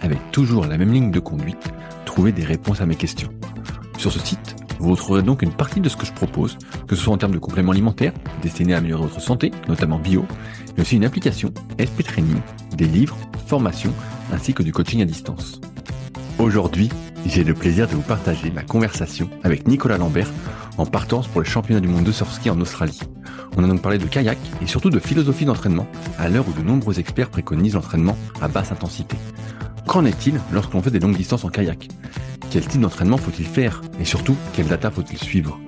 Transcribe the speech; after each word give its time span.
avec 0.00 0.18
toujours 0.32 0.66
la 0.66 0.78
même 0.78 0.92
ligne 0.92 1.10
de 1.10 1.20
conduite, 1.20 1.72
trouver 2.04 2.32
des 2.32 2.44
réponses 2.44 2.80
à 2.80 2.86
mes 2.86 2.96
questions. 2.96 3.30
Sur 3.98 4.12
ce 4.12 4.18
site, 4.18 4.56
vous 4.78 4.90
retrouverez 4.90 5.22
donc 5.22 5.42
une 5.42 5.52
partie 5.52 5.80
de 5.80 5.88
ce 5.88 5.96
que 5.96 6.06
je 6.06 6.12
propose, 6.12 6.56
que 6.88 6.96
ce 6.96 7.02
soit 7.02 7.12
en 7.12 7.18
termes 7.18 7.34
de 7.34 7.38
compléments 7.38 7.72
alimentaires, 7.72 8.14
destinés 8.42 8.74
à 8.74 8.78
améliorer 8.78 9.02
votre 9.02 9.20
santé, 9.20 9.50
notamment 9.68 9.98
bio, 9.98 10.24
mais 10.76 10.82
aussi 10.82 10.96
une 10.96 11.04
application, 11.04 11.52
SP 11.76 12.02
Training, 12.02 12.40
des 12.76 12.86
livres, 12.86 13.16
formations, 13.46 13.92
ainsi 14.32 14.54
que 14.54 14.62
du 14.62 14.72
coaching 14.72 15.02
à 15.02 15.04
distance. 15.04 15.60
Aujourd'hui, 16.38 16.88
j'ai 17.26 17.44
le 17.44 17.52
plaisir 17.52 17.86
de 17.86 17.94
vous 17.94 18.00
partager 18.00 18.50
ma 18.50 18.62
conversation 18.62 19.28
avec 19.42 19.68
Nicolas 19.68 19.98
Lambert 19.98 20.30
en 20.78 20.86
partance 20.86 21.28
pour 21.28 21.42
le 21.42 21.46
championnat 21.46 21.80
du 21.80 21.88
monde 21.88 22.04
de 22.04 22.12
surf 22.12 22.32
ski 22.32 22.48
en 22.48 22.58
Australie. 22.60 23.00
On 23.56 23.64
a 23.64 23.66
donc 23.66 23.82
parlé 23.82 23.98
de 23.98 24.06
kayak 24.06 24.38
et 24.62 24.66
surtout 24.66 24.88
de 24.88 24.98
philosophie 24.98 25.44
d'entraînement 25.44 25.86
à 26.18 26.30
l'heure 26.30 26.46
où 26.48 26.52
de 26.52 26.66
nombreux 26.66 26.98
experts 26.98 27.28
préconisent 27.28 27.74
l'entraînement 27.74 28.16
à 28.40 28.48
basse 28.48 28.72
intensité. 28.72 29.16
Qu'en 29.90 30.04
est-il 30.04 30.40
lorsque 30.52 30.72
l'on 30.72 30.82
fait 30.82 30.92
des 30.92 31.00
longues 31.00 31.16
distances 31.16 31.44
en 31.44 31.48
kayak? 31.48 31.88
Quel 32.52 32.64
type 32.64 32.80
d'entraînement 32.80 33.16
faut-il 33.16 33.44
faire? 33.44 33.82
Et 33.98 34.04
surtout, 34.04 34.36
quelle 34.52 34.68
data 34.68 34.88
faut-il 34.88 35.18
suivre? 35.18 35.58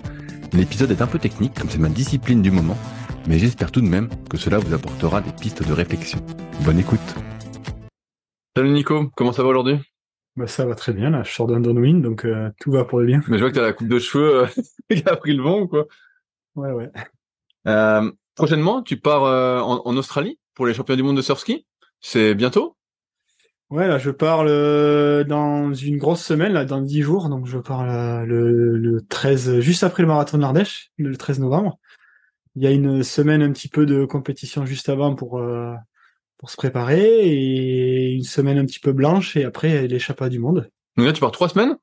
L'épisode 0.53 0.92
est 0.92 1.03
un 1.03 1.09
peu 1.09 1.19
technique, 1.19 1.59
comme 1.59 1.69
c'est 1.69 1.81
ma 1.81 1.89
discipline 1.89 2.41
du 2.41 2.53
moment, 2.53 2.79
mais 3.27 3.41
j'espère 3.41 3.73
tout 3.73 3.81
de 3.81 3.89
même 3.89 4.09
que 4.31 4.37
cela 4.37 4.59
vous 4.59 4.73
apportera 4.73 5.23
des 5.23 5.33
pistes 5.33 5.67
de 5.67 5.73
réflexion. 5.73 6.25
Bonne 6.64 6.79
écoute 6.79 7.01
Salut 8.56 8.70
Nico, 8.70 9.11
comment 9.17 9.33
ça 9.33 9.42
va 9.42 9.48
aujourd'hui? 9.48 9.81
Bah 10.36 10.47
ça 10.47 10.67
va 10.67 10.77
très 10.77 10.92
bien 10.92 11.11
là, 11.11 11.25
je 11.25 11.33
sors 11.33 11.48
d'un 11.48 11.59
downwind 11.59 12.01
donc 12.01 12.25
euh, 12.25 12.48
tout 12.61 12.70
va 12.70 12.84
pour 12.84 13.01
le 13.01 13.07
bien. 13.07 13.23
Mais 13.27 13.39
je 13.39 13.42
vois 13.42 13.51
que 13.51 13.57
tu 13.57 13.61
as 13.61 13.67
la 13.67 13.73
coupe 13.73 13.89
de 13.89 13.98
cheveux 13.98 14.45
euh, 14.45 14.47
qui 14.95 15.03
a 15.05 15.17
pris 15.17 15.34
le 15.34 15.42
vent 15.42 15.62
ou 15.62 15.67
quoi? 15.67 15.86
Ouais 16.55 16.70
ouais. 16.70 16.92
Euh, 17.67 18.09
prochainement, 18.36 18.84
tu 18.84 18.98
pars 18.98 19.25
euh, 19.25 19.59
en, 19.59 19.83
en, 19.84 19.97
Australie 19.97 20.39
pour 20.55 20.67
les 20.67 20.75
championnats 20.75 20.98
du 20.98 21.03
monde 21.03 21.17
de 21.17 21.23
surf 21.23 21.41
ski. 21.41 21.67
C'est 21.98 22.36
bientôt? 22.36 22.77
Ouais, 23.73 23.89
là, 23.89 23.97
je 23.97 24.11
pars 24.11 24.45
le, 24.45 25.25
dans 25.27 25.73
une 25.73 25.97
grosse 25.97 26.23
semaine, 26.23 26.53
là, 26.53 26.67
dans 26.67 26.83
dix 26.83 27.01
jours. 27.01 27.31
Donc, 27.31 27.47
je 27.47 27.56
pars 27.56 27.87
le, 28.27 28.77
le 28.77 29.01
13, 29.01 29.61
juste 29.61 29.83
après 29.83 30.03
le 30.03 30.09
marathon 30.09 30.37
de 30.37 30.42
l'Ardèche, 30.42 30.91
le 30.98 31.17
13 31.17 31.41
novembre. 31.41 31.79
Il 32.55 32.62
y 32.62 32.67
a 32.67 32.70
une 32.70 33.03
semaine 33.03 33.41
un 33.41 33.51
petit 33.51 33.69
peu 33.69 33.87
de 33.87 34.05
compétition 34.05 34.67
juste 34.67 34.91
avant 34.91 35.14
pour, 35.14 35.39
euh, 35.39 35.73
pour 36.37 36.51
se 36.51 36.56
préparer 36.56 37.01
et 37.01 38.12
une 38.12 38.25
semaine 38.25 38.59
un 38.59 38.67
petit 38.67 38.79
peu 38.79 38.92
blanche 38.92 39.39
et 39.39 39.45
après 39.45 39.89
l'échappée 39.89 40.29
du 40.29 40.39
monde. 40.39 40.69
Donc 40.98 41.07
là, 41.07 41.14
tu 41.14 41.20
pars 41.20 41.33
trois 41.33 41.48
semaines? 41.48 41.79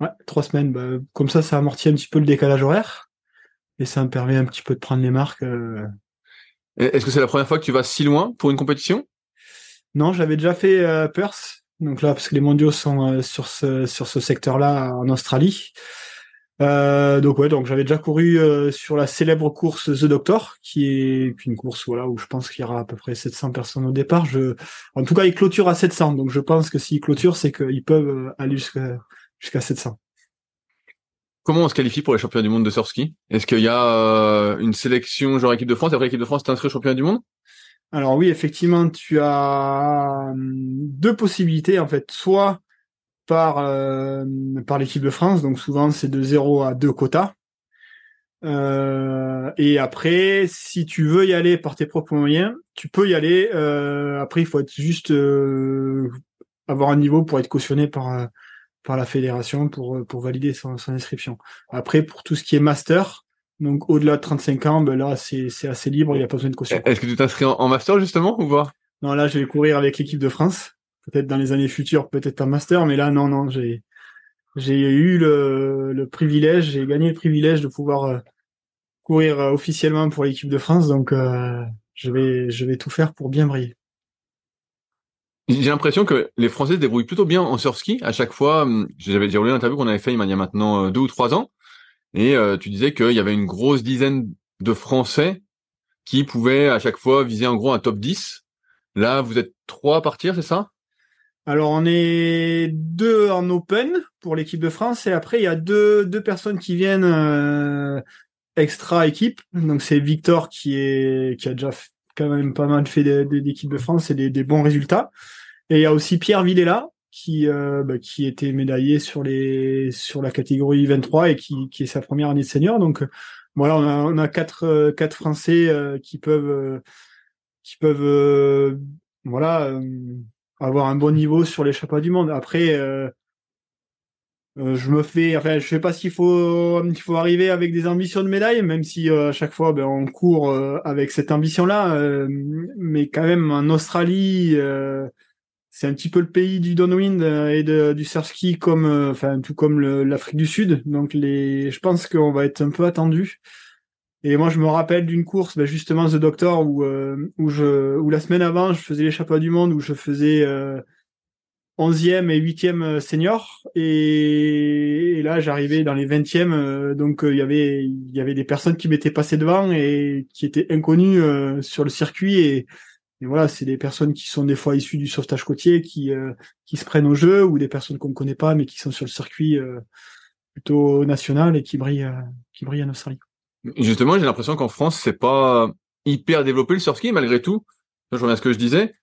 Ouais, 0.00 0.08
trois 0.24 0.42
semaines. 0.42 0.72
Bah, 0.72 1.04
comme 1.12 1.28
ça, 1.28 1.42
ça 1.42 1.58
amortit 1.58 1.90
un 1.90 1.94
petit 1.94 2.08
peu 2.08 2.18
le 2.18 2.24
décalage 2.24 2.62
horaire 2.62 3.10
et 3.78 3.84
ça 3.84 4.02
me 4.02 4.08
permet 4.08 4.36
un 4.36 4.46
petit 4.46 4.62
peu 4.62 4.72
de 4.72 4.80
prendre 4.80 5.02
les 5.02 5.10
marques. 5.10 5.42
Euh... 5.42 5.86
Est-ce 6.78 7.04
que 7.04 7.10
c'est 7.10 7.20
la 7.20 7.26
première 7.26 7.46
fois 7.46 7.58
que 7.58 7.64
tu 7.64 7.72
vas 7.72 7.82
si 7.82 8.04
loin 8.04 8.32
pour 8.38 8.50
une 8.50 8.56
compétition? 8.56 9.06
Non, 9.96 10.12
j'avais 10.12 10.36
déjà 10.36 10.52
fait 10.52 10.80
euh, 10.84 11.08
Perth, 11.08 11.64
donc 11.80 12.02
là 12.02 12.12
parce 12.12 12.28
que 12.28 12.34
les 12.34 12.42
mondiaux 12.42 12.70
sont 12.70 13.14
euh, 13.14 13.22
sur 13.22 13.46
ce 13.48 14.20
secteur-là 14.20 14.94
en 14.94 15.08
Australie. 15.08 15.72
Euh, 16.60 17.22
donc 17.22 17.38
ouais, 17.38 17.48
donc 17.48 17.64
j'avais 17.64 17.84
déjà 17.84 17.96
couru 17.96 18.38
sur 18.72 18.98
la 18.98 19.06
célèbre 19.06 19.48
course 19.48 19.86
The 19.86 20.04
Doctor, 20.04 20.56
qui 20.62 20.86
est 20.86 21.46
une 21.46 21.56
course 21.56 21.86
où 21.86 21.96
je 22.18 22.26
pense 22.26 22.50
qu'il 22.50 22.62
y 22.62 22.64
aura 22.68 22.80
à 22.80 22.84
peu 22.84 22.96
près 22.96 23.14
700 23.14 23.52
personnes 23.52 23.86
au 23.86 23.90
départ. 23.90 24.26
En 24.94 25.02
tout 25.02 25.14
cas, 25.14 25.24
ils 25.24 25.34
clôturent 25.34 25.68
à 25.68 25.74
700, 25.74 26.12
donc 26.12 26.30
je 26.30 26.40
pense 26.40 26.68
que 26.68 26.78
s'ils 26.78 27.00
clôturent, 27.00 27.36
c'est 27.36 27.52
qu'ils 27.52 27.82
peuvent 27.82 28.34
aller 28.36 28.58
jusqu'à 28.58 28.98
jusqu'à 29.38 29.62
700. 29.62 29.98
Comment 31.42 31.62
on 31.62 31.68
se 31.70 31.74
qualifie 31.74 32.02
pour 32.02 32.12
les 32.12 32.20
championnats 32.20 32.42
du 32.42 32.50
monde 32.50 32.66
de 32.66 32.70
surf 32.70 32.88
ski 32.88 33.14
Est-ce 33.30 33.46
qu'il 33.46 33.60
y 33.60 33.68
a 33.68 34.58
une 34.60 34.74
sélection 34.74 35.38
genre 35.38 35.54
équipe 35.54 35.68
de 35.68 35.74
France? 35.74 35.94
Après 35.94 36.04
l'équipe 36.04 36.20
de 36.20 36.26
France 36.26 36.42
t'inscrit 36.42 36.66
au 36.66 36.70
championnat 36.70 36.94
du 36.94 37.02
monde? 37.02 37.20
Alors 37.92 38.16
oui, 38.16 38.28
effectivement, 38.28 38.88
tu 38.90 39.20
as 39.20 40.30
hum, 40.32 40.88
deux 40.88 41.16
possibilités 41.16 41.78
en 41.78 41.86
fait, 41.86 42.10
soit 42.10 42.60
par 43.26 43.58
euh, 43.58 44.24
par 44.66 44.78
l'équipe 44.78 45.02
de 45.02 45.10
France, 45.10 45.42
donc 45.42 45.58
souvent 45.58 45.90
c'est 45.90 46.08
de 46.08 46.22
0 46.22 46.62
à 46.62 46.74
2 46.74 46.92
quotas. 46.92 47.34
Euh, 48.44 49.50
et 49.56 49.78
après, 49.78 50.46
si 50.48 50.86
tu 50.86 51.06
veux 51.06 51.26
y 51.26 51.34
aller 51.34 51.58
par 51.58 51.74
tes 51.76 51.86
propres 51.86 52.14
moyens, 52.14 52.54
tu 52.74 52.88
peux 52.88 53.08
y 53.08 53.14
aller. 53.14 53.50
Euh, 53.54 54.20
après, 54.20 54.42
il 54.42 54.46
faut 54.46 54.60
être 54.60 54.72
juste 54.72 55.10
euh, 55.10 56.10
avoir 56.68 56.90
un 56.90 56.96
niveau 56.96 57.24
pour 57.24 57.38
être 57.40 57.48
cautionné 57.48 57.88
par 57.88 58.28
par 58.84 58.96
la 58.96 59.06
fédération 59.06 59.68
pour 59.68 60.06
pour 60.06 60.20
valider 60.20 60.54
son 60.54 60.76
inscription. 60.88 61.38
Après, 61.70 62.02
pour 62.02 62.22
tout 62.22 62.36
ce 62.36 62.44
qui 62.44 62.56
est 62.56 62.60
master, 62.60 63.25
donc 63.60 63.88
au-delà 63.88 64.16
de 64.16 64.20
35 64.20 64.66
ans, 64.66 64.80
ben 64.82 64.96
là 64.96 65.16
c'est 65.16 65.68
assez 65.68 65.90
libre, 65.90 66.14
il 66.14 66.18
n'y 66.18 66.24
a 66.24 66.28
pas 66.28 66.36
besoin 66.36 66.50
de 66.50 66.56
caution. 66.56 66.80
Est-ce 66.84 67.00
que 67.00 67.06
tu 67.06 67.16
t'inscris 67.16 67.44
en, 67.44 67.68
master 67.68 67.98
justement 68.00 68.38
ou 68.40 68.48
pas? 68.48 68.70
Non, 69.02 69.14
là 69.14 69.28
je 69.28 69.38
vais 69.38 69.46
courir 69.46 69.78
avec 69.78 69.98
l'équipe 69.98 70.18
de 70.18 70.28
France. 70.28 70.72
Peut-être 71.10 71.26
dans 71.26 71.36
les 71.36 71.52
années 71.52 71.68
futures, 71.68 72.10
peut-être 72.10 72.40
un 72.40 72.46
master, 72.46 72.84
mais 72.84 72.96
là 72.96 73.10
non, 73.10 73.28
non, 73.28 73.48
j'ai 73.48 73.82
j'ai 74.56 74.80
eu 74.80 75.18
le, 75.18 75.92
le 75.92 76.08
privilège, 76.08 76.70
j'ai 76.70 76.86
gagné 76.86 77.08
le 77.08 77.14
privilège 77.14 77.60
de 77.60 77.68
pouvoir 77.68 78.04
euh, 78.04 78.18
courir 79.02 79.38
euh, 79.38 79.52
officiellement 79.52 80.08
pour 80.08 80.24
l'équipe 80.24 80.48
de 80.48 80.58
France, 80.58 80.88
donc 80.88 81.12
euh, 81.12 81.62
je 81.94 82.10
vais 82.10 82.50
je 82.50 82.64
vais 82.66 82.76
tout 82.76 82.90
faire 82.90 83.14
pour 83.14 83.28
bien 83.28 83.46
briller. 83.46 83.74
J'ai 85.48 85.70
l'impression 85.70 86.04
que 86.04 86.30
les 86.36 86.48
Français 86.48 86.74
se 86.74 86.78
débrouillent 86.78 87.04
plutôt 87.04 87.24
bien 87.24 87.40
en 87.40 87.56
surf 87.56 87.76
ski. 87.76 88.00
À 88.02 88.10
chaque 88.10 88.32
fois, 88.32 88.62
hum, 88.62 88.88
j'avais 88.98 89.26
déjà 89.26 89.38
lu 89.38 89.48
l'interview 89.48 89.76
qu'on 89.76 89.86
avait 89.86 90.00
fait 90.00 90.12
il 90.12 90.18
y 90.18 90.32
a 90.32 90.36
maintenant 90.36 90.90
deux 90.90 91.00
ou 91.00 91.06
trois 91.06 91.34
ans 91.34 91.50
et 92.14 92.36
euh, 92.36 92.56
tu 92.56 92.70
disais 92.70 92.94
qu'il 92.94 93.12
y 93.12 93.20
avait 93.20 93.34
une 93.34 93.46
grosse 93.46 93.82
dizaine 93.82 94.32
de 94.60 94.74
Français 94.74 95.42
qui 96.04 96.24
pouvaient 96.24 96.68
à 96.68 96.78
chaque 96.78 96.96
fois 96.96 97.24
viser 97.24 97.46
en 97.46 97.56
gros 97.56 97.72
un 97.72 97.78
top 97.78 97.98
10. 97.98 98.44
Là, 98.94 99.20
vous 99.20 99.38
êtes 99.38 99.52
trois 99.66 99.98
à 99.98 100.00
partir, 100.00 100.34
c'est 100.34 100.42
ça? 100.42 100.70
Alors, 101.44 101.70
on 101.70 101.84
est 101.86 102.70
deux 102.72 103.30
en 103.30 103.48
open 103.50 104.02
pour 104.20 104.34
l'équipe 104.34 104.60
de 104.60 104.70
France 104.70 105.06
et 105.06 105.12
après, 105.12 105.38
il 105.38 105.44
y 105.44 105.48
a 105.48 105.54
deux, 105.54 106.04
deux 106.04 106.22
personnes 106.22 106.58
qui 106.58 106.74
viennent 106.74 107.04
euh, 107.04 108.00
extra 108.56 109.06
équipe. 109.06 109.40
Donc, 109.52 109.82
c'est 109.82 110.00
Victor 110.00 110.48
qui, 110.48 110.74
est, 110.76 111.38
qui 111.38 111.48
a 111.48 111.52
déjà 111.52 111.70
quand 112.16 112.28
même 112.28 112.54
pas 112.54 112.66
mal 112.66 112.86
fait 112.86 113.04
d'équipe 113.26 113.70
de 113.70 113.78
France 113.78 114.10
et 114.10 114.14
des, 114.14 114.44
bons 114.44 114.62
résultats. 114.62 115.10
Et 115.70 115.76
il 115.76 115.82
y 115.82 115.86
a 115.86 115.92
aussi 115.92 116.18
Pierre 116.18 116.42
Villela 116.42 116.88
qui 117.16 117.48
euh, 117.48 117.82
bah, 117.82 117.98
qui 117.98 118.26
était 118.26 118.52
médaillé 118.52 118.98
sur 118.98 119.22
les 119.22 119.90
sur 119.90 120.20
la 120.20 120.30
catégorie 120.30 120.84
23 120.84 121.30
et 121.30 121.36
qui, 121.36 121.70
qui 121.70 121.84
est 121.84 121.86
sa 121.86 122.02
première 122.02 122.28
année 122.28 122.42
de 122.42 122.46
senior. 122.46 122.78
Donc 122.78 123.02
voilà, 123.54 123.76
on 123.78 123.88
a 123.88 123.96
on 124.04 124.18
a 124.18 124.28
quatre 124.28 124.64
euh, 124.64 124.92
quatre 124.92 125.14
Français 125.16 125.68
euh, 125.68 125.98
qui 125.98 126.18
peuvent 126.18 126.82
qui 127.62 127.78
peuvent 127.78 128.78
voilà 129.24 129.80
avoir 130.60 130.86
un 130.86 130.96
bon 130.96 131.10
niveau 131.10 131.44
sur 131.46 131.64
les 131.64 131.72
chapeaux 131.72 132.00
du 132.00 132.10
monde. 132.10 132.30
Après 132.30 132.78
je 134.56 134.90
me 134.90 135.02
fais, 135.02 135.36
enfin, 135.36 135.58
je 135.58 135.66
sais 135.66 135.80
pas 135.80 135.92
s'il 135.92 136.10
faut, 136.10 136.82
il 136.84 137.00
faut 137.00 137.16
arriver 137.16 137.50
avec 137.50 137.72
des 137.72 137.86
ambitions 137.86 138.22
de 138.22 138.28
médaille, 138.28 138.62
même 138.62 138.84
si 138.84 139.10
à 139.10 139.32
chaque 139.32 139.52
fois, 139.52 139.72
ben, 139.72 139.84
on 139.84 140.06
court 140.06 140.54
avec 140.84 141.10
cette 141.10 141.30
ambition-là. 141.30 142.26
mais 142.78 143.08
quand 143.08 143.24
même, 143.24 143.50
en 143.50 143.68
Australie, 143.68 144.56
c'est 145.78 145.86
un 145.86 145.92
petit 145.92 146.08
peu 146.08 146.20
le 146.20 146.30
pays 146.30 146.58
du 146.58 146.74
downwind 146.74 147.20
euh, 147.20 147.50
et 147.50 147.62
du 147.94 148.04
surf 148.06 148.26
ski 148.26 148.58
comme 148.58 148.86
euh, 148.86 149.10
enfin 149.10 149.42
tout 149.42 149.54
comme 149.54 149.78
l'Afrique 149.78 150.36
du 150.36 150.46
Sud. 150.46 150.82
Donc 150.86 151.12
les 151.12 151.70
je 151.70 151.78
pense 151.80 152.06
qu'on 152.06 152.32
va 152.32 152.46
être 152.46 152.62
un 152.62 152.70
peu 152.70 152.86
attendu. 152.86 153.42
Et 154.22 154.38
moi 154.38 154.48
je 154.48 154.58
me 154.58 154.64
rappelle 154.64 155.04
d'une 155.04 155.26
course 155.26 155.58
ben 155.58 155.66
justement 155.66 156.08
The 156.08 156.14
Doctor 156.16 156.66
où 156.66 156.82
euh, 156.82 157.30
où 157.36 157.50
je 157.50 157.98
où 157.98 158.08
la 158.08 158.20
semaine 158.20 158.40
avant 158.40 158.72
je 158.72 158.80
faisais 158.80 159.04
les 159.04 159.10
chapeaux 159.10 159.38
du 159.38 159.50
monde 159.50 159.74
où 159.74 159.80
je 159.80 159.92
faisais 159.92 160.46
11e 161.78 162.30
et 162.30 162.40
8e 162.40 162.98
senior. 163.00 163.62
Et, 163.74 165.18
et 165.18 165.22
là 165.22 165.40
j'arrivais 165.40 165.84
dans 165.84 165.92
les 165.92 166.06
20e 166.06 166.94
donc 166.94 167.20
il 167.22 167.36
y 167.36 167.42
avait 167.42 167.84
il 167.84 168.14
y 168.14 168.20
avait 168.22 168.32
des 168.32 168.44
personnes 168.44 168.78
qui 168.78 168.88
m'étaient 168.88 169.10
passées 169.10 169.36
devant 169.36 169.70
et 169.70 170.26
qui 170.32 170.46
étaient 170.46 170.72
inconnues 170.72 171.20
sur 171.62 171.84
le 171.84 171.90
circuit. 171.90 172.38
Et 172.38 172.66
et 173.20 173.26
voilà, 173.26 173.48
c'est 173.48 173.64
des 173.64 173.78
personnes 173.78 174.12
qui 174.12 174.28
sont 174.28 174.44
des 174.44 174.56
fois 174.56 174.76
issues 174.76 174.98
du 174.98 175.06
sauvetage 175.06 175.44
côtier, 175.44 175.80
qui 175.80 176.12
euh, 176.12 176.34
qui 176.66 176.76
se 176.76 176.84
prennent 176.84 177.06
au 177.06 177.14
jeu, 177.14 177.44
ou 177.44 177.58
des 177.58 177.68
personnes 177.68 177.98
qu'on 177.98 178.10
ne 178.10 178.14
connaît 178.14 178.34
pas, 178.34 178.54
mais 178.54 178.66
qui 178.66 178.78
sont 178.78 178.90
sur 178.90 179.06
le 179.06 179.10
circuit 179.10 179.58
euh, 179.58 179.80
plutôt 180.52 181.04
national 181.04 181.56
et 181.56 181.62
qui 181.62 181.78
brillent, 181.78 182.04
euh, 182.04 182.20
qui 182.52 182.66
brillent 182.66 182.84
en 182.84 182.90
Australie. 182.90 183.18
Justement, 183.76 184.18
j'ai 184.18 184.24
l'impression 184.24 184.54
qu'en 184.54 184.68
France, 184.68 185.00
c'est 185.00 185.14
pas 185.14 185.70
hyper 186.04 186.44
développé 186.44 186.74
le 186.74 186.80
surf 186.80 186.98
ski, 186.98 187.12
malgré 187.12 187.40
tout. 187.40 187.64
Je 188.12 188.18
reviens 188.18 188.34
à 188.34 188.36
ce 188.36 188.42
que 188.42 188.52
je 188.52 188.58
disais. 188.58 188.94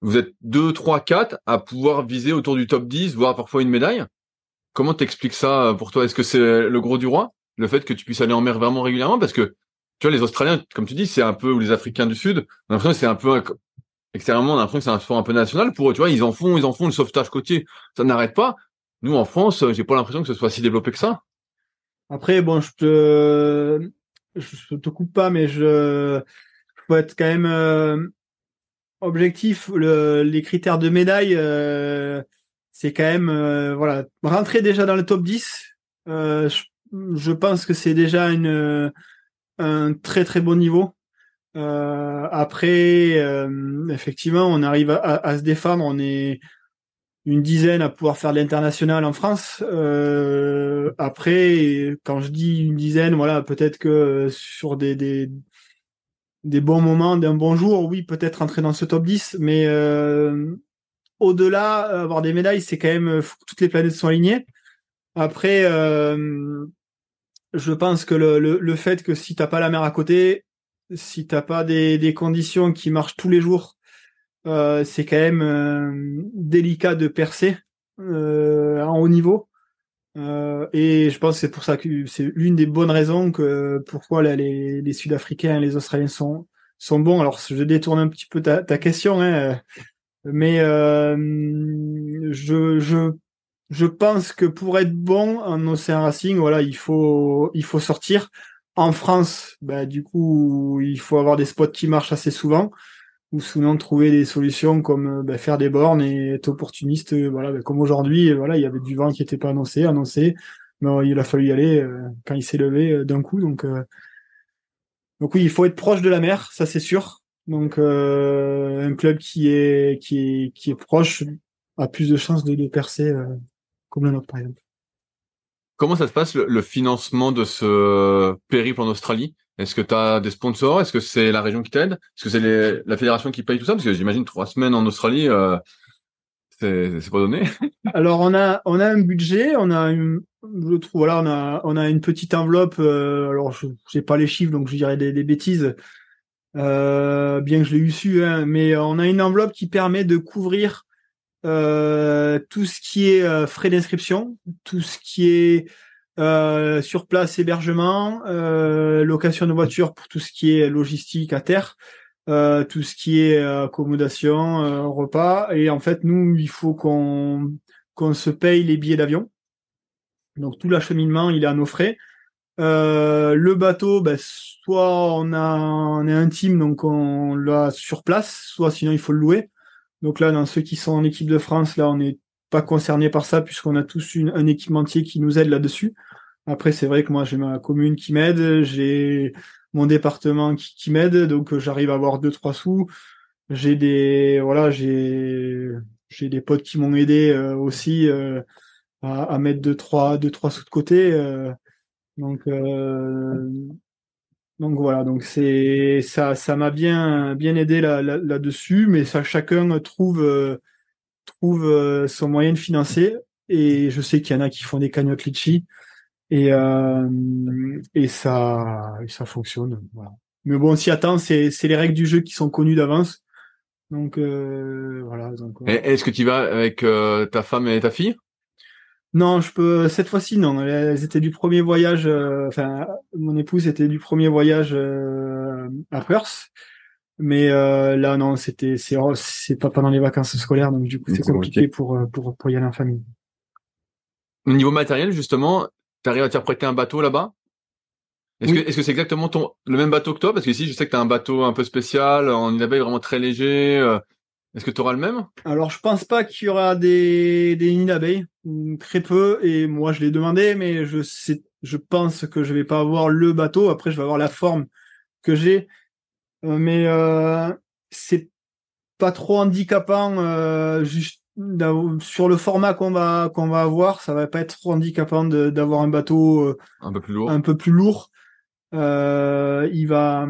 vous 0.00 0.16
êtes 0.16 0.34
2, 0.42 0.72
3, 0.72 1.00
4 1.00 1.38
à 1.46 1.58
pouvoir 1.58 2.04
viser 2.04 2.32
autour 2.32 2.56
du 2.56 2.66
top 2.66 2.88
10, 2.88 3.14
voire 3.14 3.36
parfois 3.36 3.62
une 3.62 3.70
médaille. 3.70 4.04
Comment 4.72 4.94
t'expliques 4.94 5.34
ça 5.34 5.68
euh, 5.68 5.74
pour 5.74 5.92
toi? 5.92 6.04
Est-ce 6.04 6.14
que 6.14 6.22
c'est 6.22 6.38
le 6.38 6.80
gros 6.80 6.98
du 6.98 7.06
roi? 7.06 7.32
Le 7.56 7.68
fait 7.68 7.84
que 7.84 7.92
tu 7.92 8.04
puisses 8.04 8.20
aller 8.20 8.32
en 8.32 8.40
mer 8.40 8.58
vraiment 8.58 8.82
régulièrement? 8.82 9.18
Parce 9.18 9.32
que, 9.32 9.54
tu 10.02 10.08
vois, 10.08 10.16
les 10.16 10.22
Australiens, 10.24 10.60
comme 10.74 10.84
tu 10.84 10.94
dis, 10.94 11.06
c'est 11.06 11.22
un 11.22 11.32
peu, 11.32 11.52
ou 11.52 11.60
les 11.60 11.70
Africains 11.70 12.06
du 12.06 12.16
Sud, 12.16 12.38
on 12.68 12.74
a 12.74 12.74
l'impression 12.74 12.90
que 12.90 12.96
c'est 12.96 13.06
un 13.06 13.14
peu, 13.14 13.40
extérieurement, 14.14 14.54
on 14.54 14.56
a 14.56 14.62
l'impression 14.62 14.78
que 14.80 14.84
c'est 14.84 14.90
un 14.90 14.98
sport 14.98 15.16
un 15.16 15.22
peu 15.22 15.32
national 15.32 15.72
pour 15.72 15.88
eux, 15.88 15.94
tu 15.94 15.98
vois, 15.98 16.10
ils 16.10 16.24
en 16.24 16.32
font, 16.32 16.58
ils 16.58 16.64
en 16.64 16.72
font 16.72 16.86
le 16.86 16.92
sauvetage 16.92 17.30
côtier. 17.30 17.66
Ça 17.96 18.02
n'arrête 18.02 18.34
pas. 18.34 18.56
Nous, 19.02 19.14
en 19.14 19.24
France, 19.24 19.64
j'ai 19.70 19.84
pas 19.84 19.94
l'impression 19.94 20.22
que 20.22 20.26
ce 20.26 20.34
soit 20.34 20.50
si 20.50 20.60
développé 20.60 20.90
que 20.90 20.98
ça. 20.98 21.22
Après, 22.10 22.42
bon, 22.42 22.60
je 22.60 22.72
te, 22.76 23.90
je 24.34 24.74
te 24.74 24.88
coupe 24.88 25.12
pas, 25.12 25.30
mais 25.30 25.46
je, 25.46 26.20
faut 26.88 26.96
être 26.96 27.14
quand 27.16 27.24
même 27.24 27.46
euh, 27.46 28.08
objectif. 29.02 29.70
Le, 29.72 30.24
les 30.24 30.42
critères 30.42 30.80
de 30.80 30.88
médaille, 30.88 31.36
euh, 31.36 32.24
c'est 32.72 32.92
quand 32.92 33.04
même, 33.04 33.28
euh, 33.28 33.76
voilà, 33.76 34.06
rentrer 34.24 34.62
déjà 34.62 34.84
dans 34.84 34.96
le 34.96 35.06
top 35.06 35.22
10. 35.22 35.76
Je, 36.06 36.48
je, 37.14 37.32
pense 37.32 37.66
que 37.66 37.72
c'est 37.72 37.94
déjà 37.94 38.30
une, 38.30 38.90
un 39.58 39.94
très 39.94 40.24
très 40.24 40.40
bon 40.40 40.56
niveau. 40.56 40.94
après, 41.54 43.18
effectivement, 43.90 44.46
on 44.46 44.62
arrive 44.62 44.90
à, 44.90 45.38
se 45.38 45.42
défendre. 45.42 45.84
On 45.84 45.98
est 45.98 46.40
une 47.24 47.42
dizaine 47.42 47.82
à 47.82 47.88
pouvoir 47.88 48.18
faire 48.18 48.32
de 48.32 48.38
l'international 48.38 49.04
en 49.04 49.12
France. 49.12 49.62
Euh, 49.62 50.92
après, 50.98 51.96
quand 52.04 52.20
je 52.20 52.30
dis 52.30 52.64
une 52.64 52.76
dizaine, 52.76 53.14
voilà, 53.14 53.42
peut-être 53.42 53.78
que 53.78 54.28
sur 54.30 54.76
des, 54.76 54.96
des, 54.96 55.30
des 56.44 56.60
bons 56.60 56.80
moments, 56.80 57.16
d'un 57.16 57.34
bon 57.34 57.54
jour, 57.54 57.86
oui, 57.86 58.02
peut-être 58.02 58.42
entrer 58.42 58.62
dans 58.62 58.72
ce 58.72 58.84
top 58.84 59.04
10, 59.04 59.36
mais 59.38 59.66
euh, 59.66 60.56
au-delà, 61.20 62.02
avoir 62.02 62.22
des 62.22 62.32
médailles, 62.32 62.60
c'est 62.60 62.78
quand 62.78 62.88
même 62.88 63.22
que 63.22 63.44
toutes 63.46 63.60
les 63.60 63.68
planètes 63.68 63.92
sont 63.92 64.08
alignées. 64.08 64.44
Après, 65.14 65.64
euh, 65.64 66.66
je 67.54 67.72
pense 67.72 68.04
que 68.04 68.14
le, 68.14 68.38
le, 68.38 68.58
le, 68.58 68.76
fait 68.76 69.02
que 69.02 69.14
si 69.14 69.34
t'as 69.34 69.46
pas 69.46 69.60
la 69.60 69.70
mer 69.70 69.82
à 69.82 69.90
côté, 69.90 70.44
si 70.94 71.26
t'as 71.26 71.42
pas 71.42 71.64
des, 71.64 71.98
des 71.98 72.14
conditions 72.14 72.72
qui 72.72 72.90
marchent 72.90 73.16
tous 73.16 73.28
les 73.28 73.40
jours, 73.40 73.76
euh, 74.46 74.84
c'est 74.84 75.04
quand 75.04 75.16
même 75.16 75.42
euh, 75.42 76.22
délicat 76.34 76.94
de 76.94 77.08
percer 77.08 77.56
euh, 78.00 78.82
en 78.82 78.98
haut 78.98 79.08
niveau. 79.08 79.48
et 80.16 81.10
je 81.10 81.18
pense 81.18 81.36
que 81.36 81.40
c'est 81.40 81.50
pour 81.50 81.64
ça 81.64 81.76
que 81.76 82.06
c'est 82.06 82.32
une 82.36 82.56
des 82.56 82.66
bonnes 82.66 82.90
raisons 82.90 83.32
que 83.32 83.82
pourquoi 83.86 84.22
les, 84.22 84.82
les 84.82 84.92
Sud-Africains 84.92 85.56
et 85.56 85.60
les 85.60 85.76
Australiens 85.76 86.08
sont 86.08 86.46
sont 86.78 86.98
bons. 86.98 87.20
Alors 87.20 87.38
je 87.38 87.62
détourne 87.62 88.00
un 88.00 88.08
petit 88.08 88.26
peu 88.26 88.42
ta, 88.42 88.62
ta 88.62 88.78
question, 88.78 89.20
hein, 89.22 89.60
mais 90.24 90.58
je, 92.32 92.78
je 92.80 93.12
je 93.72 93.86
pense 93.86 94.32
que 94.32 94.44
pour 94.44 94.78
être 94.78 94.92
bon 94.94 95.40
en 95.40 95.66
Océan 95.66 96.02
Racing, 96.02 96.36
voilà, 96.36 96.60
il 96.62 96.76
faut 96.76 97.50
il 97.54 97.64
faut 97.64 97.80
sortir. 97.80 98.30
En 98.76 98.92
France, 98.92 99.56
bah, 99.62 99.86
du 99.86 100.02
coup, 100.02 100.80
il 100.82 101.00
faut 101.00 101.18
avoir 101.18 101.36
des 101.36 101.44
spots 101.46 101.68
qui 101.68 101.88
marchent 101.88 102.12
assez 102.12 102.30
souvent 102.30 102.70
ou 103.32 103.40
sinon 103.40 103.76
trouver 103.78 104.10
des 104.10 104.26
solutions 104.26 104.82
comme 104.82 105.20
euh, 105.20 105.22
bah, 105.22 105.38
faire 105.38 105.58
des 105.58 105.70
bornes 105.70 106.02
et 106.02 106.34
être 106.34 106.48
opportuniste 106.48 107.14
euh, 107.14 107.28
voilà 107.28 107.50
bah, 107.52 107.62
comme 107.62 107.80
aujourd'hui 107.80 108.30
euh, 108.30 108.36
voilà 108.36 108.56
il 108.58 108.62
y 108.62 108.66
avait 108.66 108.80
du 108.80 108.94
vent 108.94 109.10
qui 109.10 109.22
était 109.22 109.38
pas 109.38 109.50
annoncé 109.50 109.84
annoncé. 109.84 110.34
Mais 110.82 111.08
il 111.08 111.18
a 111.18 111.24
fallu 111.24 111.46
y 111.46 111.52
aller 111.52 111.86
quand 112.26 112.34
il 112.34 112.42
s'est 112.42 112.58
levé 112.58 113.04
d'un 113.04 113.22
coup. 113.22 113.40
Donc 113.40 113.64
donc 115.20 115.34
oui 115.34 115.42
il 115.42 115.50
faut 115.50 115.64
être 115.64 115.76
proche 115.76 116.02
de 116.02 116.08
la 116.10 116.20
mer 116.20 116.50
ça 116.52 116.66
c'est 116.66 116.80
sûr. 116.80 117.22
Donc 117.46 117.78
un 117.78 118.94
club 118.96 119.18
qui 119.18 119.48
est 119.48 120.02
qui 120.02 120.18
est 120.18 120.52
qui 120.54 120.72
est 120.72 120.74
proche 120.74 121.24
a 121.78 121.88
plus 121.88 122.10
de 122.10 122.16
chances 122.16 122.44
de, 122.44 122.56
de 122.56 122.66
percer 122.66 123.12
comme 123.92 124.06
le 124.06 124.10
nôtre 124.10 124.26
par 124.26 124.40
exemple 124.40 124.62
comment 125.82 125.96
ça 125.96 126.06
se 126.06 126.12
passe 126.12 126.36
le 126.36 126.62
financement 126.62 127.32
de 127.32 127.42
ce 127.42 128.36
périple 128.46 128.80
en 128.82 128.86
Australie? 128.86 129.34
Est-ce 129.58 129.74
que 129.74 129.80
tu 129.80 129.92
as 129.92 130.20
des 130.20 130.30
sponsors? 130.30 130.80
Est-ce 130.80 130.92
que 130.92 131.00
c'est 131.00 131.32
la 131.32 131.42
région 131.42 131.60
qui 131.62 131.72
t'aide? 131.72 131.94
Est-ce 131.94 132.22
que 132.24 132.30
c'est 132.30 132.82
la 132.86 132.96
fédération 132.96 133.32
qui 133.32 133.42
paye 133.42 133.58
tout 133.58 133.64
ça? 133.64 133.72
Parce 133.72 133.84
que 133.84 133.92
j'imagine 133.92 134.24
trois 134.24 134.46
semaines 134.46 134.76
en 134.76 134.86
Australie, 134.86 135.28
euh, 135.28 135.58
c'est 136.60 137.10
pas 137.10 137.18
donné. 137.18 137.42
Alors 137.94 138.20
on 138.20 138.32
a 138.32 138.62
on 138.64 138.78
a 138.78 138.86
un 138.86 139.00
budget, 139.00 139.56
on 139.56 139.72
a 139.72 139.90
une, 139.90 140.20
je 140.44 140.76
trouve 140.76 141.00
voilà 141.00 141.20
on 141.20 141.26
a 141.26 141.60
on 141.64 141.76
a 141.76 141.88
une 141.88 142.00
petite 142.00 142.34
enveloppe. 142.34 142.76
Euh, 142.78 143.30
alors 143.30 143.50
je 143.50 143.66
j'ai 143.90 144.02
pas 144.02 144.16
les 144.16 144.28
chiffres 144.28 144.52
donc 144.52 144.68
je 144.68 144.76
dirais 144.76 144.96
des, 144.96 145.12
des 145.12 145.24
bêtises, 145.24 145.74
euh, 146.56 147.40
bien 147.40 147.58
que 147.58 147.64
je 147.64 147.74
l'ai 147.74 147.80
eu 147.80 147.90
su, 147.90 148.22
hein, 148.22 148.46
mais 148.46 148.76
on 148.76 149.00
a 149.00 149.08
une 149.08 149.20
enveloppe 149.20 149.52
qui 149.52 149.66
permet 149.66 150.04
de 150.04 150.16
couvrir 150.16 150.86
euh, 151.44 152.38
tout 152.50 152.64
ce 152.64 152.80
qui 152.80 153.10
est 153.10 153.22
euh, 153.22 153.46
frais 153.46 153.70
d'inscription, 153.70 154.36
tout 154.64 154.80
ce 154.80 154.98
qui 154.98 155.28
est 155.28 155.66
euh, 156.18 156.82
sur 156.82 157.06
place 157.06 157.38
hébergement, 157.38 158.22
euh, 158.26 159.02
location 159.02 159.46
de 159.46 159.52
voiture 159.52 159.94
pour 159.94 160.08
tout 160.08 160.18
ce 160.18 160.30
qui 160.30 160.58
est 160.58 160.68
logistique 160.68 161.32
à 161.32 161.40
terre, 161.40 161.76
euh, 162.28 162.64
tout 162.64 162.82
ce 162.82 162.94
qui 162.94 163.20
est 163.20 163.42
accommodation, 163.42 164.92
repas. 164.92 165.48
Et 165.54 165.70
en 165.70 165.80
fait, 165.80 166.04
nous, 166.04 166.36
il 166.36 166.48
faut 166.48 166.74
qu'on 166.74 167.52
qu'on 167.94 168.14
se 168.14 168.30
paye 168.30 168.62
les 168.64 168.76
billets 168.76 168.96
d'avion. 168.96 169.30
Donc 170.36 170.58
tout 170.58 170.68
l'acheminement, 170.68 171.30
il 171.30 171.44
est 171.44 171.46
à 171.46 171.54
nos 171.54 171.66
frais. 171.66 171.96
le 172.58 173.54
bateau, 173.54 174.02
ben, 174.02 174.18
soit 174.18 175.14
on 175.14 175.32
a 175.32 175.56
on 175.58 176.06
est 176.06 176.12
intime, 176.12 176.58
donc 176.58 176.84
on 176.84 177.34
l'a 177.36 177.70
sur 177.70 178.02
place, 178.02 178.42
soit 178.46 178.70
sinon 178.70 178.92
il 178.92 178.98
faut 178.98 179.12
le 179.12 179.18
louer. 179.18 179.50
Donc 180.02 180.20
là, 180.20 180.32
dans 180.32 180.46
ceux 180.46 180.62
qui 180.62 180.76
sont 180.76 180.92
en 180.92 181.04
équipe 181.04 181.28
de 181.28 181.38
France, 181.38 181.76
là, 181.76 181.88
on 181.88 182.00
est 182.00 182.18
pas 182.50 182.62
concerné 182.62 183.08
par 183.08 183.24
ça 183.24 183.40
puisqu'on 183.40 183.76
a 183.76 183.82
tous 183.82 184.14
une, 184.14 184.30
un 184.30 184.46
équipementier 184.46 185.02
qui 185.04 185.20
nous 185.20 185.38
aide 185.38 185.48
là-dessus. 185.48 185.94
Après, 186.46 186.72
c'est 186.72 186.86
vrai 186.86 187.04
que 187.04 187.12
moi, 187.12 187.24
j'ai 187.24 187.36
ma 187.36 187.58
commune 187.58 187.96
qui 187.96 188.12
m'aide, 188.12 188.62
j'ai 188.62 189.32
mon 189.72 189.86
département 189.86 190.54
qui, 190.54 190.74
qui 190.74 190.90
m'aide, 190.90 191.16
donc 191.26 191.52
euh, 191.52 191.58
j'arrive 191.58 191.90
à 191.90 191.94
avoir 191.94 192.18
deux 192.18 192.30
trois 192.30 192.52
sous. 192.52 192.88
J'ai 193.48 193.76
des 193.76 194.40
voilà, 194.40 194.70
j'ai 194.70 195.68
j'ai 196.08 196.28
des 196.28 196.40
potes 196.40 196.62
qui 196.62 196.78
m'ont 196.78 196.94
aidé 196.94 197.30
euh, 197.30 197.56
aussi 197.56 198.08
euh, 198.08 198.42
à, 199.02 199.24
à, 199.24 199.38
mettre 199.38 199.60
deux 199.62 199.76
trois 199.76 200.18
deux 200.18 200.30
trois 200.30 200.50
sous 200.50 200.64
de 200.64 200.70
côté. 200.70 201.12
donc 202.18 202.42
donc 204.62 204.78
voilà, 204.78 205.04
donc 205.04 205.24
c'est 205.24 206.00
ça 206.02 206.34
ça 206.34 206.56
m'a 206.56 206.70
bien 206.70 207.34
bien 207.34 207.56
aidé 207.56 207.80
là, 207.80 208.00
là, 208.00 208.16
là 208.16 208.38
mais 208.88 209.04
ça 209.04 209.22
chacun 209.22 209.78
trouve 209.80 210.22
trouve 211.24 211.64
euh, 211.64 212.08
son 212.08 212.28
moyen 212.28 212.52
de 212.52 212.58
financer. 212.58 213.16
Et 213.48 213.90
je 213.90 214.00
sais 214.00 214.22
qu'il 214.22 214.34
y 214.36 214.38
en 214.38 214.42
a 214.42 214.48
qui 214.48 214.62
font 214.62 214.78
des 214.78 214.90
cagnottes 214.90 215.24
litchi 215.24 215.64
et 216.30 216.52
euh, 216.52 217.08
et 217.94 218.08
ça 218.08 218.94
ça 219.08 219.24
fonctionne. 219.24 219.82
Voilà. 219.92 220.12
Mais 220.44 220.56
bon, 220.56 220.76
si 220.76 220.90
attend, 220.90 221.18
c'est 221.18 221.50
c'est 221.50 221.68
les 221.68 221.76
règles 221.76 221.94
du 221.94 222.06
jeu 222.06 222.20
qui 222.20 222.32
sont 222.32 222.48
connues 222.48 222.74
d'avance. 222.74 223.22
Donc 223.90 224.16
euh, 224.16 225.02
voilà. 225.04 225.32
Est-ce 225.66 226.04
que 226.04 226.10
tu 226.10 226.24
vas 226.24 226.38
avec 226.38 226.84
ta 227.32 227.42
femme 227.42 227.68
et 227.68 227.80
ta 227.80 227.90
fille? 227.90 228.16
Non, 229.14 229.40
je 229.40 229.52
peux. 229.52 229.88
Cette 229.88 230.08
fois-ci, 230.08 230.38
non. 230.38 230.60
Elles 230.66 231.04
étaient 231.04 231.20
du 231.20 231.30
premier 231.30 231.60
voyage. 231.60 232.06
enfin, 232.48 232.86
mon 233.16 233.36
épouse 233.36 233.66
était 233.66 233.88
du 233.88 233.98
premier 233.98 234.28
voyage 234.28 234.74
à 235.90 236.00
Perth. 236.00 236.50
Mais 237.18 237.50
euh, 237.50 237.96
là, 237.96 238.16
non, 238.16 238.34
c'était 238.36 238.76
c'est 238.76 238.96
oh, 238.96 239.14
c'est 239.14 239.56
pas 239.56 239.70
pendant 239.70 239.90
les 239.90 240.00
vacances 240.00 240.36
scolaires, 240.36 240.72
donc 240.72 240.84
du 240.84 241.00
coup, 241.00 241.14
c'est 241.14 241.22
compliqué 241.22 241.68
pour, 241.68 241.96
euh, 241.96 242.06
pour 242.06 242.36
pour 242.36 242.50
y 242.50 242.56
aller 242.56 242.66
en 242.66 242.72
famille. 242.72 243.02
Au 244.44 244.52
niveau 244.52 244.70
matériel, 244.70 245.12
justement, 245.12 245.68
tu 246.02 246.10
arrives 246.10 246.24
à 246.24 246.28
t'y 246.28 246.66
un 246.66 246.72
bateau 246.72 247.00
là-bas? 247.00 247.32
Est-ce 248.40 248.54
que 248.54 248.58
est-ce 248.58 248.76
que 248.76 248.82
c'est 248.82 248.90
exactement 248.90 249.28
ton 249.28 249.52
le 249.66 249.76
même 249.76 249.90
bateau 249.90 250.14
que 250.14 250.18
toi? 250.18 250.32
Parce 250.32 250.44
que 250.44 250.50
ici, 250.50 250.66
je 250.66 250.72
sais 250.72 250.86
que 250.86 250.90
tu 250.90 250.96
as 250.96 251.00
un 251.00 251.06
bateau 251.06 251.44
un 251.44 251.52
peu 251.52 251.62
spécial, 251.62 252.28
en 252.28 252.52
île 252.52 252.64
vraiment 252.64 252.98
très 252.98 253.20
léger. 253.20 253.78
Euh, 254.54 254.58
est-ce 254.58 254.64
que 254.64 254.70
tu 254.70 254.80
auras 254.80 254.92
le 254.92 254.98
même? 254.98 255.26
Alors, 255.44 255.70
je 255.70 255.80
pense 255.80 256.04
pas 256.04 256.24
qu'il 256.24 256.46
y 256.46 256.48
aura 256.48 256.76
des 256.76 257.56
des 257.56 257.74
nids 257.74 257.86
d'abeilles, 257.86 258.26
très 258.80 259.00
peu. 259.00 259.38
Et 259.42 259.66
moi, 259.66 259.92
je 259.92 260.00
l'ai 260.00 260.10
demandé, 260.10 260.54
mais 260.54 260.84
je 260.86 261.02
sais, 261.02 261.42
je 261.62 261.76
pense 261.76 262.26
que 262.26 262.44
je 262.44 262.54
vais 262.54 262.64
pas 262.64 262.80
avoir 262.80 263.08
le 263.08 263.32
bateau. 263.32 263.70
Après, 263.70 263.90
je 263.90 263.96
vais 263.96 264.02
avoir 264.02 264.18
la 264.18 264.28
forme 264.28 264.66
que 265.22 265.34
j'ai 265.34 265.68
euh, 266.44 266.58
mais 266.58 266.86
euh, 266.86 267.52
c'est 267.90 268.28
pas 268.98 269.12
trop 269.12 269.38
handicapant 269.38 270.18
euh, 270.18 270.84
juste 270.84 271.20
sur 272.00 272.28
le 272.28 272.36
format 272.36 272.74
qu'on 272.74 272.90
va 272.90 273.30
qu'on 273.34 273.48
va 273.48 273.62
avoir, 273.62 274.02
ça 274.02 274.12
va 274.12 274.26
pas 274.26 274.40
être 274.40 274.58
trop 274.58 274.72
handicapant 274.72 275.24
d'avoir 275.24 275.80
un 275.80 275.88
bateau 275.88 276.54
un 276.82 276.92
peu 276.92 277.00
plus 277.00 277.14
lourd. 277.14 277.30
Un 277.30 277.40
peu 277.40 277.56
plus 277.56 277.72
lourd. 277.72 278.10
Euh, 278.74 279.68
il 279.72 279.86
va, 279.86 280.28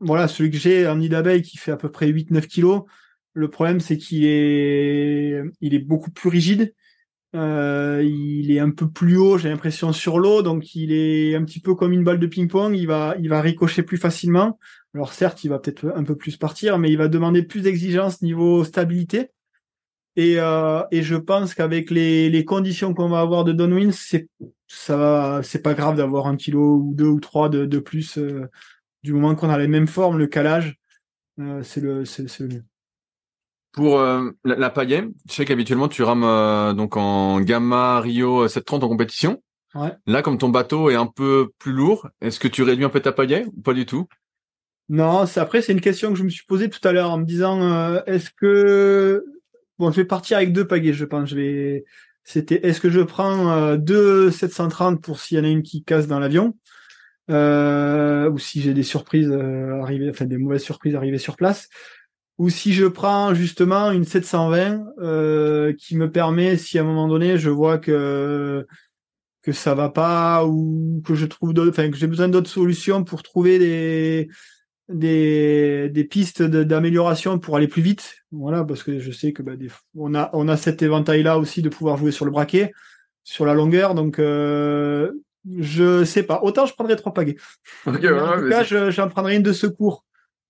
voilà, 0.00 0.26
celui 0.26 0.50
que 0.50 0.56
j'ai 0.56 0.86
un 0.86 0.96
nid 0.96 1.08
d'abeille 1.08 1.42
qui 1.42 1.58
fait 1.58 1.70
à 1.70 1.76
peu 1.76 1.90
près 1.90 2.08
8-9 2.08 2.46
kilos. 2.48 2.82
Le 3.34 3.48
problème, 3.48 3.80
c'est 3.80 3.96
qu'il 3.98 4.24
est, 4.26 5.42
il 5.60 5.74
est 5.74 5.78
beaucoup 5.78 6.10
plus 6.10 6.28
rigide 6.28 6.74
Euh, 7.34 8.02
il 8.04 8.50
est 8.50 8.58
un 8.60 8.70
peu 8.70 8.90
plus 8.90 9.16
haut, 9.16 9.38
j'ai 9.38 9.48
l'impression, 9.48 9.92
sur 9.94 10.18
l'eau, 10.18 10.42
donc 10.42 10.74
il 10.74 10.92
est 10.92 11.34
un 11.34 11.44
petit 11.44 11.60
peu 11.60 11.74
comme 11.74 11.92
une 11.92 12.04
balle 12.04 12.18
de 12.18 12.26
ping-pong. 12.26 12.76
Il 12.76 12.86
va, 12.86 13.14
il 13.18 13.28
va 13.30 13.40
ricocher 13.40 13.82
plus 13.82 13.96
facilement. 13.96 14.58
Alors 14.94 15.12
certes, 15.14 15.42
il 15.44 15.48
va 15.48 15.58
peut-être 15.58 15.92
un 15.96 16.04
peu 16.04 16.16
plus 16.16 16.36
partir, 16.36 16.78
mais 16.78 16.90
il 16.90 16.98
va 16.98 17.08
demander 17.08 17.42
plus 17.42 17.62
d'exigence 17.62 18.20
niveau 18.22 18.64
stabilité. 18.64 19.30
Et, 20.16 20.34
euh, 20.38 20.82
et 20.90 21.02
je 21.02 21.16
pense 21.16 21.54
qu'avec 21.54 21.90
les, 21.90 22.28
les 22.28 22.44
conditions 22.44 22.92
qu'on 22.92 23.08
va 23.08 23.20
avoir 23.20 23.44
de 23.44 23.52
downwind, 23.52 23.92
c'est 23.92 24.28
ça 24.68 25.40
c'est 25.42 25.62
pas 25.62 25.74
grave 25.74 25.96
d'avoir 25.96 26.26
un 26.26 26.36
kilo 26.36 26.76
ou 26.76 26.94
deux 26.94 27.06
ou 27.06 27.20
trois 27.20 27.48
de, 27.48 27.64
de 27.66 27.78
plus 27.78 28.18
euh, 28.18 28.46
du 29.02 29.12
moment 29.14 29.34
qu'on 29.34 29.48
a 29.50 29.58
les 29.58 29.68
mêmes 29.68 29.86
formes, 29.88 30.18
le 30.18 30.26
calage, 30.26 30.76
euh, 31.40 31.62
c'est 31.62 31.80
le, 31.80 32.04
c'est, 32.04 32.40
le 32.40 32.48
mieux. 32.48 32.64
Pour 33.72 33.98
euh, 33.98 34.30
la, 34.44 34.56
la 34.56 34.70
pagaie, 34.70 35.08
je 35.28 35.34
sais 35.34 35.44
qu'habituellement 35.44 35.88
tu 35.88 36.02
rames 36.02 36.24
euh, 36.24 36.74
donc 36.74 36.96
en 36.96 37.40
Gamma 37.40 38.00
Rio 38.00 38.46
730 38.46 38.84
en 38.84 38.88
compétition. 38.88 39.42
Ouais. 39.74 39.92
Là, 40.06 40.20
comme 40.20 40.36
ton 40.36 40.50
bateau 40.50 40.90
est 40.90 40.94
un 40.94 41.06
peu 41.06 41.50
plus 41.58 41.72
lourd, 41.72 42.08
est-ce 42.20 42.38
que 42.38 42.48
tu 42.48 42.62
réduis 42.62 42.84
un 42.84 42.90
peu 42.90 43.00
ta 43.00 43.12
pagaie 43.12 43.46
ou 43.56 43.62
pas 43.62 43.72
du 43.72 43.86
tout? 43.86 44.06
Non, 44.90 45.24
c'est 45.24 45.40
après 45.40 45.62
c'est 45.62 45.72
une 45.72 45.80
question 45.80 46.10
que 46.12 46.18
je 46.18 46.24
me 46.24 46.28
suis 46.28 46.44
posée 46.44 46.68
tout 46.68 46.86
à 46.86 46.92
l'heure 46.92 47.10
en 47.10 47.18
me 47.18 47.24
disant 47.24 47.96
est-ce 48.04 48.30
que 48.36 49.24
bon 49.78 49.90
je 49.90 49.96
vais 49.96 50.04
partir 50.04 50.36
avec 50.36 50.52
deux 50.52 50.66
pagaies, 50.66 50.92
je 50.92 51.06
pense. 51.06 51.30
Je 51.30 51.36
vais 51.36 51.84
c'était 52.24 52.66
est-ce 52.66 52.80
que 52.80 52.90
je 52.90 53.00
prends 53.00 53.76
deux 53.76 54.30
730 54.30 55.00
pour 55.00 55.18
s'il 55.18 55.38
y 55.38 55.40
en 55.40 55.44
a 55.44 55.48
une 55.48 55.62
qui 55.62 55.82
casse 55.82 56.06
dans 56.06 56.18
l'avion 56.18 56.54
euh, 57.30 58.28
ou 58.30 58.38
si 58.38 58.60
j'ai 58.60 58.74
des 58.74 58.82
surprises 58.82 59.30
euh, 59.30 59.80
arrivées, 59.80 60.10
enfin 60.10 60.24
des 60.24 60.38
mauvaises 60.38 60.62
surprises 60.62 60.94
arrivées 60.94 61.18
sur 61.18 61.36
place, 61.36 61.68
ou 62.38 62.50
si 62.50 62.72
je 62.72 62.86
prends 62.86 63.34
justement 63.34 63.90
une 63.90 64.04
720 64.04 64.84
euh, 64.98 65.72
qui 65.74 65.96
me 65.96 66.10
permet, 66.10 66.56
si 66.56 66.78
à 66.78 66.82
un 66.82 66.84
moment 66.84 67.08
donné 67.08 67.38
je 67.38 67.50
vois 67.50 67.78
que 67.78 68.66
que 69.42 69.52
ça 69.52 69.74
va 69.74 69.88
pas 69.88 70.46
ou 70.46 71.02
que 71.04 71.14
je 71.14 71.26
trouve 71.26 71.52
d'autres, 71.52 71.70
enfin 71.70 71.90
que 71.90 71.96
j'ai 71.96 72.06
besoin 72.06 72.28
d'autres 72.28 72.50
solutions 72.50 73.04
pour 73.04 73.22
trouver 73.22 73.58
des 73.58 74.28
des, 74.88 75.88
des 75.88 76.04
pistes 76.04 76.42
d'amélioration 76.42 77.38
pour 77.38 77.56
aller 77.56 77.68
plus 77.68 77.82
vite. 77.82 78.16
Voilà, 78.30 78.64
parce 78.64 78.82
que 78.82 78.98
je 78.98 79.10
sais 79.10 79.32
que 79.32 79.42
bah, 79.42 79.56
des, 79.56 79.68
on 79.96 80.14
a 80.14 80.30
on 80.32 80.48
a 80.48 80.56
cet 80.56 80.82
éventail 80.82 81.22
là 81.22 81.38
aussi 81.38 81.62
de 81.62 81.68
pouvoir 81.68 81.96
jouer 81.96 82.12
sur 82.12 82.24
le 82.24 82.30
braquet, 82.30 82.72
sur 83.24 83.44
la 83.46 83.54
longueur. 83.54 83.94
Donc 83.94 84.18
euh, 84.18 85.12
je 85.58 86.04
sais 86.04 86.22
pas. 86.22 86.40
Autant 86.42 86.66
je 86.66 86.74
prendrais 86.74 86.96
trois 86.96 87.12
pagaies. 87.12 87.36
en 87.86 87.92
tout 87.92 87.98
cas, 88.00 88.90
j'en 88.90 89.08
prendrais 89.08 89.36
une 89.36 89.42
de 89.42 89.52
secours 89.52 90.04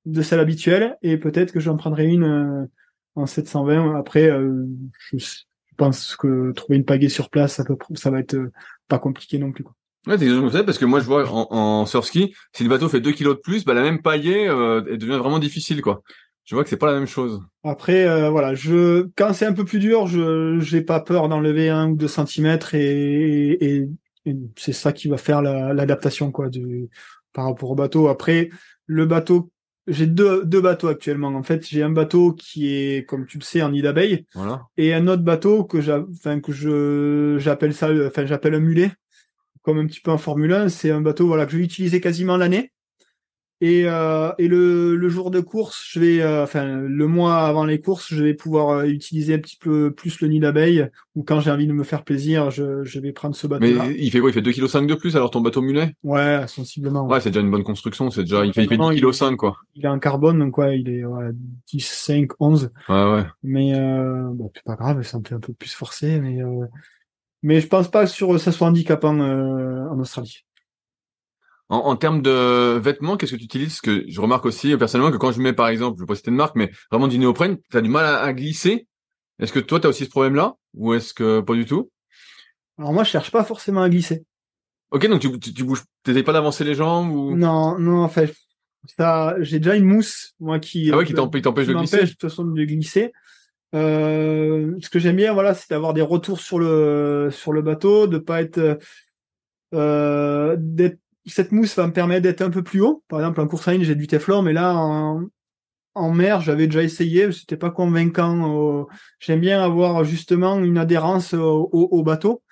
de 0.06 0.22
celle 0.22 0.40
habituelle 0.40 0.96
et 1.02 1.16
peut-être 1.16 1.52
que 1.52 1.60
j'en 1.60 1.76
prendrai 1.76 2.06
une 2.06 2.24
euh, 2.24 2.66
en 3.14 3.26
720. 3.26 3.96
Après, 3.96 4.30
euh, 4.30 4.66
je, 5.12 5.16
pense 5.78 6.16
que 6.16 6.52
trouver 6.52 6.76
une 6.76 6.84
pagaie 6.84 7.08
sur 7.08 7.30
place, 7.30 7.54
ça, 7.54 7.64
peut, 7.64 7.76
ça 7.94 8.10
va 8.10 8.20
être 8.20 8.34
euh, 8.34 8.52
pas 8.88 8.98
compliqué 8.98 9.38
non 9.38 9.52
plus. 9.52 9.64
Quoi. 9.64 9.74
Ouais, 10.06 10.18
c'est 10.18 10.64
parce 10.64 10.78
que 10.78 10.84
moi 10.84 11.00
je 11.00 11.06
vois 11.06 11.26
en, 11.30 11.46
en 11.50 11.86
surski, 11.86 12.34
si 12.52 12.62
le 12.62 12.68
bateau 12.68 12.88
fait 12.88 13.00
2 13.00 13.12
kilos 13.12 13.36
de 13.36 13.40
plus, 13.40 13.64
bah 13.64 13.72
la 13.72 13.82
même 13.82 14.02
pagaie 14.02 14.44
elle 14.44 14.98
devient 14.98 15.18
vraiment 15.18 15.38
difficile 15.38 15.80
quoi. 15.80 16.02
Je 16.44 16.56
vois 16.56 16.64
que 16.64 16.70
c'est 16.70 16.76
pas 16.76 16.92
la 16.92 16.98
même 16.98 17.06
chose. 17.06 17.40
Après 17.62 18.28
voilà, 18.28 18.54
je 18.54 19.06
quand 19.16 19.32
c'est 19.32 19.46
un 19.46 19.52
peu 19.52 19.64
plus 19.64 19.78
dur, 19.78 20.08
je 20.08 20.58
j'ai 20.60 20.82
pas 20.82 20.98
peur 21.00 21.28
d'enlever 21.28 21.70
un 21.70 21.90
ou 21.90 21.96
deux 21.96 22.08
centimètres 22.08 22.74
et, 22.74 23.56
et 23.64 23.88
c'est 24.56 24.72
ça 24.72 24.92
qui 24.92 25.06
va 25.06 25.18
faire 25.18 25.40
l'adaptation 25.40 26.32
quoi 26.32 26.48
du 26.48 26.90
par 27.32 27.46
rapport 27.46 27.70
au 27.70 27.74
bateau. 27.74 28.08
Après, 28.08 28.50
le 28.86 29.06
bateau, 29.06 29.51
j'ai 29.86 30.06
deux, 30.06 30.44
deux 30.44 30.60
bateaux 30.60 30.88
actuellement. 30.88 31.28
En 31.28 31.42
fait, 31.42 31.66
j'ai 31.66 31.82
un 31.82 31.90
bateau 31.90 32.32
qui 32.32 32.74
est, 32.74 33.06
comme 33.06 33.26
tu 33.26 33.38
le 33.38 33.42
sais, 33.42 33.62
en 33.62 33.70
nid 33.70 33.82
d'abeille, 33.82 34.26
voilà. 34.34 34.62
et 34.76 34.94
un 34.94 35.08
autre 35.08 35.22
bateau 35.22 35.64
que 35.64 35.78
enfin 36.10 36.40
que 36.40 36.52
je 36.52 37.36
j'appelle 37.38 37.74
ça, 37.74 37.90
enfin 38.06 38.26
j'appelle 38.26 38.54
un 38.54 38.60
mulet, 38.60 38.92
comme 39.62 39.78
un 39.78 39.86
petit 39.86 40.00
peu 40.00 40.10
en 40.10 40.18
Formule 40.18 40.52
1. 40.52 40.68
C'est 40.68 40.90
un 40.90 41.00
bateau 41.00 41.26
voilà 41.26 41.46
que 41.46 41.52
je 41.52 41.58
vais 41.58 41.64
utiliser 41.64 42.00
quasiment 42.00 42.36
l'année. 42.36 42.72
Et, 43.64 43.84
euh, 43.86 44.32
et 44.38 44.48
le, 44.48 44.96
le, 44.96 45.08
jour 45.08 45.30
de 45.30 45.38
course, 45.38 45.86
je 45.88 46.00
vais, 46.00 46.20
euh, 46.20 46.42
enfin 46.42 46.64
le 46.64 47.06
mois 47.06 47.46
avant 47.46 47.64
les 47.64 47.80
courses, 47.80 48.12
je 48.12 48.20
vais 48.20 48.34
pouvoir 48.34 48.70
euh, 48.70 48.84
utiliser 48.86 49.34
un 49.34 49.38
petit 49.38 49.56
peu 49.56 49.92
plus 49.92 50.20
le 50.20 50.26
nid 50.26 50.40
d'abeille. 50.40 50.88
Ou 51.14 51.22
quand 51.22 51.38
j'ai 51.38 51.52
envie 51.52 51.68
de 51.68 51.72
me 51.72 51.84
faire 51.84 52.02
plaisir, 52.02 52.50
je, 52.50 52.82
je 52.82 52.98
vais 52.98 53.12
prendre 53.12 53.36
ce 53.36 53.46
bateau. 53.46 53.64
-là. 53.64 53.86
Mais 53.86 53.94
il 53.96 54.10
fait 54.10 54.18
quoi? 54.18 54.30
Il 54.30 54.32
fait 54.32 54.40
2,5 54.40 54.80
kg 54.80 54.86
de 54.88 54.94
plus 54.96 55.14
alors 55.14 55.30
ton 55.30 55.40
bateau 55.40 55.62
mulet? 55.62 55.94
Ouais, 56.02 56.44
sensiblement. 56.48 57.06
Ouais, 57.06 57.20
c'est 57.20 57.30
déjà 57.30 57.40
une 57.40 57.52
bonne 57.52 57.62
construction. 57.62 58.10
C'est 58.10 58.22
déjà, 58.22 58.44
il 58.44 58.52
fait, 58.52 58.64
il 58.64 58.68
fait 58.68 58.76
10,5 58.76 59.30
kg 59.30 59.36
quoi. 59.36 59.56
Il 59.76 59.84
est 59.84 59.88
en 59.88 60.00
carbone, 60.00 60.40
donc 60.40 60.58
ouais, 60.58 60.80
il 60.80 60.88
est 60.88 61.04
ouais, 61.04 61.30
10, 61.68 61.86
5, 61.86 62.30
11. 62.40 62.72
Ouais, 62.88 62.94
ouais. 63.14 63.24
Mais 63.44 63.78
euh, 63.78 64.28
bon, 64.32 64.50
c'est 64.56 64.64
pas 64.64 64.74
grave, 64.74 65.00
ça 65.02 65.20
me 65.20 65.24
fait 65.24 65.36
un 65.36 65.40
peu 65.40 65.52
plus 65.52 65.72
forcé, 65.72 66.18
mais 66.18 66.42
euh, 66.42 66.66
mais 67.44 67.60
je 67.60 67.68
pense 67.68 67.88
pas 67.88 68.06
que 68.06 68.10
sur 68.10 68.40
ça 68.40 68.50
soit 68.50 68.66
handicapant 68.66 69.20
euh, 69.20 69.86
en 69.88 70.00
Australie. 70.00 70.44
En, 71.72 71.86
en, 71.86 71.96
termes 71.96 72.20
de 72.20 72.76
vêtements, 72.76 73.16
qu'est-ce 73.16 73.32
que 73.32 73.38
tu 73.38 73.44
utilises? 73.44 73.68
Parce 73.68 73.80
que 73.80 74.04
je 74.06 74.20
remarque 74.20 74.44
aussi 74.44 74.76
personnellement 74.76 75.10
que 75.10 75.16
quand 75.16 75.32
je 75.32 75.40
mets 75.40 75.54
par 75.54 75.68
exemple, 75.68 75.96
je 75.96 76.02
vais 76.02 76.06
pas 76.06 76.14
citer 76.14 76.30
de 76.30 76.36
marque, 76.36 76.54
mais 76.54 76.70
vraiment 76.90 77.08
du 77.08 77.18
néoprène, 77.18 77.56
tu 77.70 77.76
as 77.78 77.80
du 77.80 77.88
mal 77.88 78.04
à, 78.04 78.30
glisser. 78.34 78.86
Est-ce 79.38 79.54
que 79.54 79.58
toi, 79.58 79.80
tu 79.80 79.86
as 79.86 79.88
aussi 79.88 80.04
ce 80.04 80.10
problème-là? 80.10 80.52
Ou 80.74 80.92
est-ce 80.92 81.14
que 81.14 81.40
pas 81.40 81.54
du 81.54 81.64
tout? 81.64 81.90
Alors 82.76 82.92
moi, 82.92 83.04
je 83.04 83.10
cherche 83.10 83.30
pas 83.30 83.42
forcément 83.42 83.80
à 83.80 83.88
glisser. 83.88 84.22
Ok, 84.90 85.06
donc 85.08 85.22
tu, 85.22 85.40
tu, 85.40 85.54
tu 85.54 85.64
bouges, 85.64 85.82
t'essayes 86.02 86.22
pas 86.22 86.34
d'avancer 86.34 86.62
les 86.62 86.74
jambes 86.74 87.10
ou? 87.10 87.34
Non, 87.34 87.78
non, 87.78 88.02
en 88.02 88.08
fait, 88.10 88.34
ça, 88.98 89.36
j'ai 89.40 89.58
déjà 89.58 89.74
une 89.74 89.86
mousse, 89.86 90.34
moi 90.40 90.58
qui. 90.58 90.90
Ah 90.92 90.98
ouais, 90.98 91.06
qui 91.06 91.14
t'empêche 91.14 91.42
de 91.42 91.72
glisser? 91.72 92.02
de 92.02 92.06
toute 92.06 92.20
façon 92.20 92.44
de 92.44 92.64
glisser. 92.64 93.12
Euh, 93.74 94.74
ce 94.82 94.90
que 94.90 94.98
j'aime 94.98 95.16
bien, 95.16 95.32
voilà, 95.32 95.54
c'est 95.54 95.70
d'avoir 95.70 95.94
des 95.94 96.02
retours 96.02 96.38
sur 96.38 96.58
le 96.58 97.30
sur 97.32 97.54
le 97.54 97.62
bateau, 97.62 98.06
de 98.06 98.18
pas 98.18 98.42
être 98.42 98.78
euh, 99.72 100.56
d'être 100.58 100.98
cette 101.26 101.52
mousse 101.52 101.76
va 101.76 101.86
me 101.86 101.92
permettre 101.92 102.22
d'être 102.22 102.42
un 102.42 102.50
peu 102.50 102.62
plus 102.62 102.80
haut. 102.80 103.04
Par 103.08 103.20
exemple, 103.20 103.40
en 103.40 103.46
course 103.46 103.68
à 103.68 103.72
ligne, 103.72 103.84
j'ai 103.84 103.94
du 103.94 104.06
Teflon, 104.06 104.42
mais 104.42 104.52
là, 104.52 104.74
en, 104.74 105.22
en 105.94 106.12
mer, 106.12 106.40
j'avais 106.40 106.66
déjà 106.66 106.82
essayé, 106.82 107.30
c'était 107.32 107.56
pas 107.56 107.70
convaincant. 107.70 108.86
J'aime 109.20 109.40
bien 109.40 109.62
avoir 109.62 110.04
justement 110.04 110.58
une 110.58 110.78
adhérence 110.78 111.34
au, 111.34 111.68
au, 111.72 112.02
bateau. 112.02 112.42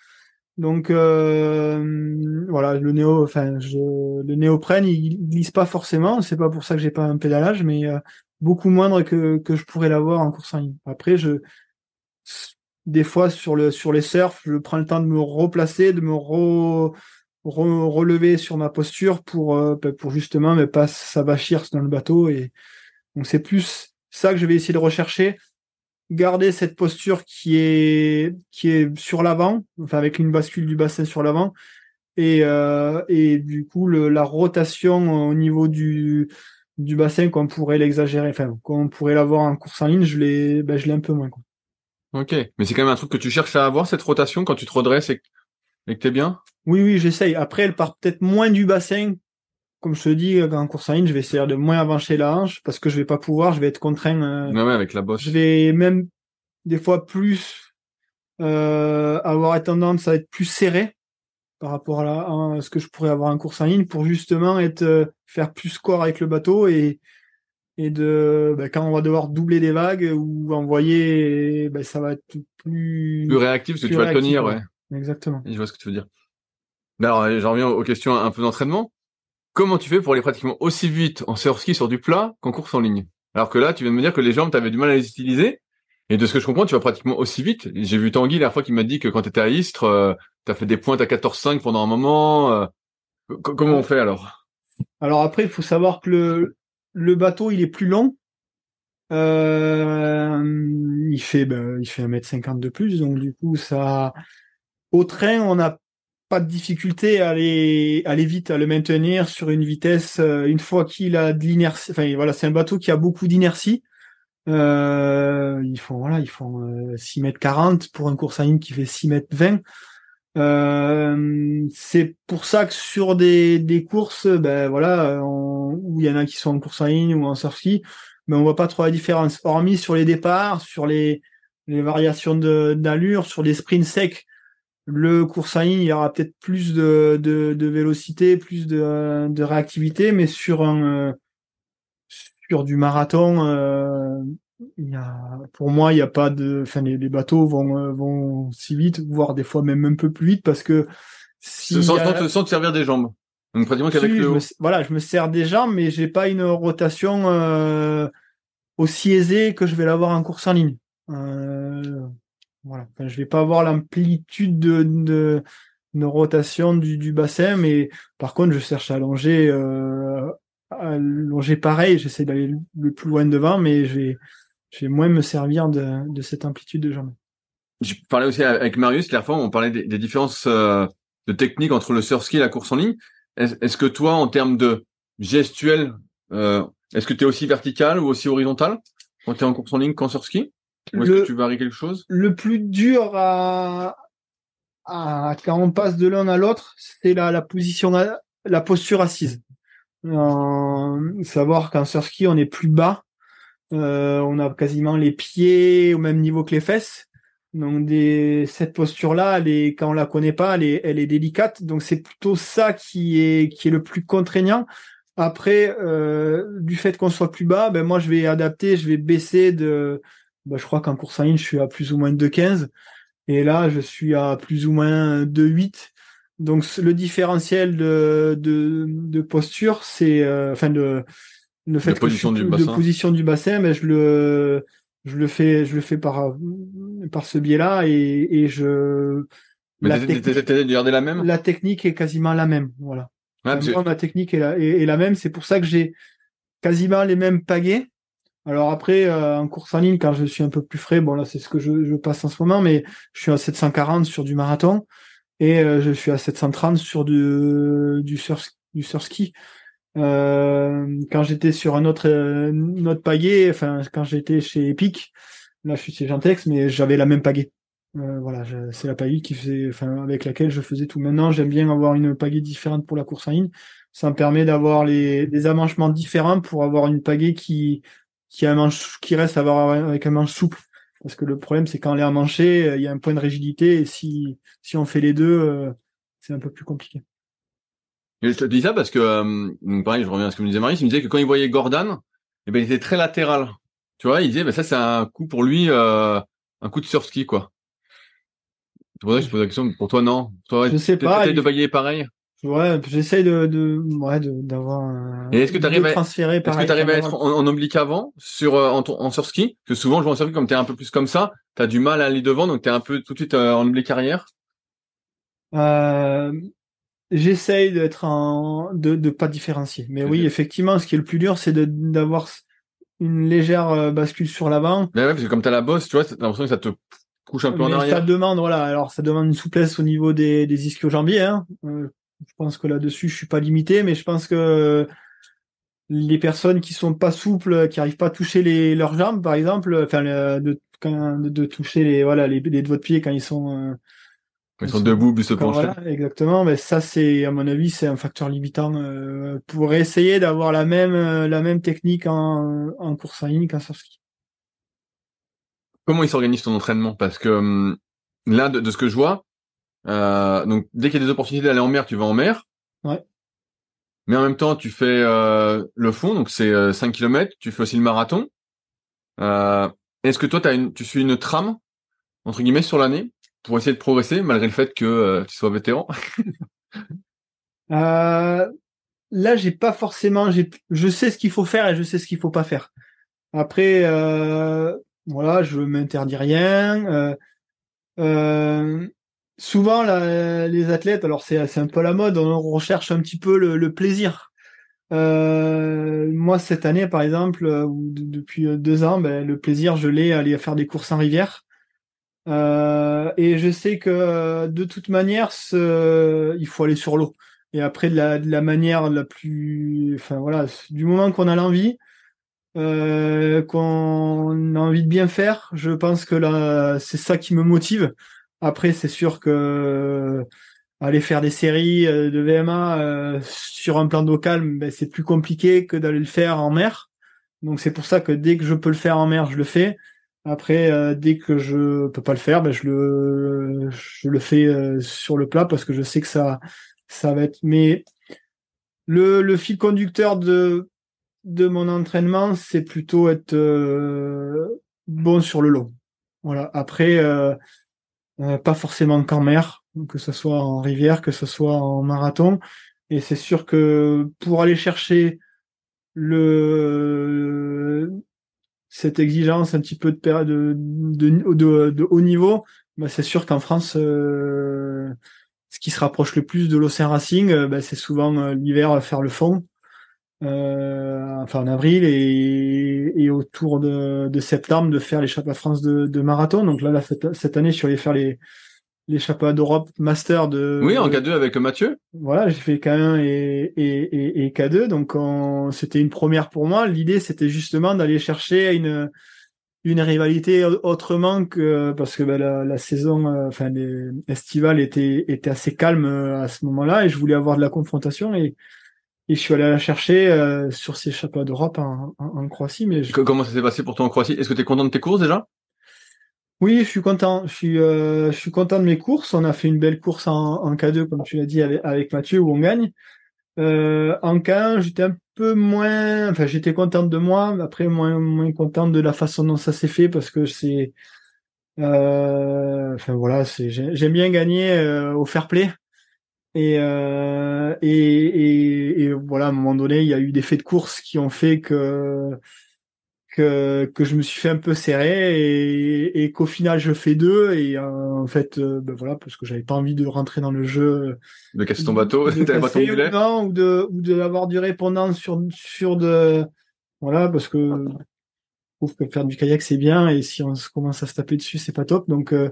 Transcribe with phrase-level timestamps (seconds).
[0.58, 6.20] Donc euh, voilà, le néo, enfin, je, le néoprène, il glisse pas forcément.
[6.20, 7.98] C'est pas pour ça que j'ai pas un pédalage, mais euh,
[8.40, 10.76] beaucoup moindre que que je pourrais l'avoir en course en ligne.
[10.84, 11.40] Après, je
[12.84, 16.00] des fois sur le sur les surfs, je prends le temps de me replacer, de
[16.02, 16.94] me re
[17.44, 22.28] relever sur ma posture pour euh, bah, pour justement ne pas s'abachir dans le bateau
[22.28, 22.52] et
[23.16, 25.38] donc c'est plus ça que je vais essayer de rechercher
[26.10, 31.04] garder cette posture qui est qui est sur l'avant enfin avec une bascule du bassin
[31.04, 31.54] sur l'avant
[32.16, 36.28] et euh, et du coup le, la rotation au niveau du
[36.76, 40.62] du bassin qu'on pourrait l'exagérer enfin qu'on pourrait l'avoir en course en ligne je l'ai
[40.62, 41.30] ben, je l'ai un peu moins.
[42.12, 44.56] Ok, mais c'est quand même un truc que tu cherches à avoir cette rotation quand
[44.56, 45.22] tu te redresses et,
[45.86, 46.40] et que t'es bien?
[46.66, 47.34] Oui, oui, j'essaye.
[47.34, 49.14] Après, elle part peut-être moins du bassin.
[49.80, 52.36] Comme je te dis, en course en ligne, je vais essayer de moins avancer la
[52.36, 54.20] hanche parce que je vais pas pouvoir, je vais être contraint.
[54.22, 55.22] Euh, ouais, avec la bosse.
[55.22, 56.08] Je vais même
[56.66, 57.72] des fois plus
[58.40, 60.96] euh, avoir tendance à être plus serré
[61.60, 64.82] par rapport à, ce que je pourrais avoir en course en ligne pour justement être
[64.82, 67.00] euh, faire plus score avec le bateau et
[67.76, 72.12] et de bah, quand on va devoir doubler des vagues ou envoyer, bah, ça va
[72.12, 72.24] être
[72.58, 74.58] plus plus réactif parce que tu vas tenir, ouais.
[74.94, 75.42] Exactement.
[75.46, 76.06] je vois ce que tu veux dire.
[77.02, 78.92] Alors, euh, j'en reviens aux questions un peu d'entraînement.
[79.52, 82.74] Comment tu fais pour aller pratiquement aussi vite en surski sur du plat qu'en course
[82.74, 83.06] en ligne?
[83.34, 84.96] Alors que là, tu viens de me dire que les jambes, tu du mal à
[84.96, 85.60] les utiliser.
[86.08, 87.68] Et de ce que je comprends, tu vas pratiquement aussi vite.
[87.74, 90.14] J'ai vu Tanguy la fois qui m'a dit que quand tu étais à Istres, euh,
[90.44, 92.52] tu as fait des pointes à 14-5 pendant un moment.
[92.52, 92.66] Euh.
[93.42, 94.46] comment on fait alors?
[95.00, 96.56] Alors après, il faut savoir que le,
[96.92, 98.16] le bateau, il est plus long.
[99.12, 100.42] Euh,
[101.10, 104.14] il fait ben, il fait 1m50 de plus, donc du coup ça
[104.92, 105.78] au train on n'a
[106.30, 110.60] pas de difficulté à aller aller vite, à le maintenir sur une vitesse euh, une
[110.60, 111.90] fois qu'il a de l'inertie.
[111.90, 113.82] Enfin voilà, c'est un bateau qui a beaucoup d'inertie.
[114.48, 118.72] Euh, ils font voilà, ils font 6 m 40 pour un course à ligne qui
[118.72, 119.60] fait 6 m 20.
[120.38, 126.16] Euh, c'est pour ça que sur des, des courses, ben voilà, où il y en
[126.16, 127.82] a qui sont en course en ligne ou en surf ski,
[128.28, 129.40] mais on voit pas trop la différence.
[129.42, 131.22] Hormis sur les départs, sur les,
[131.66, 134.26] les variations d'allure, sur les sprints secs,
[134.92, 139.28] le course en ligne, il y aura peut-être plus de, de, de, vélocité, plus de,
[139.28, 141.12] de réactivité, mais sur un euh,
[142.50, 144.18] sur du marathon, euh,
[144.76, 145.16] il y a,
[145.52, 149.00] pour moi, il n'y a pas de, enfin, les, bateaux vont, euh, vont si vite,
[149.08, 150.86] voire des fois même un peu plus vite parce que
[151.38, 152.28] si sans, a...
[152.28, 153.12] sans, te servir des jambes.
[153.54, 157.30] Donc pratiquement qu'avec le voilà, je me sers des jambes, mais j'ai pas une rotation
[157.30, 158.08] euh,
[158.76, 160.76] aussi aisée que je vais l'avoir en course en ligne.
[161.08, 162.06] Euh,
[162.64, 165.42] voilà, enfin, je vais pas avoir l'amplitude de, de,
[165.94, 170.30] de, rotation du, du bassin, mais par contre, je cherche à allonger, euh,
[170.70, 171.98] à allonger pareil.
[171.98, 174.16] J'essaie d'aller le plus loin devant, mais je vais
[174.70, 177.12] je vais moins me servir de, de cette amplitude de jambes.
[177.80, 180.86] Je parlais aussi avec Marius, la fois, on parlait des, des différences euh,
[181.26, 182.96] de technique entre le surf ski et la course en ligne.
[183.36, 184.84] Est-ce que toi, en termes de
[185.18, 185.94] gestuel,
[186.32, 186.64] euh,
[186.94, 188.78] est-ce que tu es aussi vertical ou aussi horizontal
[189.24, 190.52] quand tu es en course en ligne qu'en surf ski
[190.94, 192.04] Ou est-ce que tu varies quelque chose?
[192.08, 193.96] Le plus dur à,
[194.84, 197.92] à quand on passe de l'un à l'autre, c'est la, la position,
[198.44, 199.42] la posture assise.
[200.06, 203.04] Euh, savoir qu'en surf ski, on est plus bas
[203.72, 207.06] euh, on a quasiment les pieds au même niveau que les fesses.
[207.52, 211.06] Donc des, cette posture-là, elle est, quand on la connaît pas, elle est, elle est
[211.06, 211.62] délicate.
[211.62, 214.66] Donc c'est plutôt ça qui est, qui est le plus contraignant.
[215.16, 218.96] Après, euh, du fait qu'on soit plus bas, ben moi je vais adapter, je vais
[218.96, 220.00] baisser de,
[220.46, 222.68] ben, je crois qu'en course en ligne je suis à plus ou moins de 15
[223.28, 225.92] et là je suis à plus ou moins de 8.
[226.38, 231.04] Donc le différentiel de, de, de posture, c'est, euh, enfin de
[231.66, 232.64] le fait que position du bassin.
[232.64, 234.66] de position du bassin, mais je le
[235.04, 236.34] je le fais je le fais par
[237.12, 239.24] par ce biais-là et, et je
[239.82, 241.24] mais la technique, de garder la même?
[241.24, 243.10] la technique est quasiment la même voilà.
[243.44, 245.14] La technique est la, est, la même.
[245.14, 245.94] C'est pour ça que j'ai
[246.60, 247.88] quasiment les mêmes pagaies
[248.46, 251.14] alors après euh, en course en ligne quand je suis un peu plus frais bon
[251.14, 254.24] là c'est ce que je, passe en ce moment mais je suis à 740 sur
[254.24, 254.86] du marathon
[255.40, 259.32] et euh, je suis à 730 sur du du surf du surski
[259.96, 262.52] euh, quand j'étais sur un autre, euh,
[262.86, 265.12] autre pagaie, enfin quand j'étais chez Epic,
[265.64, 267.50] là je suis chez Gentex, mais j'avais la même pagaie.
[267.94, 271.00] Voilà, c'est la pagaie qui faisait, enfin avec laquelle je faisais tout.
[271.00, 273.50] Maintenant, j'aime bien avoir une pagaie différente pour la course en ligne.
[273.92, 277.82] Ça me permet d'avoir les des amanchements différents pour avoir une pagaie qui
[278.30, 280.58] qui a un manche, qui reste avoir avec un manche souple.
[281.02, 283.20] Parce que le problème, c'est quand on est amanché, il y a un point de
[283.20, 285.72] rigidité et si si on fait les deux,
[286.20, 287.02] c'est un peu plus compliqué.
[288.22, 290.60] Je te dis ça parce que, euh, pareil, je reviens à ce que me disait
[290.60, 292.00] Marie, il me disait que quand il voyait Gordon,
[292.46, 293.48] eh ben, il était très latéral.
[293.96, 296.20] Tu vois, il disait, ben, ça, c'est un coup pour lui, euh,
[296.60, 297.50] un coup de surf ski, quoi.
[298.76, 299.72] C'est pour ça que je pose la question.
[299.78, 300.32] Pour toi, non?
[300.48, 301.22] Toi, je sais pas.
[301.22, 302.06] Peut-être de bailler pareil?
[302.42, 305.30] Ouais, j'essaye de, de, ouais, d'avoir un.
[305.32, 307.76] Et est-ce que tu arrives à, est-ce que tu arrives à être en, en, oblique
[307.76, 309.58] avant, sur, euh, en, en surf ski?
[309.66, 311.66] Parce que souvent, je vois en surf comme t'es un peu plus comme ça, t'as
[311.66, 314.24] du mal à aller devant, donc t'es un peu tout de suite en oblique arrière?
[315.54, 316.32] Euh,
[317.10, 319.86] J'essaye d'être en de de pas différencier.
[319.90, 322.28] Mais oui, effectivement, ce qui est le plus dur, c'est d'avoir
[323.00, 324.88] une légère euh, bascule sur l'avant.
[324.94, 326.68] Mais ouais, parce que comme t'as la bosse, tu vois, t'as l'impression que ça te
[327.26, 327.96] couche un peu en arrière.
[327.96, 328.62] Ça demande, voilà.
[328.62, 331.20] Alors, ça demande une souplesse au niveau des des ischio-jambiers.
[331.22, 331.46] Hein.
[332.26, 334.86] Je pense que là-dessus, je suis pas limité, mais je pense que
[335.88, 339.34] les personnes qui sont pas souples, qui arrivent pas à toucher les leurs jambes, par
[339.34, 343.56] exemple, enfin, de, de, toucher les voilà les, les doigts de pied quand ils sont
[343.56, 343.74] euh,
[344.62, 345.66] ils sont debout, puis se pencher.
[345.66, 346.44] Voilà, exactement.
[346.44, 350.66] Mais ça, c'est, à mon avis, c'est un facteur limitant euh, pour essayer d'avoir la
[350.66, 354.00] même la même technique en, en course en ligne qu'en surf ski.
[355.86, 356.94] Comment il s'organise ton entraînement?
[356.94, 357.76] Parce que hum,
[358.26, 359.24] là, de, ce que je vois,
[359.86, 362.46] euh, donc dès qu'il y a des opportunités d'aller en mer, tu vas en mer.
[362.84, 363.02] Ouais.
[364.06, 367.32] Mais en même temps, tu fais euh, le fond, donc c'est 5 km.
[367.38, 368.28] Tu fais aussi le marathon.
[369.18, 371.56] Est-ce que toi, as une, tu suis une trame
[372.24, 373.10] entre guillemets sur l'année
[373.42, 375.86] pour essayer de progresser malgré le fait que euh, tu sois vétéran?
[377.72, 378.50] Euh,
[379.12, 380.30] Là, j'ai pas forcément.
[380.30, 382.72] J'ai, je sais ce qu'il faut faire et je sais ce qu'il faut pas faire.
[383.32, 386.86] Après, euh, voilà, je m'interdis rien.
[386.86, 387.16] Euh,
[387.98, 388.88] euh,
[389.40, 393.72] souvent, les athlètes, alors c'est, un peu la mode, on recherche un petit peu le,
[393.74, 394.32] plaisir.
[394.92, 399.88] Euh, moi, cette année, par exemple, euh, ou depuis deux ans, ben, le plaisir, je
[399.88, 401.44] l'ai aller faire des courses en rivière.
[402.28, 407.14] Euh, et je sais que de toute manière, il faut aller sur l'eau.
[407.52, 411.78] Et après, de la, manière la plus, enfin voilà, du moment qu'on a l'envie,
[412.56, 417.42] euh, qu'on a envie de bien faire, je pense que là, c'est ça qui me
[417.42, 417.92] motive.
[418.40, 420.26] Après, c'est sûr que
[420.80, 424.88] aller faire des séries euh, de VMA euh, sur un plan d'eau calme, ben, c'est
[424.88, 426.90] plus compliqué que d'aller le faire en mer.
[427.42, 429.44] Donc c'est pour ça que dès que je peux le faire en mer, je le
[429.44, 429.76] fais.
[430.24, 434.80] Après, euh, dès que je peux pas le faire, ben, je le je le fais
[434.80, 436.40] sur le plat parce que je sais que ça
[436.88, 437.38] ça va être.
[437.42, 437.84] Mais
[438.86, 440.68] le, le fil conducteur de
[441.24, 443.34] de mon entraînement, c'est plutôt être
[444.86, 445.72] bon sur le long.
[446.22, 446.50] Voilà.
[446.52, 446.98] Après,
[448.44, 452.38] pas forcément qu'en mer que ce soit en rivière, que ce soit en marathon.
[452.90, 455.18] Et c'est sûr que pour aller chercher
[455.94, 457.90] le
[458.68, 460.54] cette exigence un petit peu de de,
[461.34, 462.44] de, de, haut niveau,
[462.76, 464.88] bah c'est sûr qu'en France, euh,
[465.50, 468.82] ce qui se rapproche le plus de l'océan Racing, euh, bah c'est souvent euh, l'hiver
[468.82, 469.44] faire le fond,
[470.22, 475.86] enfin en avril et, et autour de, de septembre de faire championnats de France de,
[475.86, 476.44] de marathon.
[476.44, 480.60] Donc là, là cette, cette année, je suis allé faire les championnats d'Europe master de.
[480.62, 481.78] Oui, en K2 avec Mathieu.
[481.92, 484.96] Voilà, j'ai fait K1 et, et, et, K2, donc
[485.52, 486.66] c'était une première pour moi.
[486.66, 488.90] L'idée, c'était justement d'aller chercher une
[489.64, 493.52] une rivalité autrement que parce que ben, la, la, saison, euh, enfin
[494.08, 497.50] estivale était était assez calme euh, à ce moment-là et je voulais avoir de la
[497.50, 498.36] confrontation et
[499.10, 502.66] et je suis allé la chercher euh, sur ces championnats d'Europe en, en, Croatie.
[502.66, 504.12] Mais comment ça s'est passé pour toi en Croatie?
[504.12, 505.26] Est-ce que tu es content de tes courses déjà?
[506.40, 507.26] Oui, je suis content.
[507.26, 509.12] Je suis, euh, je suis content de mes courses.
[509.12, 512.20] On a fait une belle course en, en K2, comme tu l'as dit, avec, Mathieu,
[512.20, 512.70] où on gagne.
[513.40, 518.30] Euh, en K1, j'étais un peu moins, enfin, j'étais contente de moi, après moins, moins
[518.30, 520.72] contente de la façon dont ça s'est fait parce que c'est,
[521.58, 525.50] euh, enfin voilà, c'est, j'aime bien gagner euh, au fair play.
[526.34, 530.22] Et, euh, et, et, et, voilà, à un moment donné, il y a eu des
[530.22, 532.12] faits de course qui ont fait que
[533.16, 536.94] que, que je me suis fait un peu serrer et, et qu'au final je fais
[536.94, 537.32] deux.
[537.32, 540.30] Et euh, en fait euh, ben voilà parce que j'avais pas envie de rentrer dans
[540.30, 540.98] le jeu
[541.34, 544.92] de casser ton bateau de casser, ou, non, ou de ou de avoir du répondant
[544.92, 546.24] sur sur de
[546.80, 549.88] voilà parce que je trouve que faire du kayak c'est bien.
[549.88, 551.88] Et si on commence à se taper dessus c'est pas top.
[551.88, 552.30] Donc euh,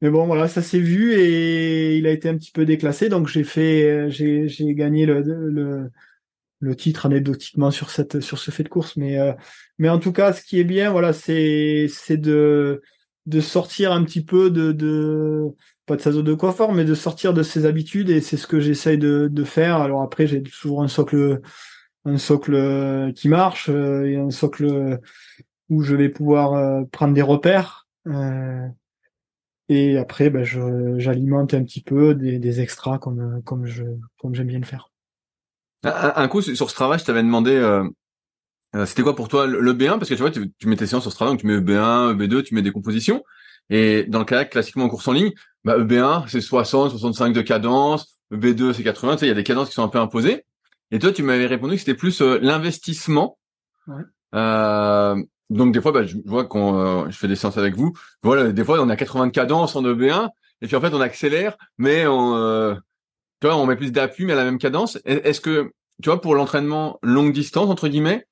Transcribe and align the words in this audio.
mais 0.00 0.10
bon 0.10 0.26
voilà 0.26 0.48
ça 0.48 0.62
s'est 0.62 0.78
vu 0.78 1.14
et 1.14 1.96
il 1.96 2.06
a 2.06 2.10
été 2.10 2.28
un 2.28 2.36
petit 2.36 2.52
peu 2.52 2.64
déclassé. 2.64 3.08
Donc 3.08 3.28
j'ai 3.28 3.44
fait 3.44 4.10
j'ai 4.10 4.74
gagné 4.74 5.06
le, 5.06 5.20
le 5.22 5.90
le 6.60 6.76
titre 6.76 7.06
anecdotiquement 7.06 7.70
sur 7.70 7.90
cette 7.90 8.20
sur 8.20 8.38
ce 8.38 8.50
fait 8.50 8.64
de 8.64 8.68
course. 8.68 8.96
Mais 8.96 9.18
euh, 9.18 9.32
mais 9.78 9.88
en 9.88 9.98
tout 9.98 10.12
cas 10.12 10.32
ce 10.32 10.42
qui 10.42 10.58
est 10.60 10.64
bien 10.64 10.90
voilà 10.90 11.12
c'est 11.12 11.86
c'est 11.88 12.16
de 12.16 12.82
de 13.26 13.40
sortir 13.40 13.92
un 13.92 14.04
petit 14.04 14.24
peu 14.24 14.50
de 14.50 14.72
de 14.72 15.44
pas 15.86 15.96
de 15.96 16.00
sa 16.02 16.12
zone 16.12 16.24
de 16.24 16.34
confort 16.34 16.72
mais 16.72 16.84
de 16.84 16.94
sortir 16.94 17.34
de 17.34 17.42
ses 17.42 17.66
habitudes. 17.66 18.10
Et 18.10 18.20
c'est 18.20 18.36
ce 18.36 18.46
que 18.46 18.60
j'essaye 18.60 18.98
de 18.98 19.28
de 19.30 19.44
faire. 19.44 19.76
Alors 19.76 20.02
après 20.02 20.26
j'ai 20.26 20.42
toujours 20.42 20.82
un 20.82 20.88
socle 20.88 21.40
un 22.04 22.18
socle 22.18 22.54
euh, 22.54 23.12
qui 23.12 23.28
marche 23.28 23.68
euh, 23.68 24.04
et 24.04 24.16
un 24.16 24.30
socle 24.30 24.98
où 25.68 25.82
je 25.82 25.94
vais 25.96 26.08
pouvoir 26.08 26.86
prendre 26.92 27.14
des 27.14 27.22
repères 27.22 27.86
et 29.68 29.98
après 29.98 30.30
ben, 30.30 30.44
je 30.44 30.98
j'alimente 30.98 31.54
un 31.54 31.64
petit 31.64 31.82
peu 31.82 32.14
des, 32.14 32.38
des 32.38 32.60
extras 32.60 32.98
comme 32.98 33.42
comme 33.44 33.66
je 33.66 33.84
comme 34.18 34.34
j'aime 34.34 34.48
bien 34.48 34.58
le 34.58 34.64
faire 34.64 34.90
un, 35.84 36.28
coup, 36.28 36.42
sur 36.42 36.70
ce 36.70 36.74
travail, 36.74 36.98
je 36.98 37.04
t'avais 37.04 37.22
demandé, 37.22 37.52
euh, 37.52 37.88
euh, 38.74 38.86
c'était 38.86 39.02
quoi 39.02 39.14
pour 39.14 39.28
toi 39.28 39.46
le 39.46 39.72
B1 39.72 39.98
Parce 39.98 40.08
que 40.08 40.14
tu 40.14 40.20
vois, 40.20 40.30
tu, 40.30 40.52
tu 40.58 40.68
mets 40.68 40.76
tes 40.76 40.86
séances 40.86 41.02
sur 41.02 41.12
ce 41.12 41.16
travail, 41.16 41.34
donc 41.34 41.40
tu 41.40 41.46
mets 41.46 41.58
EB1, 41.58 42.16
EB2, 42.16 42.42
tu 42.42 42.54
mets 42.54 42.62
des 42.62 42.72
compositions. 42.72 43.24
Et 43.70 44.04
dans 44.04 44.18
le 44.18 44.24
kayak, 44.24 44.50
classiquement 44.50 44.84
en 44.84 44.88
course 44.88 45.06
en 45.08 45.12
ligne, 45.12 45.32
bah, 45.64 45.78
EB1, 45.78 46.26
c'est 46.28 46.40
60, 46.40 46.90
65 46.90 47.32
de 47.32 47.42
cadence, 47.42 48.18
EB2, 48.32 48.72
c'est 48.72 48.82
80, 48.82 49.14
tu 49.14 49.20
sais, 49.20 49.26
il 49.26 49.28
y 49.28 49.32
a 49.32 49.34
des 49.34 49.44
cadences 49.44 49.68
qui 49.68 49.74
sont 49.74 49.84
un 49.84 49.88
peu 49.88 49.98
imposées. 49.98 50.44
Et 50.90 50.98
toi, 50.98 51.12
tu 51.12 51.22
m'avais 51.22 51.46
répondu 51.46 51.74
que 51.74 51.80
c'était 51.80 51.94
plus 51.94 52.20
euh, 52.22 52.38
l'investissement. 52.40 53.38
Ouais. 53.86 54.02
Euh, 54.34 55.22
donc 55.50 55.72
des 55.72 55.80
fois, 55.80 55.92
bah, 55.92 56.04
je 56.04 56.16
vois 56.24 56.44
qu'on, 56.44 57.10
je 57.10 57.16
fais 57.16 57.28
des 57.28 57.36
séances 57.36 57.58
avec 57.58 57.74
vous. 57.74 57.92
Voilà, 58.22 58.52
des 58.52 58.64
fois, 58.64 58.80
on 58.80 58.88
a 58.88 58.96
80 58.96 59.28
de 59.28 59.32
cadence 59.32 59.76
en 59.76 59.82
EB1, 59.82 60.28
et 60.60 60.66
puis 60.66 60.76
en 60.76 60.80
fait, 60.80 60.92
on 60.92 61.00
accélère, 61.00 61.56
mais 61.78 62.06
on, 62.06 62.76
tu 63.40 63.46
vois, 63.46 63.56
on 63.56 63.66
met 63.66 63.76
plus 63.76 63.92
d'appui, 63.92 64.24
mais 64.24 64.32
à 64.32 64.36
la 64.36 64.44
même 64.44 64.58
cadence. 64.58 64.98
Est-ce 65.04 65.40
que, 65.40 65.72
tu 66.02 66.08
vois, 66.08 66.20
pour 66.20 66.34
l'entraînement 66.34 66.98
longue 67.02 67.32
distance, 67.32 67.70
entre 67.70 67.88
guillemets, 67.88 68.26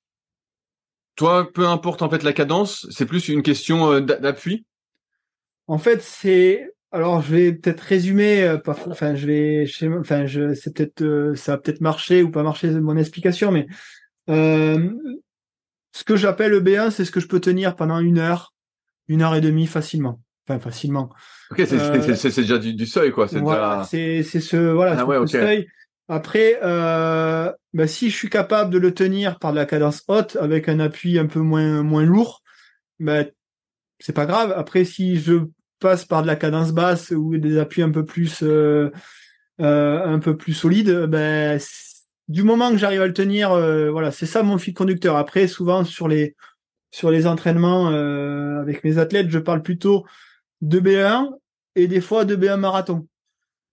toi, 1.16 1.50
peu 1.52 1.66
importe 1.66 2.02
en 2.02 2.10
fait 2.10 2.22
la 2.22 2.32
cadence, 2.32 2.86
c'est 2.90 3.06
plus 3.06 3.28
une 3.28 3.42
question 3.42 3.90
euh, 3.90 4.00
d'appui? 4.00 4.66
En 5.66 5.78
fait, 5.78 6.02
c'est 6.02 6.70
alors 6.92 7.20
je 7.20 7.34
vais 7.34 7.52
peut-être 7.52 7.80
résumer, 7.80 8.42
euh, 8.44 8.58
enfin 8.66 9.14
je 9.14 9.26
vais, 9.26 9.66
enfin 9.98 10.26
je, 10.26 10.54
c'est 10.54 10.74
peut-être, 10.74 11.02
euh, 11.02 11.34
ça 11.34 11.52
va 11.52 11.58
peut-être 11.58 11.80
marcher 11.80 12.22
ou 12.22 12.30
pas 12.30 12.42
marcher 12.42 12.70
mon 12.70 12.96
explication, 12.96 13.50
mais 13.50 13.66
euh, 14.30 14.90
ce 15.96 16.04
que 16.04 16.14
j'appelle 16.14 16.50
le 16.50 16.60
B1, 16.60 16.90
c'est 16.90 17.06
ce 17.06 17.10
que 17.10 17.20
je 17.20 17.26
peux 17.26 17.40
tenir 17.40 17.74
pendant 17.74 18.00
une 18.00 18.18
heure, 18.18 18.52
une 19.08 19.22
heure 19.22 19.34
et 19.34 19.40
demie 19.40 19.66
facilement 19.66 20.20
enfin 20.48 20.60
facilement. 20.60 21.10
Ok, 21.50 21.62
c'est 21.66 21.80
euh, 21.80 21.98
déjà 21.98 22.58
du, 22.58 22.74
du, 22.74 22.86
seuil 22.86 23.10
quoi. 23.10 23.26
C'est 23.26 23.40
voilà, 23.40 23.82
ce 23.84 24.56
voilà 24.72 24.96
ah 25.00 25.26
seuil. 25.26 25.66
Après, 26.08 26.60
euh, 26.62 27.50
bah, 27.72 27.86
si 27.88 28.10
je 28.10 28.14
suis 28.14 28.30
capable 28.30 28.70
de 28.70 28.78
le 28.78 28.94
tenir 28.94 29.38
par 29.38 29.50
de 29.50 29.56
la 29.56 29.66
cadence 29.66 30.02
haute 30.06 30.36
avec 30.36 30.68
un 30.68 30.78
appui 30.78 31.18
un 31.18 31.26
peu 31.26 31.40
moins 31.40 31.82
moins 31.82 32.04
lourd, 32.04 32.42
bah, 33.00 33.24
c'est 33.98 34.14
pas 34.14 34.26
grave. 34.26 34.52
Après, 34.54 34.84
si 34.84 35.18
je 35.18 35.46
passe 35.80 36.04
par 36.04 36.22
de 36.22 36.26
la 36.26 36.36
cadence 36.36 36.72
basse 36.72 37.10
ou 37.10 37.36
des 37.38 37.58
appuis 37.58 37.82
un 37.82 37.90
peu 37.90 38.04
plus 38.04 38.42
euh, 38.42 38.90
euh, 39.60 40.04
un 40.04 40.18
peu 40.18 40.36
plus 40.36 40.54
solides, 40.54 41.06
ben 41.06 41.58
du 42.28 42.42
moment 42.42 42.70
que 42.70 42.78
j'arrive 42.78 43.02
à 43.02 43.06
le 43.06 43.12
tenir, 43.12 43.52
euh, 43.52 43.90
voilà, 43.90 44.10
c'est 44.10 44.26
ça 44.26 44.42
mon 44.42 44.58
fil 44.58 44.74
conducteur. 44.74 45.16
Après, 45.16 45.46
souvent 45.46 45.84
sur 45.84 46.08
les 46.08 46.34
sur 46.90 47.10
les 47.10 47.26
entraînements 47.26 47.90
euh, 47.90 48.60
avec 48.60 48.82
mes 48.84 48.98
athlètes, 48.98 49.28
je 49.30 49.38
parle 49.38 49.62
plutôt 49.62 50.06
de 50.62 50.80
B1 50.80 51.30
et 51.74 51.88
des 51.88 52.00
fois 52.00 52.24
de 52.24 52.36
B1 52.36 52.56
marathon. 52.56 53.06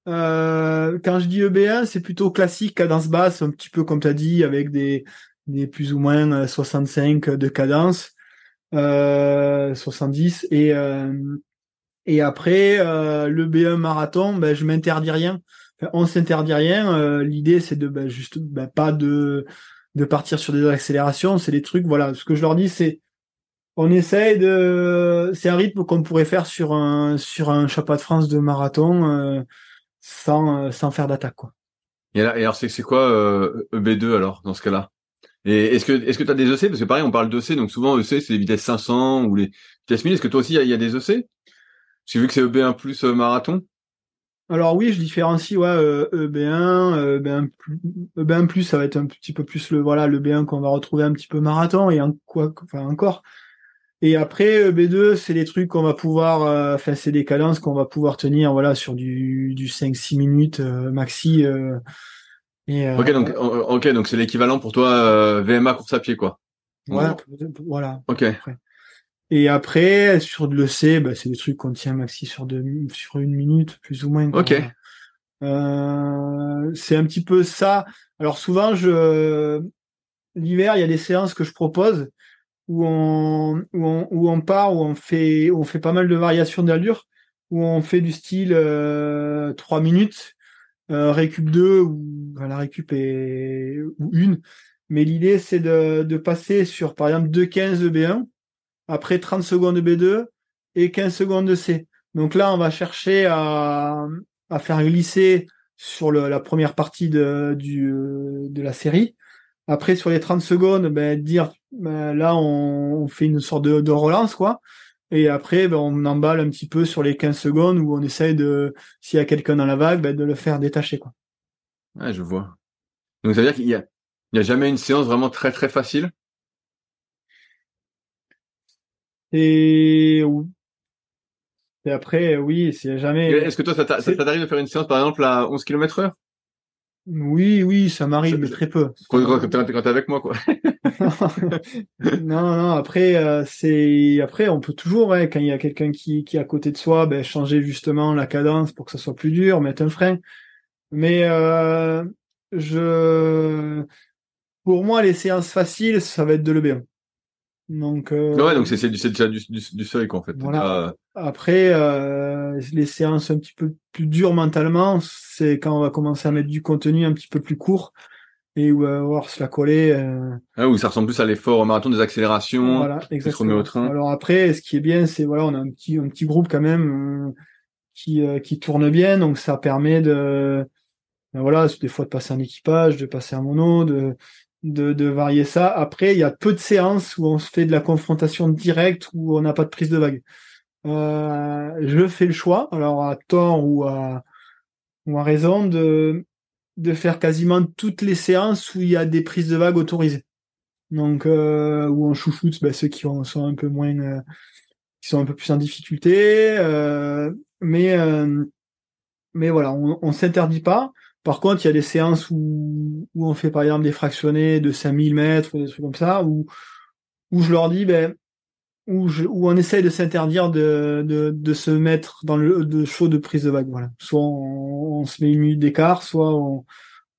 Euh, 0.08 1.00
quand 1.04 1.20
je 1.20 1.28
dis 1.28 1.42
EB1, 1.42 1.86
c'est 1.86 2.02
plutôt 2.02 2.32
classique, 2.32 2.76
cadence 2.76 3.08
basse, 3.08 3.42
un 3.42 3.52
petit 3.52 3.70
peu 3.70 3.84
comme 3.84 4.02
tu 4.02 4.08
as 4.08 4.14
dit, 4.14 4.44
avec 4.44 4.72
des, 4.72 5.06
des 5.48 5.68
plus 5.68 5.94
ou 5.94 6.00
moins 6.00 6.48
65 6.48 7.30
de 7.30 7.48
cadence, 7.48 8.12
euh, 8.74 9.76
70. 9.76 10.48
Et, 10.52 10.74
euh, 10.74 11.14
et 12.06 12.22
après, 12.22 12.80
euh, 12.80 13.28
le 13.28 13.48
B1 13.48 13.78
marathon, 13.78 14.36
ben, 14.36 14.56
je 14.56 14.66
m'interdis 14.66 15.12
rien. 15.12 15.42
On 15.94 16.06
s'interdit 16.06 16.54
rien. 16.54 16.98
Euh, 16.98 17.24
l'idée, 17.24 17.60
c'est 17.60 17.76
de 17.76 17.88
ben, 17.88 18.08
juste 18.08 18.40
ben, 18.40 18.68
pas 18.68 18.92
de 18.92 19.46
partir 20.10 20.40
sur 20.40 20.54
des 20.54 20.68
accélérations. 20.68 21.38
C'est 21.38 21.52
des 21.52 21.62
trucs, 21.62 21.86
voilà. 21.86 22.14
Ce 22.14 22.24
que 22.26 22.36
je 22.36 22.42
leur 22.42 22.56
dis, 22.56 22.70
c'est 22.70 23.02
on 23.76 23.92
essaye 23.92 24.38
de, 24.38 25.32
c'est 25.34 25.50
un 25.50 25.56
rythme 25.56 25.84
qu'on 25.84 26.04
pourrait 26.04 26.26
faire 26.26 26.46
sur 26.46 26.74
un 26.74 27.18
sur 27.18 27.50
un 27.50 27.66
de 27.66 27.98
France 27.98 28.28
de 28.28 28.38
marathon 28.38 29.10
euh, 29.10 29.42
sans 30.00 30.92
faire 30.92 31.08
d'attaque. 31.08 31.38
Et, 32.14 32.22
alors 32.22 32.56
c'est 32.56 32.70
quoi 32.84 33.10
euh, 33.10 33.68
EB2 33.74 34.16
alors 34.16 34.42
dans 34.44 34.54
ce 34.54 34.62
cas-là? 34.62 34.92
Et 35.46 35.76
est-ce 35.76 35.86
que 35.86 35.92
est-ce 35.92 36.18
que 36.18 36.24
tu 36.24 36.32
as 36.32 36.36
des 36.36 36.50
EC 36.50 36.70
parce 36.70 36.80
que 36.80 36.86
pareil 36.86 37.04
on 37.04 37.12
parle 37.12 37.30
d'EC 37.30 37.56
donc 37.56 37.72
souvent 37.72 37.98
EC 37.98 38.22
c'est 38.22 38.30
les 38.30 38.38
vitesses 38.38 38.62
500 38.62 39.26
ou 39.26 39.36
les 39.36 39.52
vitesses 39.82 40.06
1000 40.06 40.14
est-ce 40.14 40.22
que 40.22 40.28
toi 40.28 40.40
aussi 40.40 40.54
il 40.54 40.68
y, 40.68 40.74
a 40.74 40.78
des 40.78 40.96
EC 40.96 41.28
J'ai 42.06 42.20
vu 42.20 42.28
que 42.28 42.34
c'est 42.34 42.44
EB1 42.44 42.76
plus 42.76 43.04
euh, 43.04 43.14
marathon. 43.14 43.64
Alors 44.50 44.76
oui, 44.76 44.94
je 44.94 45.00
différencie 45.00 45.58
ouais 45.58 45.68
EB1, 45.68 47.20
EB1 47.20 47.50
plus, 47.58 47.80
EB1 48.18 48.48
plus 48.48 48.64
ça 48.64 48.78
va 48.78 48.86
être 48.86 48.98
un 48.98 49.06
petit 49.06 49.34
peu 49.34 49.44
plus 49.44 49.72
le 49.72 49.80
voilà 49.80 50.08
le 50.08 50.20
B1 50.20 50.46
qu'on 50.46 50.60
va 50.60 50.70
retrouver 50.70 51.04
un 51.04 51.14
petit 51.14 51.28
peu 51.28 51.40
marathon 51.40 51.90
et 51.90 52.02
en 52.02 52.14
quoi 52.26 52.54
enfin 52.64 52.86
encore 52.86 53.24
et 54.04 54.18
après, 54.18 54.66
euh, 54.66 54.74
B2, 54.74 55.16
c'est 55.16 55.34
des 55.34 55.46
trucs 55.46 55.70
qu'on 55.70 55.82
va 55.82 55.94
pouvoir, 55.94 56.42
euh, 56.42 56.76
enfin, 56.76 56.94
c'est 56.94 57.14
des 57.14 57.24
cadences 57.24 57.60
qu'on 57.60 57.74
va 57.74 57.86
pouvoir 57.86 58.18
tenir, 58.18 58.52
voilà, 58.52 58.76
sur 58.76 58.96
du, 58.96 59.54
du 59.56 59.68
5-6 59.68 60.18
minutes 60.18 60.60
euh, 60.60 60.92
maxi. 60.92 61.46
et, 62.68 62.92
ok, 62.92 63.12
donc, 63.14 63.34
ok, 63.38 63.88
donc 63.94 64.10
c'est 64.10 64.18
l'équivalent 64.18 64.60
pour 64.60 64.74
toi 64.74 65.42
VMA 65.42 65.74
course 65.74 65.94
à 65.94 66.02
pied, 66.02 66.18
quoi. 66.18 66.42
Voilà, 66.90 67.16
voilà. 67.66 68.02
Ok. 68.10 68.26
Et 69.30 69.48
après, 69.48 70.20
sur 70.20 70.48
de 70.48 70.56
l'EC, 70.56 71.02
bah, 71.02 71.16
c'est 71.16 71.30
des 71.30 71.38
trucs 71.38 71.58
qu'on 71.58 71.74
tient 71.74 71.94
maxi 71.94 72.26
sur, 72.26 72.46
deux, 72.46 72.64
sur 72.92 73.20
une 73.20 73.36
minute, 73.36 73.80
plus 73.82 74.04
ou 74.04 74.10
moins. 74.10 74.32
Ok. 74.34 74.54
Euh, 75.42 76.72
c'est 76.76 76.96
un 76.96 77.04
petit 77.04 77.24
peu 77.24 77.44
ça. 77.44 77.86
Alors 78.20 78.38
souvent, 78.38 78.76
je 78.76 79.62
l'hiver, 80.36 80.76
il 80.76 80.80
y 80.80 80.84
a 80.84 80.88
des 80.88 80.98
séances 80.98 81.34
que 81.34 81.44
je 81.44 81.54
propose 81.54 82.10
où 82.68 82.86
on, 82.86 83.58
où 83.74 83.88
on, 83.88 84.08
où 84.12 84.30
on 84.30 84.42
part, 84.42 84.74
où 84.76 84.84
on 84.84 84.96
fait, 84.96 85.52
on 85.52 85.64
fait 85.64 85.80
pas 85.80 85.94
mal 85.94 86.08
de 86.08 86.16
variations 86.16 86.64
d'allure, 86.64 87.08
où 87.52 87.64
on 87.64 87.82
fait 87.82 88.02
du 88.02 88.12
style 88.12 88.54
euh, 88.54 89.54
3 89.54 89.82
minutes, 89.82 90.36
euh, 90.92 91.12
récup 91.12 91.50
2 91.50 91.80
ou 91.82 92.36
la 92.40 92.58
récup 92.58 92.94
est 92.94 93.80
ou 94.00 94.10
une. 94.14 94.42
Mais 94.90 95.04
l'idée 95.04 95.40
c'est 95.40 95.60
de, 95.60 96.04
de 96.04 96.18
passer 96.18 96.66
sur 96.66 96.96
par 96.96 97.08
exemple 97.08 97.30
2.15 97.30 97.80
de 97.80 97.90
B1, 97.90 98.26
après 98.88 99.20
30 99.20 99.44
secondes 99.44 99.76
de 99.76 99.82
B2 99.82 100.26
et 100.76 100.92
15 100.92 101.14
secondes 101.14 101.48
de 101.48 101.56
C. 101.56 101.88
Donc 102.16 102.36
là 102.36 102.54
on 102.54 102.58
va 102.58 102.70
chercher 102.70 103.26
à, 103.26 104.06
à 104.50 104.60
faire 104.60 104.84
glisser 104.84 105.48
sur 105.78 106.12
la 106.12 106.40
première 106.40 106.76
partie 106.76 107.10
de, 107.10 107.56
du, 107.58 107.92
de 108.50 108.62
la 108.62 108.74
série. 108.74 109.16
Après 109.68 109.96
sur 109.96 110.10
les 110.10 110.20
30 110.20 110.42
secondes, 110.42 110.88
ben, 110.88 111.22
dire 111.22 111.52
ben, 111.72 112.14
là, 112.14 112.36
on, 112.36 113.08
fait 113.08 113.26
une 113.26 113.40
sorte 113.40 113.64
de, 113.64 113.92
relance, 113.92 114.36
quoi. 114.36 114.62
Et 115.12 115.28
après, 115.28 115.68
ben, 115.68 115.78
on 115.78 116.06
emballe 116.06 116.40
un 116.40 116.50
petit 116.50 116.68
peu 116.68 116.86
sur 116.86 117.04
les 117.04 117.18
15 117.18 117.38
secondes 117.38 117.80
où 117.80 117.96
on 117.96 118.02
essaye 118.02 118.36
de, 118.36 118.74
s'il 119.02 119.18
y 119.18 119.22
a 119.22 119.26
quelqu'un 119.26 119.56
dans 119.56 119.66
la 119.66 119.76
vague, 119.76 120.02
ben, 120.02 120.16
de 120.16 120.24
le 120.24 120.36
faire 120.36 120.60
détacher, 120.60 121.00
quoi. 121.00 121.14
Ouais, 121.96 122.14
je 122.14 122.22
vois. 122.22 122.56
Donc, 123.24 123.36
ça 123.36 123.42
veut 123.42 123.48
dire 123.48 123.56
qu'il 123.56 123.68
y 123.68 123.76
a, 123.76 123.84
y 124.34 124.40
a 124.40 124.42
jamais 124.42 124.70
une 124.70 124.78
séance 124.78 125.06
vraiment 125.06 125.30
très, 125.30 125.52
très 125.52 125.70
facile? 125.70 126.12
Et, 129.34 130.24
et 131.86 131.92
après, 131.92 132.38
oui, 132.38 132.72
c'est 132.74 132.98
jamais. 133.00 133.32
Est-ce 133.32 133.58
que 133.58 133.64
toi, 133.64 133.74
ça 133.74 133.84
t'arrive 133.86 134.42
de 134.42 134.46
faire 134.46 134.60
une 134.60 134.68
séance, 134.68 134.88
par 134.88 135.00
exemple, 135.00 135.24
à 135.24 135.50
11 135.50 135.64
km 135.66 136.00
heure? 136.00 136.14
Oui, 137.06 137.64
oui, 137.64 137.90
ça 137.90 138.08
m'arrive, 138.08 138.38
mais 138.38 138.48
très 138.48 138.70
peu. 138.70 138.94
Quand, 139.10 139.40
t'es 139.50 139.88
avec 139.90 140.08
moi, 140.08 140.22
quoi. 140.22 140.36
non, 142.00 142.42
non. 142.42 142.72
Après, 142.72 143.16
euh, 143.16 143.44
c'est 143.46 144.22
après, 144.22 144.48
on 144.48 144.62
peut 144.62 144.72
toujours, 144.72 145.10
ouais, 145.10 145.30
quand 145.30 145.42
il 145.42 145.48
y 145.48 145.52
a 145.52 145.58
quelqu'un 145.58 145.92
qui, 145.92 146.24
qui 146.24 146.38
est 146.38 146.40
à 146.40 146.46
côté 146.46 146.72
de 146.72 146.78
soi, 146.78 147.06
ben, 147.06 147.22
changer 147.22 147.62
justement 147.62 148.14
la 148.14 148.26
cadence 148.26 148.72
pour 148.72 148.86
que 148.86 148.92
ça 148.92 148.98
soit 148.98 149.16
plus 149.16 149.32
dur, 149.32 149.60
mettre 149.60 149.84
un 149.84 149.90
frein. 149.90 150.20
Mais 150.92 151.24
euh, 151.26 152.06
je, 152.54 153.84
pour 154.64 154.86
moi, 154.86 155.02
les 155.02 155.14
séances 155.14 155.52
faciles, 155.52 156.00
ça 156.00 156.24
va 156.24 156.34
être 156.34 156.44
de 156.44 156.54
l'EB1. 156.54 156.84
Donc, 157.70 158.12
euh, 158.12 158.36
ouais, 158.36 158.56
donc 158.56 158.68
c'est 158.68 158.90
déjà 158.90 159.28
du, 159.28 159.40
du, 159.50 159.62
du, 159.74 159.86
seuil, 159.86 160.08
quoi, 160.08 160.20
en 160.20 160.24
fait. 160.24 160.36
Voilà. 160.38 160.94
Après, 161.16 161.72
euh, 161.74 162.60
les 162.74 162.86
séances 162.86 163.32
un 163.32 163.38
petit 163.38 163.54
peu 163.54 163.76
plus 163.92 164.08
dures 164.08 164.34
mentalement, 164.34 165.00
c'est 165.02 165.60
quand 165.60 165.78
on 165.78 165.82
va 165.82 165.90
commencer 165.90 166.28
à 166.28 166.32
mettre 166.32 166.50
du 166.50 166.62
contenu 166.62 167.06
un 167.06 167.14
petit 167.14 167.28
peu 167.28 167.40
plus 167.40 167.58
court 167.58 167.94
et 168.56 168.72
où 168.72 168.82
va 168.82 169.02
voir 169.02 169.30
se 169.30 169.42
la 169.42 169.48
coller. 169.48 169.92
Euh... 169.92 170.36
Ah, 170.56 170.68
où 170.68 170.78
ça 170.78 170.90
ressemble 170.90 171.08
plus 171.08 171.20
à 171.20 171.26
l'effort 171.26 171.60
au 171.60 171.66
marathon 171.66 171.90
des 171.90 172.02
accélérations. 172.02 172.78
Voilà, 172.78 173.00
exactement. 173.10 173.56
Au 173.56 173.64
train. 173.64 173.88
Alors 173.88 174.12
après, 174.12 174.54
ce 174.54 174.62
qui 174.62 174.78
est 174.78 174.82
bien, 174.82 175.06
c'est 175.06 175.26
voilà, 175.26 175.46
on 175.46 175.54
a 175.54 175.60
un 175.60 175.70
petit 175.70 175.98
un 175.98 176.08
petit 176.08 176.26
groupe 176.26 176.48
quand 176.50 176.62
même 176.62 177.30
euh, 177.30 177.32
qui 177.94 178.26
euh, 178.26 178.40
qui 178.40 178.60
tourne 178.60 178.90
bien, 178.90 179.18
donc 179.18 179.38
ça 179.38 179.58
permet 179.58 180.02
de 180.02 180.66
ben 181.34 181.42
voilà, 181.42 181.68
des 181.68 181.88
fois 181.88 182.06
de 182.06 182.10
passer 182.10 182.34
en 182.34 182.40
équipage, 182.40 182.98
de 182.98 183.08
passer 183.08 183.36
en 183.36 183.42
mono, 183.42 183.86
de 183.86 184.16
de, 184.64 184.94
de 184.94 185.06
varier 185.06 185.44
ça. 185.44 185.68
Après, 185.68 186.14
il 186.14 186.20
y 186.20 186.24
a 186.24 186.32
peu 186.32 186.54
de 186.54 186.58
séances 186.58 187.18
où 187.18 187.26
on 187.26 187.38
se 187.38 187.50
fait 187.50 187.66
de 187.66 187.72
la 187.72 187.82
confrontation 187.82 188.50
directe, 188.50 189.10
où 189.14 189.38
on 189.38 189.42
n'a 189.42 189.54
pas 189.54 189.66
de 189.66 189.70
prise 189.70 189.90
de 189.90 189.98
vague. 189.98 190.22
Euh, 190.86 191.72
je 191.82 192.08
fais 192.08 192.26
le 192.26 192.34
choix, 192.34 192.68
alors 192.72 193.04
à 193.04 193.16
tort 193.16 193.66
ou 193.66 193.84
à, 193.84 194.24
ou 195.06 195.18
à 195.20 195.24
raison, 195.24 195.66
de, 195.66 196.26
de 196.78 196.94
faire 196.94 197.20
quasiment 197.20 197.64
toutes 197.64 198.02
les 198.02 198.16
séances 198.16 198.74
où 198.76 198.82
il 198.82 198.90
y 198.90 198.98
a 198.98 199.06
des 199.06 199.22
prises 199.22 199.50
de 199.50 199.58
vague 199.58 199.78
autorisées. 199.78 200.24
Donc, 200.92 201.26
euh, 201.26 201.88
où 201.88 202.06
on 202.08 202.14
chouchoute 202.14 202.62
ben, 202.62 202.72
ceux 202.72 202.88
qui 202.88 203.02
sont 203.02 203.46
un 203.46 203.56
peu 203.56 203.68
moins, 203.68 203.98
euh, 204.00 204.22
qui 205.02 205.10
sont 205.10 205.20
un 205.20 205.26
peu 205.26 205.36
plus 205.36 205.52
en 205.52 205.58
difficulté. 205.58 206.58
Euh, 206.58 207.32
mais, 207.62 207.98
euh, 207.98 208.46
mais 209.34 209.50
voilà, 209.50 209.74
on, 209.74 210.00
on 210.02 210.12
s'interdit 210.12 210.62
pas. 210.62 210.92
Par 211.24 211.40
contre, 211.40 211.64
il 211.64 211.68
y 211.68 211.70
a 211.70 211.74
des 211.74 211.82
séances 211.82 212.30
où, 212.30 213.08
où 213.16 213.28
on 213.28 213.34
fait 213.34 213.52
par 213.52 213.64
exemple 213.64 213.84
des 213.84 213.92
fractionnés 213.92 214.60
de 214.60 214.72
5000 214.72 215.16
mètres 215.16 215.56
ou 215.56 215.64
des 215.64 215.70
trucs 215.70 215.82
comme 215.82 215.96
ça, 215.96 216.24
où, 216.24 216.46
où 217.32 217.42
je 217.42 217.52
leur 217.52 217.70
dis, 217.70 217.86
ben, 217.86 218.16
où, 218.88 219.08
je, 219.08 219.24
où 219.24 219.48
on 219.50 219.56
essaye 219.56 219.82
de 219.82 219.90
s'interdire 219.90 220.52
de, 220.52 221.04
de, 221.08 221.32
de, 221.32 221.54
se 221.54 221.72
mettre 221.72 222.20
dans 222.26 222.36
le 222.36 222.66
de 222.66 222.84
chaud 222.84 223.08
de 223.08 223.18
prise 223.18 223.44
de 223.44 223.50
vague. 223.50 223.70
Voilà. 223.70 223.92
Soit 224.00 224.20
on, 224.20 225.00
on 225.02 225.06
se 225.06 225.24
met 225.24 225.32
une 225.32 225.40
minute 225.40 225.60
d'écart, 225.60 226.04
soit 226.04 226.36
on, 226.36 226.66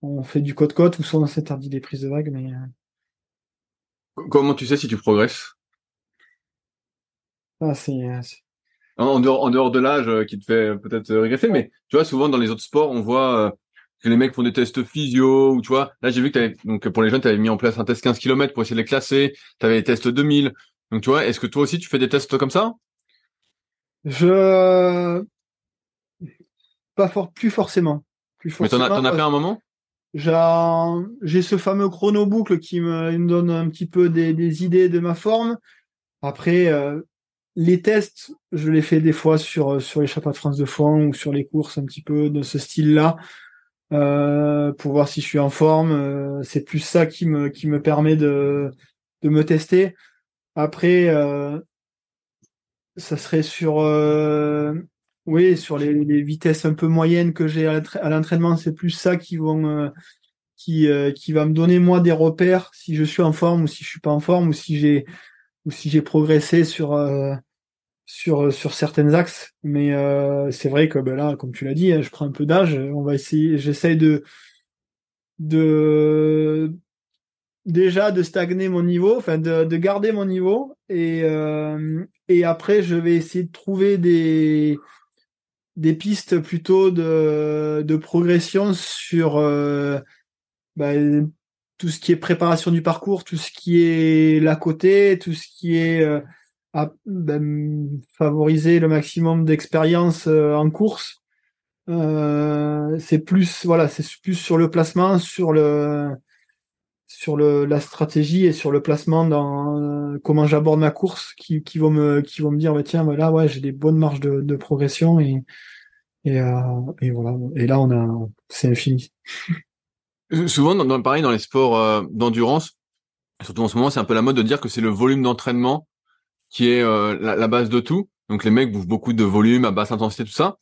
on 0.02 0.22
fait 0.22 0.42
du 0.42 0.54
côte-côte, 0.54 0.98
ou 0.98 1.02
soit 1.02 1.20
on 1.20 1.26
s'interdit 1.26 1.70
des 1.70 1.80
prises 1.80 2.02
de 2.02 2.08
vague. 2.08 2.30
Mais 2.30 2.52
euh. 2.52 4.22
comment 4.28 4.54
tu 4.54 4.66
sais 4.66 4.76
si 4.76 4.88
tu 4.88 4.98
progresses? 4.98 5.54
Ah, 7.60 7.74
c'est, 7.74 8.02
en 8.96 9.20
dehors, 9.20 9.42
en 9.42 9.50
dehors 9.50 9.70
de 9.70 9.80
l'âge 9.80 10.08
euh, 10.08 10.24
qui 10.24 10.38
te 10.38 10.44
fait 10.44 10.76
peut-être 10.78 11.12
régresser, 11.14 11.48
mais 11.48 11.70
tu 11.88 11.96
vois 11.96 12.04
souvent 12.04 12.28
dans 12.28 12.38
les 12.38 12.50
autres 12.50 12.62
sports, 12.62 12.90
on 12.90 13.00
voit 13.00 13.46
euh, 13.46 13.50
que 14.02 14.08
les 14.08 14.16
mecs 14.16 14.34
font 14.34 14.42
des 14.42 14.52
tests 14.52 14.84
physio 14.84 15.52
ou 15.52 15.60
tu 15.60 15.68
vois. 15.68 15.92
Là, 16.02 16.10
j'ai 16.10 16.20
vu 16.20 16.30
que 16.30 16.38
avais, 16.38 16.56
donc 16.64 16.88
pour 16.88 17.02
les 17.02 17.10
jeunes, 17.10 17.20
tu 17.20 17.28
avais 17.28 17.38
mis 17.38 17.48
en 17.48 17.56
place 17.56 17.78
un 17.78 17.84
test 17.84 18.02
15 18.02 18.18
km 18.18 18.52
pour 18.52 18.62
essayer 18.62 18.76
de 18.76 18.80
les 18.80 18.86
classer. 18.86 19.34
Tu 19.58 19.66
avais 19.66 19.76
les 19.76 19.84
tests 19.84 20.08
2000. 20.08 20.52
Donc, 20.90 21.02
tu 21.02 21.10
vois, 21.10 21.24
est-ce 21.24 21.40
que 21.40 21.46
toi 21.46 21.62
aussi, 21.62 21.78
tu 21.78 21.88
fais 21.88 21.98
des 21.98 22.08
tests 22.08 22.36
comme 22.36 22.50
ça? 22.50 22.74
Je... 24.04 25.24
Pas 26.94 27.08
fort, 27.08 27.32
plus 27.32 27.50
forcément. 27.50 28.04
Plus 28.38 28.58
Mais 28.60 28.68
t'en 28.68 28.80
as, 28.80 28.90
as 28.90 29.12
fait 29.14 29.20
un 29.20 29.30
moment? 29.30 29.60
J'ai 30.14 31.42
ce 31.42 31.56
fameux 31.58 31.88
chrono 31.88 32.26
boucle 32.26 32.60
qui 32.60 32.80
me, 32.80 33.16
donne 33.26 33.50
un 33.50 33.68
petit 33.68 33.86
peu 33.86 34.08
des, 34.08 34.64
idées 34.64 34.88
de 34.88 35.00
ma 35.00 35.14
forme. 35.14 35.58
Après, 36.22 36.68
euh, 36.68 37.00
les 37.56 37.82
tests, 37.82 38.32
je 38.52 38.70
les 38.70 38.82
fais 38.82 39.00
des 39.00 39.12
fois 39.12 39.38
sur, 39.38 39.82
sur 39.82 40.00
les 40.00 40.06
de 40.06 40.32
France 40.32 40.56
de 40.56 40.64
fond 40.64 41.08
ou 41.08 41.14
sur 41.14 41.32
les 41.32 41.46
courses 41.46 41.78
un 41.78 41.84
petit 41.84 42.02
peu 42.02 42.30
de 42.30 42.42
ce 42.42 42.58
style-là. 42.58 43.16
Euh, 43.92 44.72
pour 44.72 44.92
voir 44.92 45.08
si 45.08 45.20
je 45.20 45.26
suis 45.26 45.38
en 45.38 45.50
forme. 45.50 45.92
Euh, 45.92 46.42
c'est 46.42 46.64
plus 46.64 46.80
ça 46.80 47.06
qui 47.06 47.26
me 47.26 47.48
qui 47.48 47.68
me 47.68 47.80
permet 47.82 48.16
de 48.16 48.70
de 49.22 49.28
me 49.28 49.44
tester. 49.44 49.94
Après, 50.54 51.08
euh, 51.08 51.58
ça 52.96 53.16
serait 53.16 53.42
sur, 53.42 53.80
euh, 53.80 54.74
oui, 55.26 55.56
sur 55.56 55.78
les, 55.78 55.92
les, 55.92 56.22
vitesses 56.22 56.64
un 56.64 56.74
peu 56.74 56.86
moyennes 56.86 57.32
que 57.32 57.48
j'ai 57.48 57.66
à 57.66 58.08
l'entraînement, 58.08 58.56
c'est 58.56 58.74
plus 58.74 58.90
ça 58.90 59.16
qui 59.16 59.36
vont, 59.36 59.66
euh, 59.66 59.88
qui, 60.56 60.88
qui 61.16 61.32
va 61.32 61.46
me 61.46 61.52
donner 61.52 61.78
moi 61.80 62.00
des 62.00 62.12
repères 62.12 62.70
si 62.74 62.94
je 62.94 63.04
suis 63.04 63.22
en 63.22 63.32
forme 63.32 63.64
ou 63.64 63.66
si 63.66 63.82
je 63.84 63.88
suis 63.88 64.00
pas 64.00 64.12
en 64.12 64.20
forme 64.20 64.48
ou 64.48 64.52
si 64.52 64.78
j'ai, 64.78 65.06
ou 65.64 65.70
si 65.70 65.90
j'ai 65.90 66.02
progressé 66.02 66.64
sur, 66.64 66.92
sur, 68.06 68.52
sur 68.52 68.74
certains 68.74 69.14
axes. 69.14 69.54
Mais 69.62 69.92
c'est 70.52 70.68
vrai 70.68 70.88
que 70.88 70.98
ben 70.98 71.14
là, 71.16 71.36
comme 71.36 71.52
tu 71.52 71.64
l'as 71.64 71.74
dit, 71.74 71.92
hein, 71.92 72.02
je 72.02 72.10
prends 72.10 72.26
un 72.26 72.32
peu 72.32 72.46
d'âge. 72.46 72.78
On 72.78 73.02
va 73.02 73.14
essayer, 73.14 73.58
j'essaye 73.58 73.96
de, 73.96 74.24
de 75.38 76.72
déjà 77.66 78.10
de 78.10 78.22
stagner 78.22 78.68
mon 78.68 78.82
niveau, 78.82 79.16
enfin 79.16 79.38
de, 79.38 79.64
de 79.64 79.76
garder 79.76 80.12
mon 80.12 80.26
niveau, 80.26 80.76
et, 80.88 81.22
euh, 81.24 82.04
et 82.28 82.44
après 82.44 82.82
je 82.82 82.94
vais 82.94 83.14
essayer 83.14 83.44
de 83.44 83.52
trouver 83.52 83.96
des, 83.96 84.78
des 85.76 85.94
pistes 85.94 86.38
plutôt 86.40 86.90
de, 86.90 87.82
de 87.82 87.96
progression 87.96 88.74
sur 88.74 89.38
euh, 89.38 89.98
bah, 90.76 90.92
tout 91.78 91.88
ce 91.88 91.98
qui 91.98 92.12
est 92.12 92.16
préparation 92.16 92.70
du 92.70 92.82
parcours, 92.82 93.24
tout 93.24 93.38
ce 93.38 93.50
qui 93.50 93.82
est 93.82 94.40
la 94.40 94.56
côté, 94.56 95.18
tout 95.18 95.32
ce 95.32 95.46
qui 95.48 95.76
est 95.76 96.02
euh, 96.02 96.20
à, 96.74 96.92
ben, 97.06 97.88
favoriser 98.18 98.80
le 98.80 98.88
maximum 98.88 99.44
d'expérience 99.44 100.26
euh, 100.26 100.54
en 100.54 100.70
course. 100.70 101.22
Euh, 101.88 102.98
c'est 102.98 103.20
plus 103.20 103.64
voilà, 103.64 103.88
c'est 103.88 104.04
plus 104.20 104.34
sur 104.34 104.58
le 104.58 104.70
placement, 104.70 105.18
sur 105.18 105.52
le 105.52 106.10
sur 107.06 107.36
le 107.36 107.64
la 107.64 107.78
stratégie 107.78 108.46
et 108.46 108.52
sur 108.52 108.72
le 108.72 108.82
placement 108.82 109.26
dans 109.26 109.78
euh, 109.78 110.18
comment 110.24 110.46
j'aborde 110.46 110.80
ma 110.80 110.90
course 110.90 111.32
qui, 111.34 111.62
qui 111.62 111.78
vont 111.78 111.90
me 111.90 112.22
qui 112.22 112.42
vont 112.42 112.50
me 112.50 112.58
dire 112.58 112.74
bah, 112.74 112.82
tiens 112.82 113.04
voilà 113.04 113.30
ouais 113.30 113.46
j'ai 113.46 113.60
des 113.60 113.70
bonnes 113.70 113.98
marges 113.98 114.20
de, 114.20 114.56
progression 114.56 115.20
et 115.20 115.44
et 116.24 116.40
voilà 117.10 117.36
et 117.54 117.66
là 117.66 117.78
on 117.78 117.90
a 117.90 118.28
c'est 118.48 118.68
infini. 118.68 119.12
Souvent 120.46 120.74
dans, 120.74 121.02
pareil 121.02 121.22
dans 121.22 121.30
les 121.30 121.38
sports 121.38 122.08
d'endurance, 122.10 122.78
surtout 123.42 123.62
en 123.62 123.68
ce 123.68 123.76
moment 123.76 123.90
c'est 123.90 124.00
un 124.00 124.04
peu 124.04 124.14
la 124.14 124.22
mode 124.22 124.36
de 124.36 124.42
dire 124.42 124.60
que 124.60 124.70
c'est 124.70 124.80
le 124.80 124.88
volume 124.88 125.22
d'entraînement 125.22 125.86
qui 126.54 126.70
est 126.70 126.82
la, 126.82 127.34
la, 127.34 127.48
base 127.48 127.68
de 127.68 127.80
tout. 127.80 128.08
Donc 128.28 128.44
les 128.44 128.50
mecs 128.50 128.70
bouffent 128.70 128.86
beaucoup 128.86 129.12
de 129.12 129.24
volume 129.24 129.64
à 129.64 129.72
basse 129.72 129.90
intensité 129.90 130.24
tout 130.24 130.30
ça. 130.30 130.56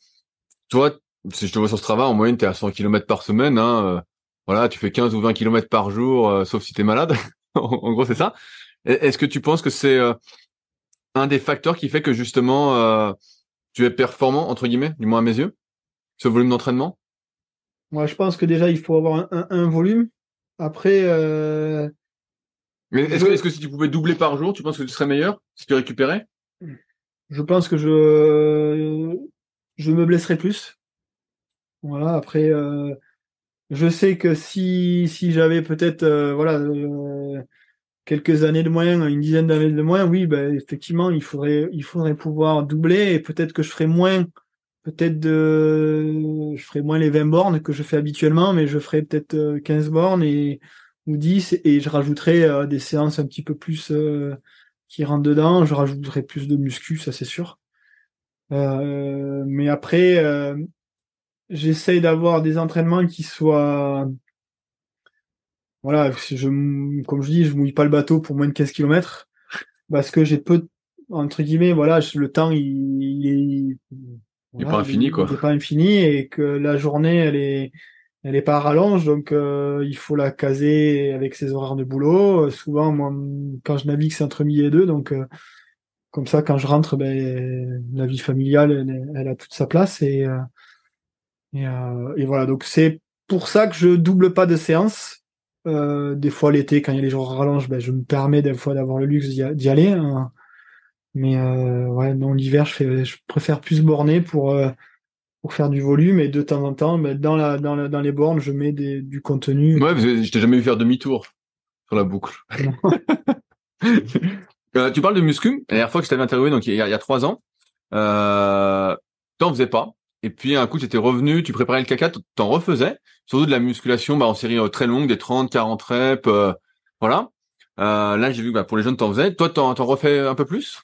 Toi 0.69 0.97
si 1.31 1.47
je 1.47 1.53
te 1.53 1.59
vois 1.59 1.67
sur 1.67 1.77
ce 1.77 1.83
travail, 1.83 2.05
en 2.05 2.13
moyenne, 2.13 2.37
tu 2.37 2.45
es 2.45 2.47
à 2.47 2.53
100 2.53 2.71
km 2.71 3.05
par 3.05 3.23
semaine. 3.23 3.57
Hein, 3.57 3.85
euh, 3.85 4.01
voilà, 4.47 4.67
tu 4.67 4.79
fais 4.79 4.91
15 4.91 5.15
ou 5.15 5.21
20 5.21 5.33
km 5.33 5.69
par 5.69 5.89
jour, 5.91 6.29
euh, 6.29 6.45
sauf 6.45 6.63
si 6.63 6.73
tu 6.73 6.81
es 6.81 6.83
malade. 6.83 7.13
en 7.55 7.91
gros, 7.93 8.05
c'est 8.05 8.15
ça. 8.15 8.33
Est-ce 8.85 9.17
que 9.17 9.25
tu 9.25 9.39
penses 9.39 9.61
que 9.61 9.69
c'est 9.69 9.97
euh, 9.97 10.13
un 11.15 11.27
des 11.27 11.39
facteurs 11.39 11.77
qui 11.77 11.87
fait 11.87 12.01
que 12.01 12.11
justement 12.11 13.15
tu 13.73 13.85
es 13.85 13.89
performant, 13.89 14.49
entre 14.49 14.67
guillemets, 14.67 14.93
du 14.99 15.07
moins 15.07 15.19
à 15.19 15.21
mes 15.21 15.37
yeux, 15.37 15.55
ce 16.17 16.27
volume 16.27 16.49
d'entraînement? 16.49 16.97
Moi, 17.91 18.07
je 18.07 18.15
pense 18.15 18.35
que 18.35 18.45
déjà, 18.45 18.69
il 18.69 18.79
faut 18.79 18.95
avoir 18.95 19.27
un, 19.31 19.69
volume. 19.69 20.09
Après... 20.59 21.03
Mais 22.93 23.05
est-ce, 23.05 23.25
que, 23.25 23.31
est-ce 23.31 23.43
que 23.43 23.49
si 23.49 23.59
tu 23.59 23.69
pouvais 23.69 23.87
doubler 23.87 24.13
par 24.13 24.37
jour, 24.37 24.53
tu 24.53 24.61
penses 24.61 24.77
que 24.77 24.83
tu 24.83 24.89
serais 24.89 25.07
meilleur 25.07 25.41
si 25.55 25.65
tu 25.65 25.73
récupérais? 25.73 26.27
Je 27.29 27.41
pense 27.41 27.67
que 27.67 27.75
je 27.75 29.17
je 29.77 29.91
me 29.91 30.05
blesserais 30.05 30.37
plus. 30.37 30.77
Voilà, 31.81 32.13
après, 32.13 32.51
euh, 32.51 32.93
je 33.71 33.89
sais 33.89 34.17
que 34.17 34.35
si, 34.35 35.07
si 35.09 35.31
j'avais 35.31 35.63
peut-être 35.63 36.03
euh, 36.03 36.33
voilà 36.33 36.59
euh, 36.59 37.41
quelques 38.05 38.43
années 38.43 38.63
de 38.63 38.69
moins, 38.69 39.07
une 39.07 39.21
dizaine 39.21 39.47
d'années 39.47 39.71
de 39.71 39.81
moins, 39.81 40.05
oui, 40.05 40.27
ben, 40.27 40.53
effectivement, 40.55 41.09
il 41.09 41.23
faudrait, 41.23 41.67
il 41.73 41.83
faudrait 41.83 42.15
pouvoir 42.15 42.63
doubler 42.63 43.13
et 43.13 43.19
peut-être 43.19 43.53
que 43.53 43.63
je 43.63 43.71
ferais 43.71 43.87
moins, 43.87 44.25
peut-être 44.83 45.19
de, 45.19 46.55
je 46.55 46.63
ferais 46.63 46.81
moins 46.83 46.99
les 46.99 47.09
20 47.09 47.25
bornes 47.25 47.61
que 47.61 47.73
je 47.73 47.83
fais 47.83 47.97
habituellement, 47.97 48.53
mais 48.53 48.67
je 48.67 48.79
ferais 48.79 49.01
peut-être 49.01 49.57
15 49.59 49.89
bornes 49.89 50.23
et, 50.23 50.61
ou 51.07 51.17
10 51.17 51.59
et 51.63 51.79
je 51.79 51.89
rajouterais 51.89 52.67
des 52.67 52.79
séances 52.79 53.19
un 53.19 53.25
petit 53.25 53.43
peu 53.43 53.55
plus 53.55 53.91
qui 54.87 55.03
rentrent 55.03 55.23
dedans, 55.23 55.65
je 55.65 55.73
rajouterais 55.73 56.23
plus 56.23 56.47
de 56.47 56.55
muscu, 56.55 56.97
ça 56.97 57.11
c'est 57.11 57.25
sûr. 57.25 57.59
mais 58.49 59.69
après, 59.69 60.23
j'essaye 61.49 62.01
d'avoir 62.01 62.41
des 62.41 62.57
entraînements 62.57 63.05
qui 63.05 63.23
soient 63.23 64.07
voilà, 65.83 66.11
je, 66.11 67.03
comme 67.03 67.21
je 67.21 67.29
dis, 67.29 67.43
je 67.43 67.55
mouille 67.55 67.73
pas 67.73 67.83
le 67.83 67.89
bateau 67.89 68.21
pour 68.21 68.37
moins 68.37 68.47
de 68.47 68.53
15 68.53 68.71
km 68.71 69.27
parce 69.91 70.11
que 70.11 70.23
j'ai 70.23 70.37
peu, 70.37 70.67
entre 71.09 71.43
guillemets, 71.43 71.73
voilà, 71.73 71.99
le 72.15 72.31
temps, 72.31 72.51
il, 72.51 73.27
est, 73.27 73.77
il 74.57 74.65
pas 74.65 74.79
infini, 74.79 75.11
quoi. 75.11 75.27
Il 75.29 75.35
est 75.35 75.41
pas 75.41 75.49
infini 75.49 75.97
et 75.97 76.29
que 76.29 76.41
la 76.41 76.77
journée, 76.77 77.17
elle 77.17 77.35
est, 77.35 77.71
elle 78.23 78.35
est 78.35 78.41
pas 78.41 78.59
rallonge, 78.59 79.05
donc 79.05 79.31
euh, 79.31 79.83
il 79.85 79.97
faut 79.97 80.15
la 80.15 80.31
caser 80.31 81.11
avec 81.13 81.35
ses 81.35 81.51
horaires 81.51 81.75
de 81.75 81.83
boulot. 81.83 82.49
Souvent, 82.49 82.91
moi, 82.91 83.13
quand 83.63 83.77
je 83.77 83.87
navigue, 83.87 84.13
c'est 84.13 84.23
entre 84.23 84.43
midi 84.43 84.63
et 84.63 84.69
deux, 84.71 84.85
donc 84.85 85.11
euh, 85.11 85.25
comme 86.11 86.27
ça, 86.27 86.41
quand 86.41 86.57
je 86.57 86.67
rentre, 86.67 86.95
ben, 86.95 87.83
la 87.93 88.05
vie 88.05 88.19
familiale, 88.19 88.87
elle, 89.15 89.27
a 89.27 89.35
toute 89.35 89.53
sa 89.53 89.67
place 89.67 90.01
et 90.01 90.25
euh, 90.25 90.39
et, 91.53 91.67
euh, 91.67 92.13
et 92.17 92.25
voilà, 92.25 92.45
donc 92.45 92.63
c'est 92.63 92.99
pour 93.27 93.47
ça 93.47 93.67
que 93.67 93.75
je 93.75 93.89
double 93.89 94.33
pas 94.33 94.45
de 94.45 94.55
séances. 94.55 95.23
Euh, 95.65 96.15
des 96.15 96.29
fois 96.29 96.51
l'été, 96.51 96.81
quand 96.81 96.91
il 96.91 96.95
y 96.95 96.99
a 96.99 97.01
les 97.01 97.09
jours 97.09 97.31
rallonge, 97.31 97.69
ben, 97.69 97.79
je 97.79 97.91
me 97.91 98.03
permets 98.03 98.41
des 98.41 98.53
fois 98.53 98.73
d'avoir 98.73 98.99
le 98.99 99.05
luxe 99.05 99.29
d'y 99.29 99.69
aller. 99.69 99.89
Hein. 99.89 100.31
Mais 101.13 101.37
euh, 101.37 101.87
ouais, 101.87 102.13
non, 102.15 102.33
l'hiver, 102.33 102.65
je, 102.65 103.03
je 103.03 103.17
préfère 103.27 103.61
plus 103.61 103.81
borner 103.81 104.19
pour 104.19 104.51
euh, 104.51 104.69
pour 105.43 105.53
faire 105.53 105.69
du 105.69 105.81
volume 105.81 106.21
et 106.21 106.29
de 106.29 106.41
temps 106.41 106.63
en 106.63 106.73
temps, 106.73 106.97
ben, 106.97 107.19
dans 107.19 107.35
la 107.35 107.57
dans, 107.57 107.75
la, 107.75 107.89
dans 107.89 107.99
les 107.99 108.13
bornes, 108.13 108.39
je 108.39 108.53
mets 108.53 108.71
des, 108.71 109.01
du 109.01 109.21
contenu. 109.21 109.79
Ouais, 109.83 109.93
je 109.95 110.31
t'ai 110.31 110.39
jamais 110.39 110.55
vu 110.55 110.63
faire 110.63 110.77
demi-tour 110.77 111.25
sur 111.87 111.97
la 111.97 112.05
boucle. 112.05 112.33
euh, 114.77 114.89
tu 114.91 115.01
parles 115.01 115.15
de 115.15 115.21
muscu. 115.21 115.65
La 115.69 115.75
dernière 115.75 115.91
fois 115.91 115.99
que 115.99 116.05
je 116.05 116.09
t'avais 116.09 116.23
interviewé, 116.23 116.49
donc 116.49 116.65
il 116.65 116.73
y 116.73 116.81
a, 116.81 116.87
il 116.87 116.91
y 116.91 116.93
a 116.93 116.97
trois 116.97 117.25
ans, 117.25 117.43
euh, 117.93 118.95
t'en 119.37 119.49
faisais 119.49 119.67
pas. 119.67 119.91
Et 120.23 120.29
puis 120.29 120.55
un 120.55 120.65
coup, 120.65 120.79
tu 120.79 120.85
étais 120.85 120.97
revenu, 120.97 121.43
tu 121.43 121.51
préparais 121.51 121.81
le 121.81 121.85
caca, 121.85 122.09
t'en 122.35 122.47
refaisais, 122.47 122.97
surtout 123.25 123.45
de 123.45 123.51
la 123.51 123.59
musculation 123.59 124.15
bah, 124.15 124.25
en 124.25 124.33
série 124.33 124.57
euh, 124.57 124.69
très 124.69 124.87
longue, 124.87 125.09
des 125.09 125.17
30, 125.17 125.51
40 125.51 125.81
reps, 125.81 126.27
euh, 126.27 126.53
voilà. 127.01 127.31
Euh, 127.81 128.15
là, 128.15 128.31
j'ai 128.31 128.43
vu 128.43 128.49
que 128.49 128.53
bah, 128.53 128.63
pour 128.63 128.77
les 128.77 128.83
jeunes, 128.83 128.95
t'en 128.95 129.09
faisais. 129.09 129.35
Toi, 129.35 129.49
t'en, 129.49 129.73
t'en 129.73 129.85
refais 129.85 130.19
un 130.19 130.35
peu 130.35 130.45
plus? 130.45 130.83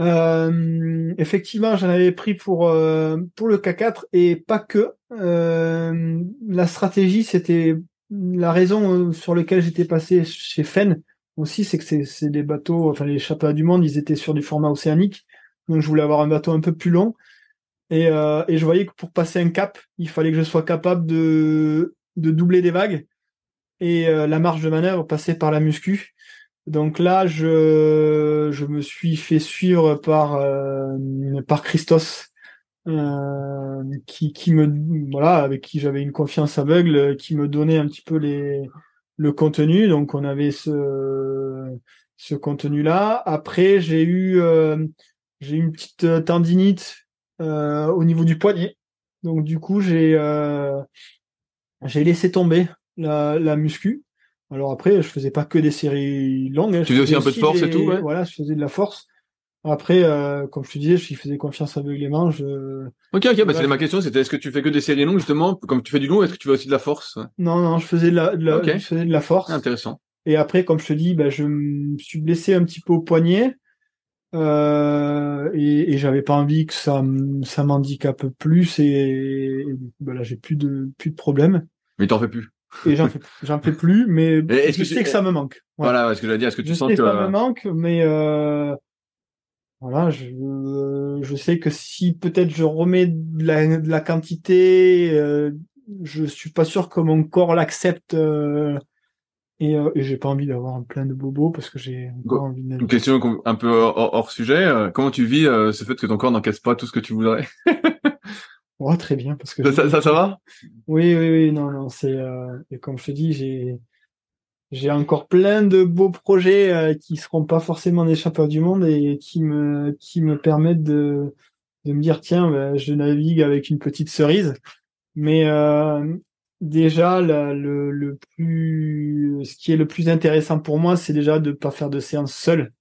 Euh, 0.00 1.14
Effectivement, 1.18 1.76
j'en 1.76 1.88
avais 1.88 2.12
pris 2.12 2.34
pour 2.34 2.68
euh, 2.68 3.16
pour 3.34 3.48
le 3.48 3.58
K4 3.58 4.04
et 4.12 4.36
pas 4.36 4.58
que. 4.58 4.94
la 5.10 6.66
stratégie, 6.66 7.24
c'était 7.24 7.76
la 8.10 8.52
raison 8.52 9.12
sur 9.12 9.34
laquelle 9.34 9.62
j'étais 9.62 9.84
passé 9.84 10.24
chez 10.24 10.62
Fen 10.62 11.02
aussi, 11.36 11.64
c'est 11.64 11.78
que 11.78 11.84
c'est, 11.84 12.04
c'est 12.04 12.30
des 12.30 12.42
bateaux, 12.42 12.90
enfin 12.90 13.04
les 13.04 13.18
championnats 13.18 13.52
du 13.52 13.64
monde, 13.64 13.84
ils 13.84 13.98
étaient 13.98 14.16
sur 14.16 14.34
du 14.34 14.42
format 14.42 14.70
océanique, 14.70 15.26
donc 15.68 15.80
je 15.80 15.86
voulais 15.86 16.02
avoir 16.02 16.20
un 16.20 16.28
bateau 16.28 16.52
un 16.52 16.60
peu 16.60 16.74
plus 16.74 16.90
long. 16.90 17.14
Et, 17.90 18.08
euh, 18.08 18.42
et 18.48 18.58
je 18.58 18.64
voyais 18.64 18.86
que 18.86 18.94
pour 18.96 19.12
passer 19.12 19.40
un 19.40 19.50
cap, 19.50 19.78
il 19.98 20.08
fallait 20.08 20.32
que 20.32 20.38
je 20.38 20.42
sois 20.42 20.64
capable 20.64 21.06
de, 21.06 21.94
de 22.16 22.30
doubler 22.30 22.62
des 22.62 22.70
vagues. 22.72 23.06
Et 23.78 24.08
euh, 24.08 24.26
la 24.26 24.38
marge 24.38 24.62
de 24.62 24.70
manœuvre 24.70 25.04
passait 25.04 25.36
par 25.36 25.50
la 25.50 25.60
muscu. 25.60 26.14
Donc 26.66 26.98
là, 26.98 27.26
je, 27.26 28.48
je 28.52 28.66
me 28.66 28.80
suis 28.80 29.16
fait 29.16 29.38
suivre 29.38 29.94
par, 29.94 30.34
euh, 30.34 30.96
par 31.46 31.62
Christos, 31.62 32.26
euh, 32.88 33.82
qui, 34.06 34.32
qui 34.32 34.52
me, 34.52 34.66
voilà, 35.12 35.36
avec 35.36 35.62
qui 35.62 35.78
j'avais 35.78 36.02
une 36.02 36.12
confiance 36.12 36.58
aveugle, 36.58 37.16
qui 37.16 37.36
me 37.36 37.46
donnait 37.48 37.78
un 37.78 37.86
petit 37.86 38.02
peu 38.02 38.16
les, 38.16 38.62
le 39.16 39.32
contenu. 39.32 39.86
Donc 39.88 40.14
on 40.14 40.24
avait 40.24 40.50
ce, 40.50 41.76
ce 42.16 42.34
contenu-là. 42.34 43.22
Après, 43.26 43.80
j'ai 43.80 44.02
eu, 44.02 44.40
euh, 44.40 44.84
j'ai 45.40 45.56
eu 45.56 45.60
une 45.60 45.72
petite 45.72 46.24
tendinite 46.24 46.96
euh, 47.40 47.86
au 47.88 48.02
niveau 48.04 48.24
du 48.24 48.38
poignet. 48.38 48.76
Donc 49.22 49.44
du 49.44 49.58
coup, 49.60 49.80
j'ai 49.80 50.14
euh, 50.16 50.80
j'ai 51.84 52.04
laissé 52.04 52.30
tomber 52.30 52.66
la, 52.96 53.38
la 53.38 53.56
muscu. 53.56 54.02
Alors 54.50 54.70
après, 54.72 55.02
je 55.02 55.08
faisais 55.08 55.30
pas 55.30 55.44
que 55.44 55.58
des 55.58 55.70
séries 55.70 56.48
longues. 56.50 56.76
Hein. 56.76 56.82
Tu 56.82 56.92
faisais 56.92 57.02
aussi 57.02 57.14
un 57.14 57.20
peu 57.20 57.32
de 57.32 57.36
force 57.36 57.62
et 57.62 57.70
tout, 57.70 57.80
ouais. 57.80 58.00
Voilà, 58.00 58.24
je 58.24 58.34
faisais 58.34 58.54
de 58.54 58.60
la 58.60 58.68
force. 58.68 59.06
Après, 59.64 60.04
euh, 60.04 60.46
comme 60.46 60.64
je 60.64 60.72
te 60.72 60.78
disais, 60.78 60.96
je 60.96 61.14
faisais 61.14 61.36
confiance 61.36 61.76
aveuglément. 61.76 62.30
Je... 62.30 62.86
Ok, 63.12 63.26
ok, 63.26 63.44
bah, 63.44 63.54
c'est 63.54 63.66
ma 63.66 63.78
question, 63.78 64.00
c'était 64.00 64.20
est-ce 64.20 64.30
que 64.30 64.36
tu 64.36 64.52
fais 64.52 64.62
que 64.62 64.68
des 64.68 64.80
séries 64.80 65.04
longues, 65.04 65.18
justement, 65.18 65.56
comme 65.56 65.82
tu 65.82 65.90
fais 65.90 65.98
du 65.98 66.06
long, 66.06 66.22
est-ce 66.22 66.32
que 66.32 66.38
tu 66.38 66.48
fais 66.48 66.54
aussi 66.54 66.66
de 66.66 66.72
la 66.72 66.78
force? 66.78 67.18
Non, 67.38 67.60
non, 67.60 67.78
je 67.78 67.86
faisais 67.86 68.10
de 68.10 68.16
la, 68.16 68.36
de 68.36 68.44
la 68.44 68.62
je 68.62 68.84
faisais 68.84 69.04
de 69.04 69.12
la 69.12 69.20
force. 69.20 69.50
Intéressant. 69.50 70.00
Et 70.24 70.36
après, 70.36 70.64
comme 70.64 70.78
je 70.78 70.86
te 70.86 70.92
dis, 70.92 71.14
bah, 71.14 71.28
je 71.28 71.44
me 71.44 71.98
suis 71.98 72.20
blessé 72.20 72.54
un 72.54 72.64
petit 72.64 72.80
peu 72.80 72.92
au 72.92 73.00
poignet. 73.00 73.56
Euh, 74.34 75.48
et, 75.54 75.92
et 75.92 75.98
j'avais 75.98 76.20
pas 76.20 76.34
envie 76.34 76.66
que 76.66 76.74
ça, 76.74 77.02
ça 77.44 77.64
m'handicape 77.64 78.26
plus 78.38 78.80
et, 78.80 78.84
et 78.84 79.64
bah 80.00 80.14
là 80.14 80.24
j'ai 80.24 80.36
plus 80.36 80.56
de 80.56 80.90
plus 80.98 81.10
de 81.10 81.14
problèmes. 81.14 81.64
Mais 81.98 82.08
t'en 82.08 82.18
fais 82.18 82.28
plus? 82.28 82.50
Et 82.84 82.96
j'en 82.96 83.08
fais 83.08 83.20
j'en 83.42 83.60
fais 83.60 83.72
plus, 83.72 84.06
mais 84.06 84.38
est-ce 84.48 84.78
je 84.78 84.84
sais 84.84 85.02
que 85.02 85.08
ça 85.08 85.22
me 85.22 85.30
manque. 85.30 85.62
Voilà, 85.78 86.14
ce 86.14 86.20
que 86.20 86.26
je 86.26 86.32
veux 86.32 86.38
dire, 86.38 86.48
est-ce 86.48 86.56
que 86.56 86.62
tu 86.62 86.74
sens 86.74 86.90
sais 86.90 86.96
que 86.96 87.04
ça 87.04 87.14
me 87.14 87.28
manque, 87.28 87.66
mais 87.72 88.02
euh, 88.02 88.74
voilà, 89.80 90.10
je 90.10 90.26
je 91.22 91.36
sais 91.36 91.58
que 91.58 91.70
si 91.70 92.14
peut-être 92.14 92.50
je 92.50 92.64
remets 92.64 93.06
de 93.06 93.44
la, 93.44 93.78
de 93.78 93.88
la 93.88 94.00
quantité, 94.00 95.10
euh, 95.12 95.52
je 96.02 96.24
suis 96.24 96.50
pas 96.50 96.64
sûr 96.64 96.88
que 96.88 97.00
mon 97.00 97.22
corps 97.24 97.54
l'accepte. 97.54 98.14
Euh, 98.14 98.78
et, 99.58 99.74
euh, 99.74 99.90
et 99.94 100.02
j'ai 100.02 100.18
pas 100.18 100.28
envie 100.28 100.46
d'avoir 100.46 100.84
plein 100.84 101.06
de 101.06 101.14
bobos 101.14 101.50
parce 101.50 101.70
que 101.70 101.78
j'ai 101.78 102.10
encore 102.18 102.42
envie 102.42 102.62
de... 102.62 102.78
Une 102.78 102.86
question 102.86 103.18
un 103.44 103.54
peu 103.54 103.70
hors, 103.70 104.30
sujet. 104.30 104.64
Euh, 104.64 104.90
comment 104.90 105.10
tu 105.10 105.24
vis 105.24 105.46
euh, 105.46 105.72
ce 105.72 105.84
fait 105.84 105.94
que 105.94 106.06
ton 106.06 106.18
corps 106.18 106.30
n'encaisse 106.30 106.60
pas 106.60 106.74
tout 106.74 106.86
ce 106.86 106.92
que 106.92 107.00
tu 107.00 107.14
voudrais? 107.14 107.48
oh, 108.78 108.96
Très 108.96 109.16
bien. 109.16 109.36
parce 109.36 109.54
que 109.54 109.70
ça, 109.72 109.88
ça, 109.90 110.00
ça, 110.00 110.12
va? 110.12 110.40
Oui, 110.86 111.14
oui, 111.14 111.30
oui. 111.30 111.52
Non, 111.52 111.70
non. 111.70 111.88
C'est 111.88 112.12
euh, 112.12 112.58
et 112.70 112.78
comme 112.78 112.98
je 112.98 113.06
te 113.06 113.10
dis, 113.10 113.32
j'ai 113.32 113.78
j'ai 114.72 114.90
encore 114.90 115.28
plein 115.28 115.62
de 115.62 115.84
beaux 115.84 116.10
projets 116.10 116.72
euh, 116.72 116.94
qui 116.94 117.16
seront 117.16 117.44
pas 117.44 117.60
forcément 117.60 118.04
des 118.04 118.16
champions 118.16 118.48
du 118.48 118.60
monde 118.60 118.84
et 118.84 119.18
qui 119.18 119.42
me 119.42 119.96
qui 120.00 120.22
me 120.22 120.38
permettent 120.38 120.82
de 120.82 121.34
de 121.84 121.92
me 121.92 122.00
dire 122.02 122.20
tiens, 122.20 122.50
ben, 122.50 122.76
je 122.76 122.92
navigue 122.94 123.42
avec 123.42 123.70
une 123.70 123.78
petite 123.78 124.10
cerise. 124.10 124.54
Mais 125.14 125.46
déjà 126.60 127.20
le, 127.20 127.90
le 127.90 128.18
plus 128.34 129.40
ce 129.44 129.56
qui 129.56 129.72
est 129.72 129.76
le 129.76 129.86
plus 129.86 130.08
intéressant 130.08 130.58
pour 130.58 130.78
moi 130.78 130.96
c'est 130.96 131.12
déjà 131.12 131.38
de 131.38 131.52
pas 131.52 131.70
faire 131.70 131.90
de 131.90 132.00
séances 132.00 132.34
seul 132.34 132.72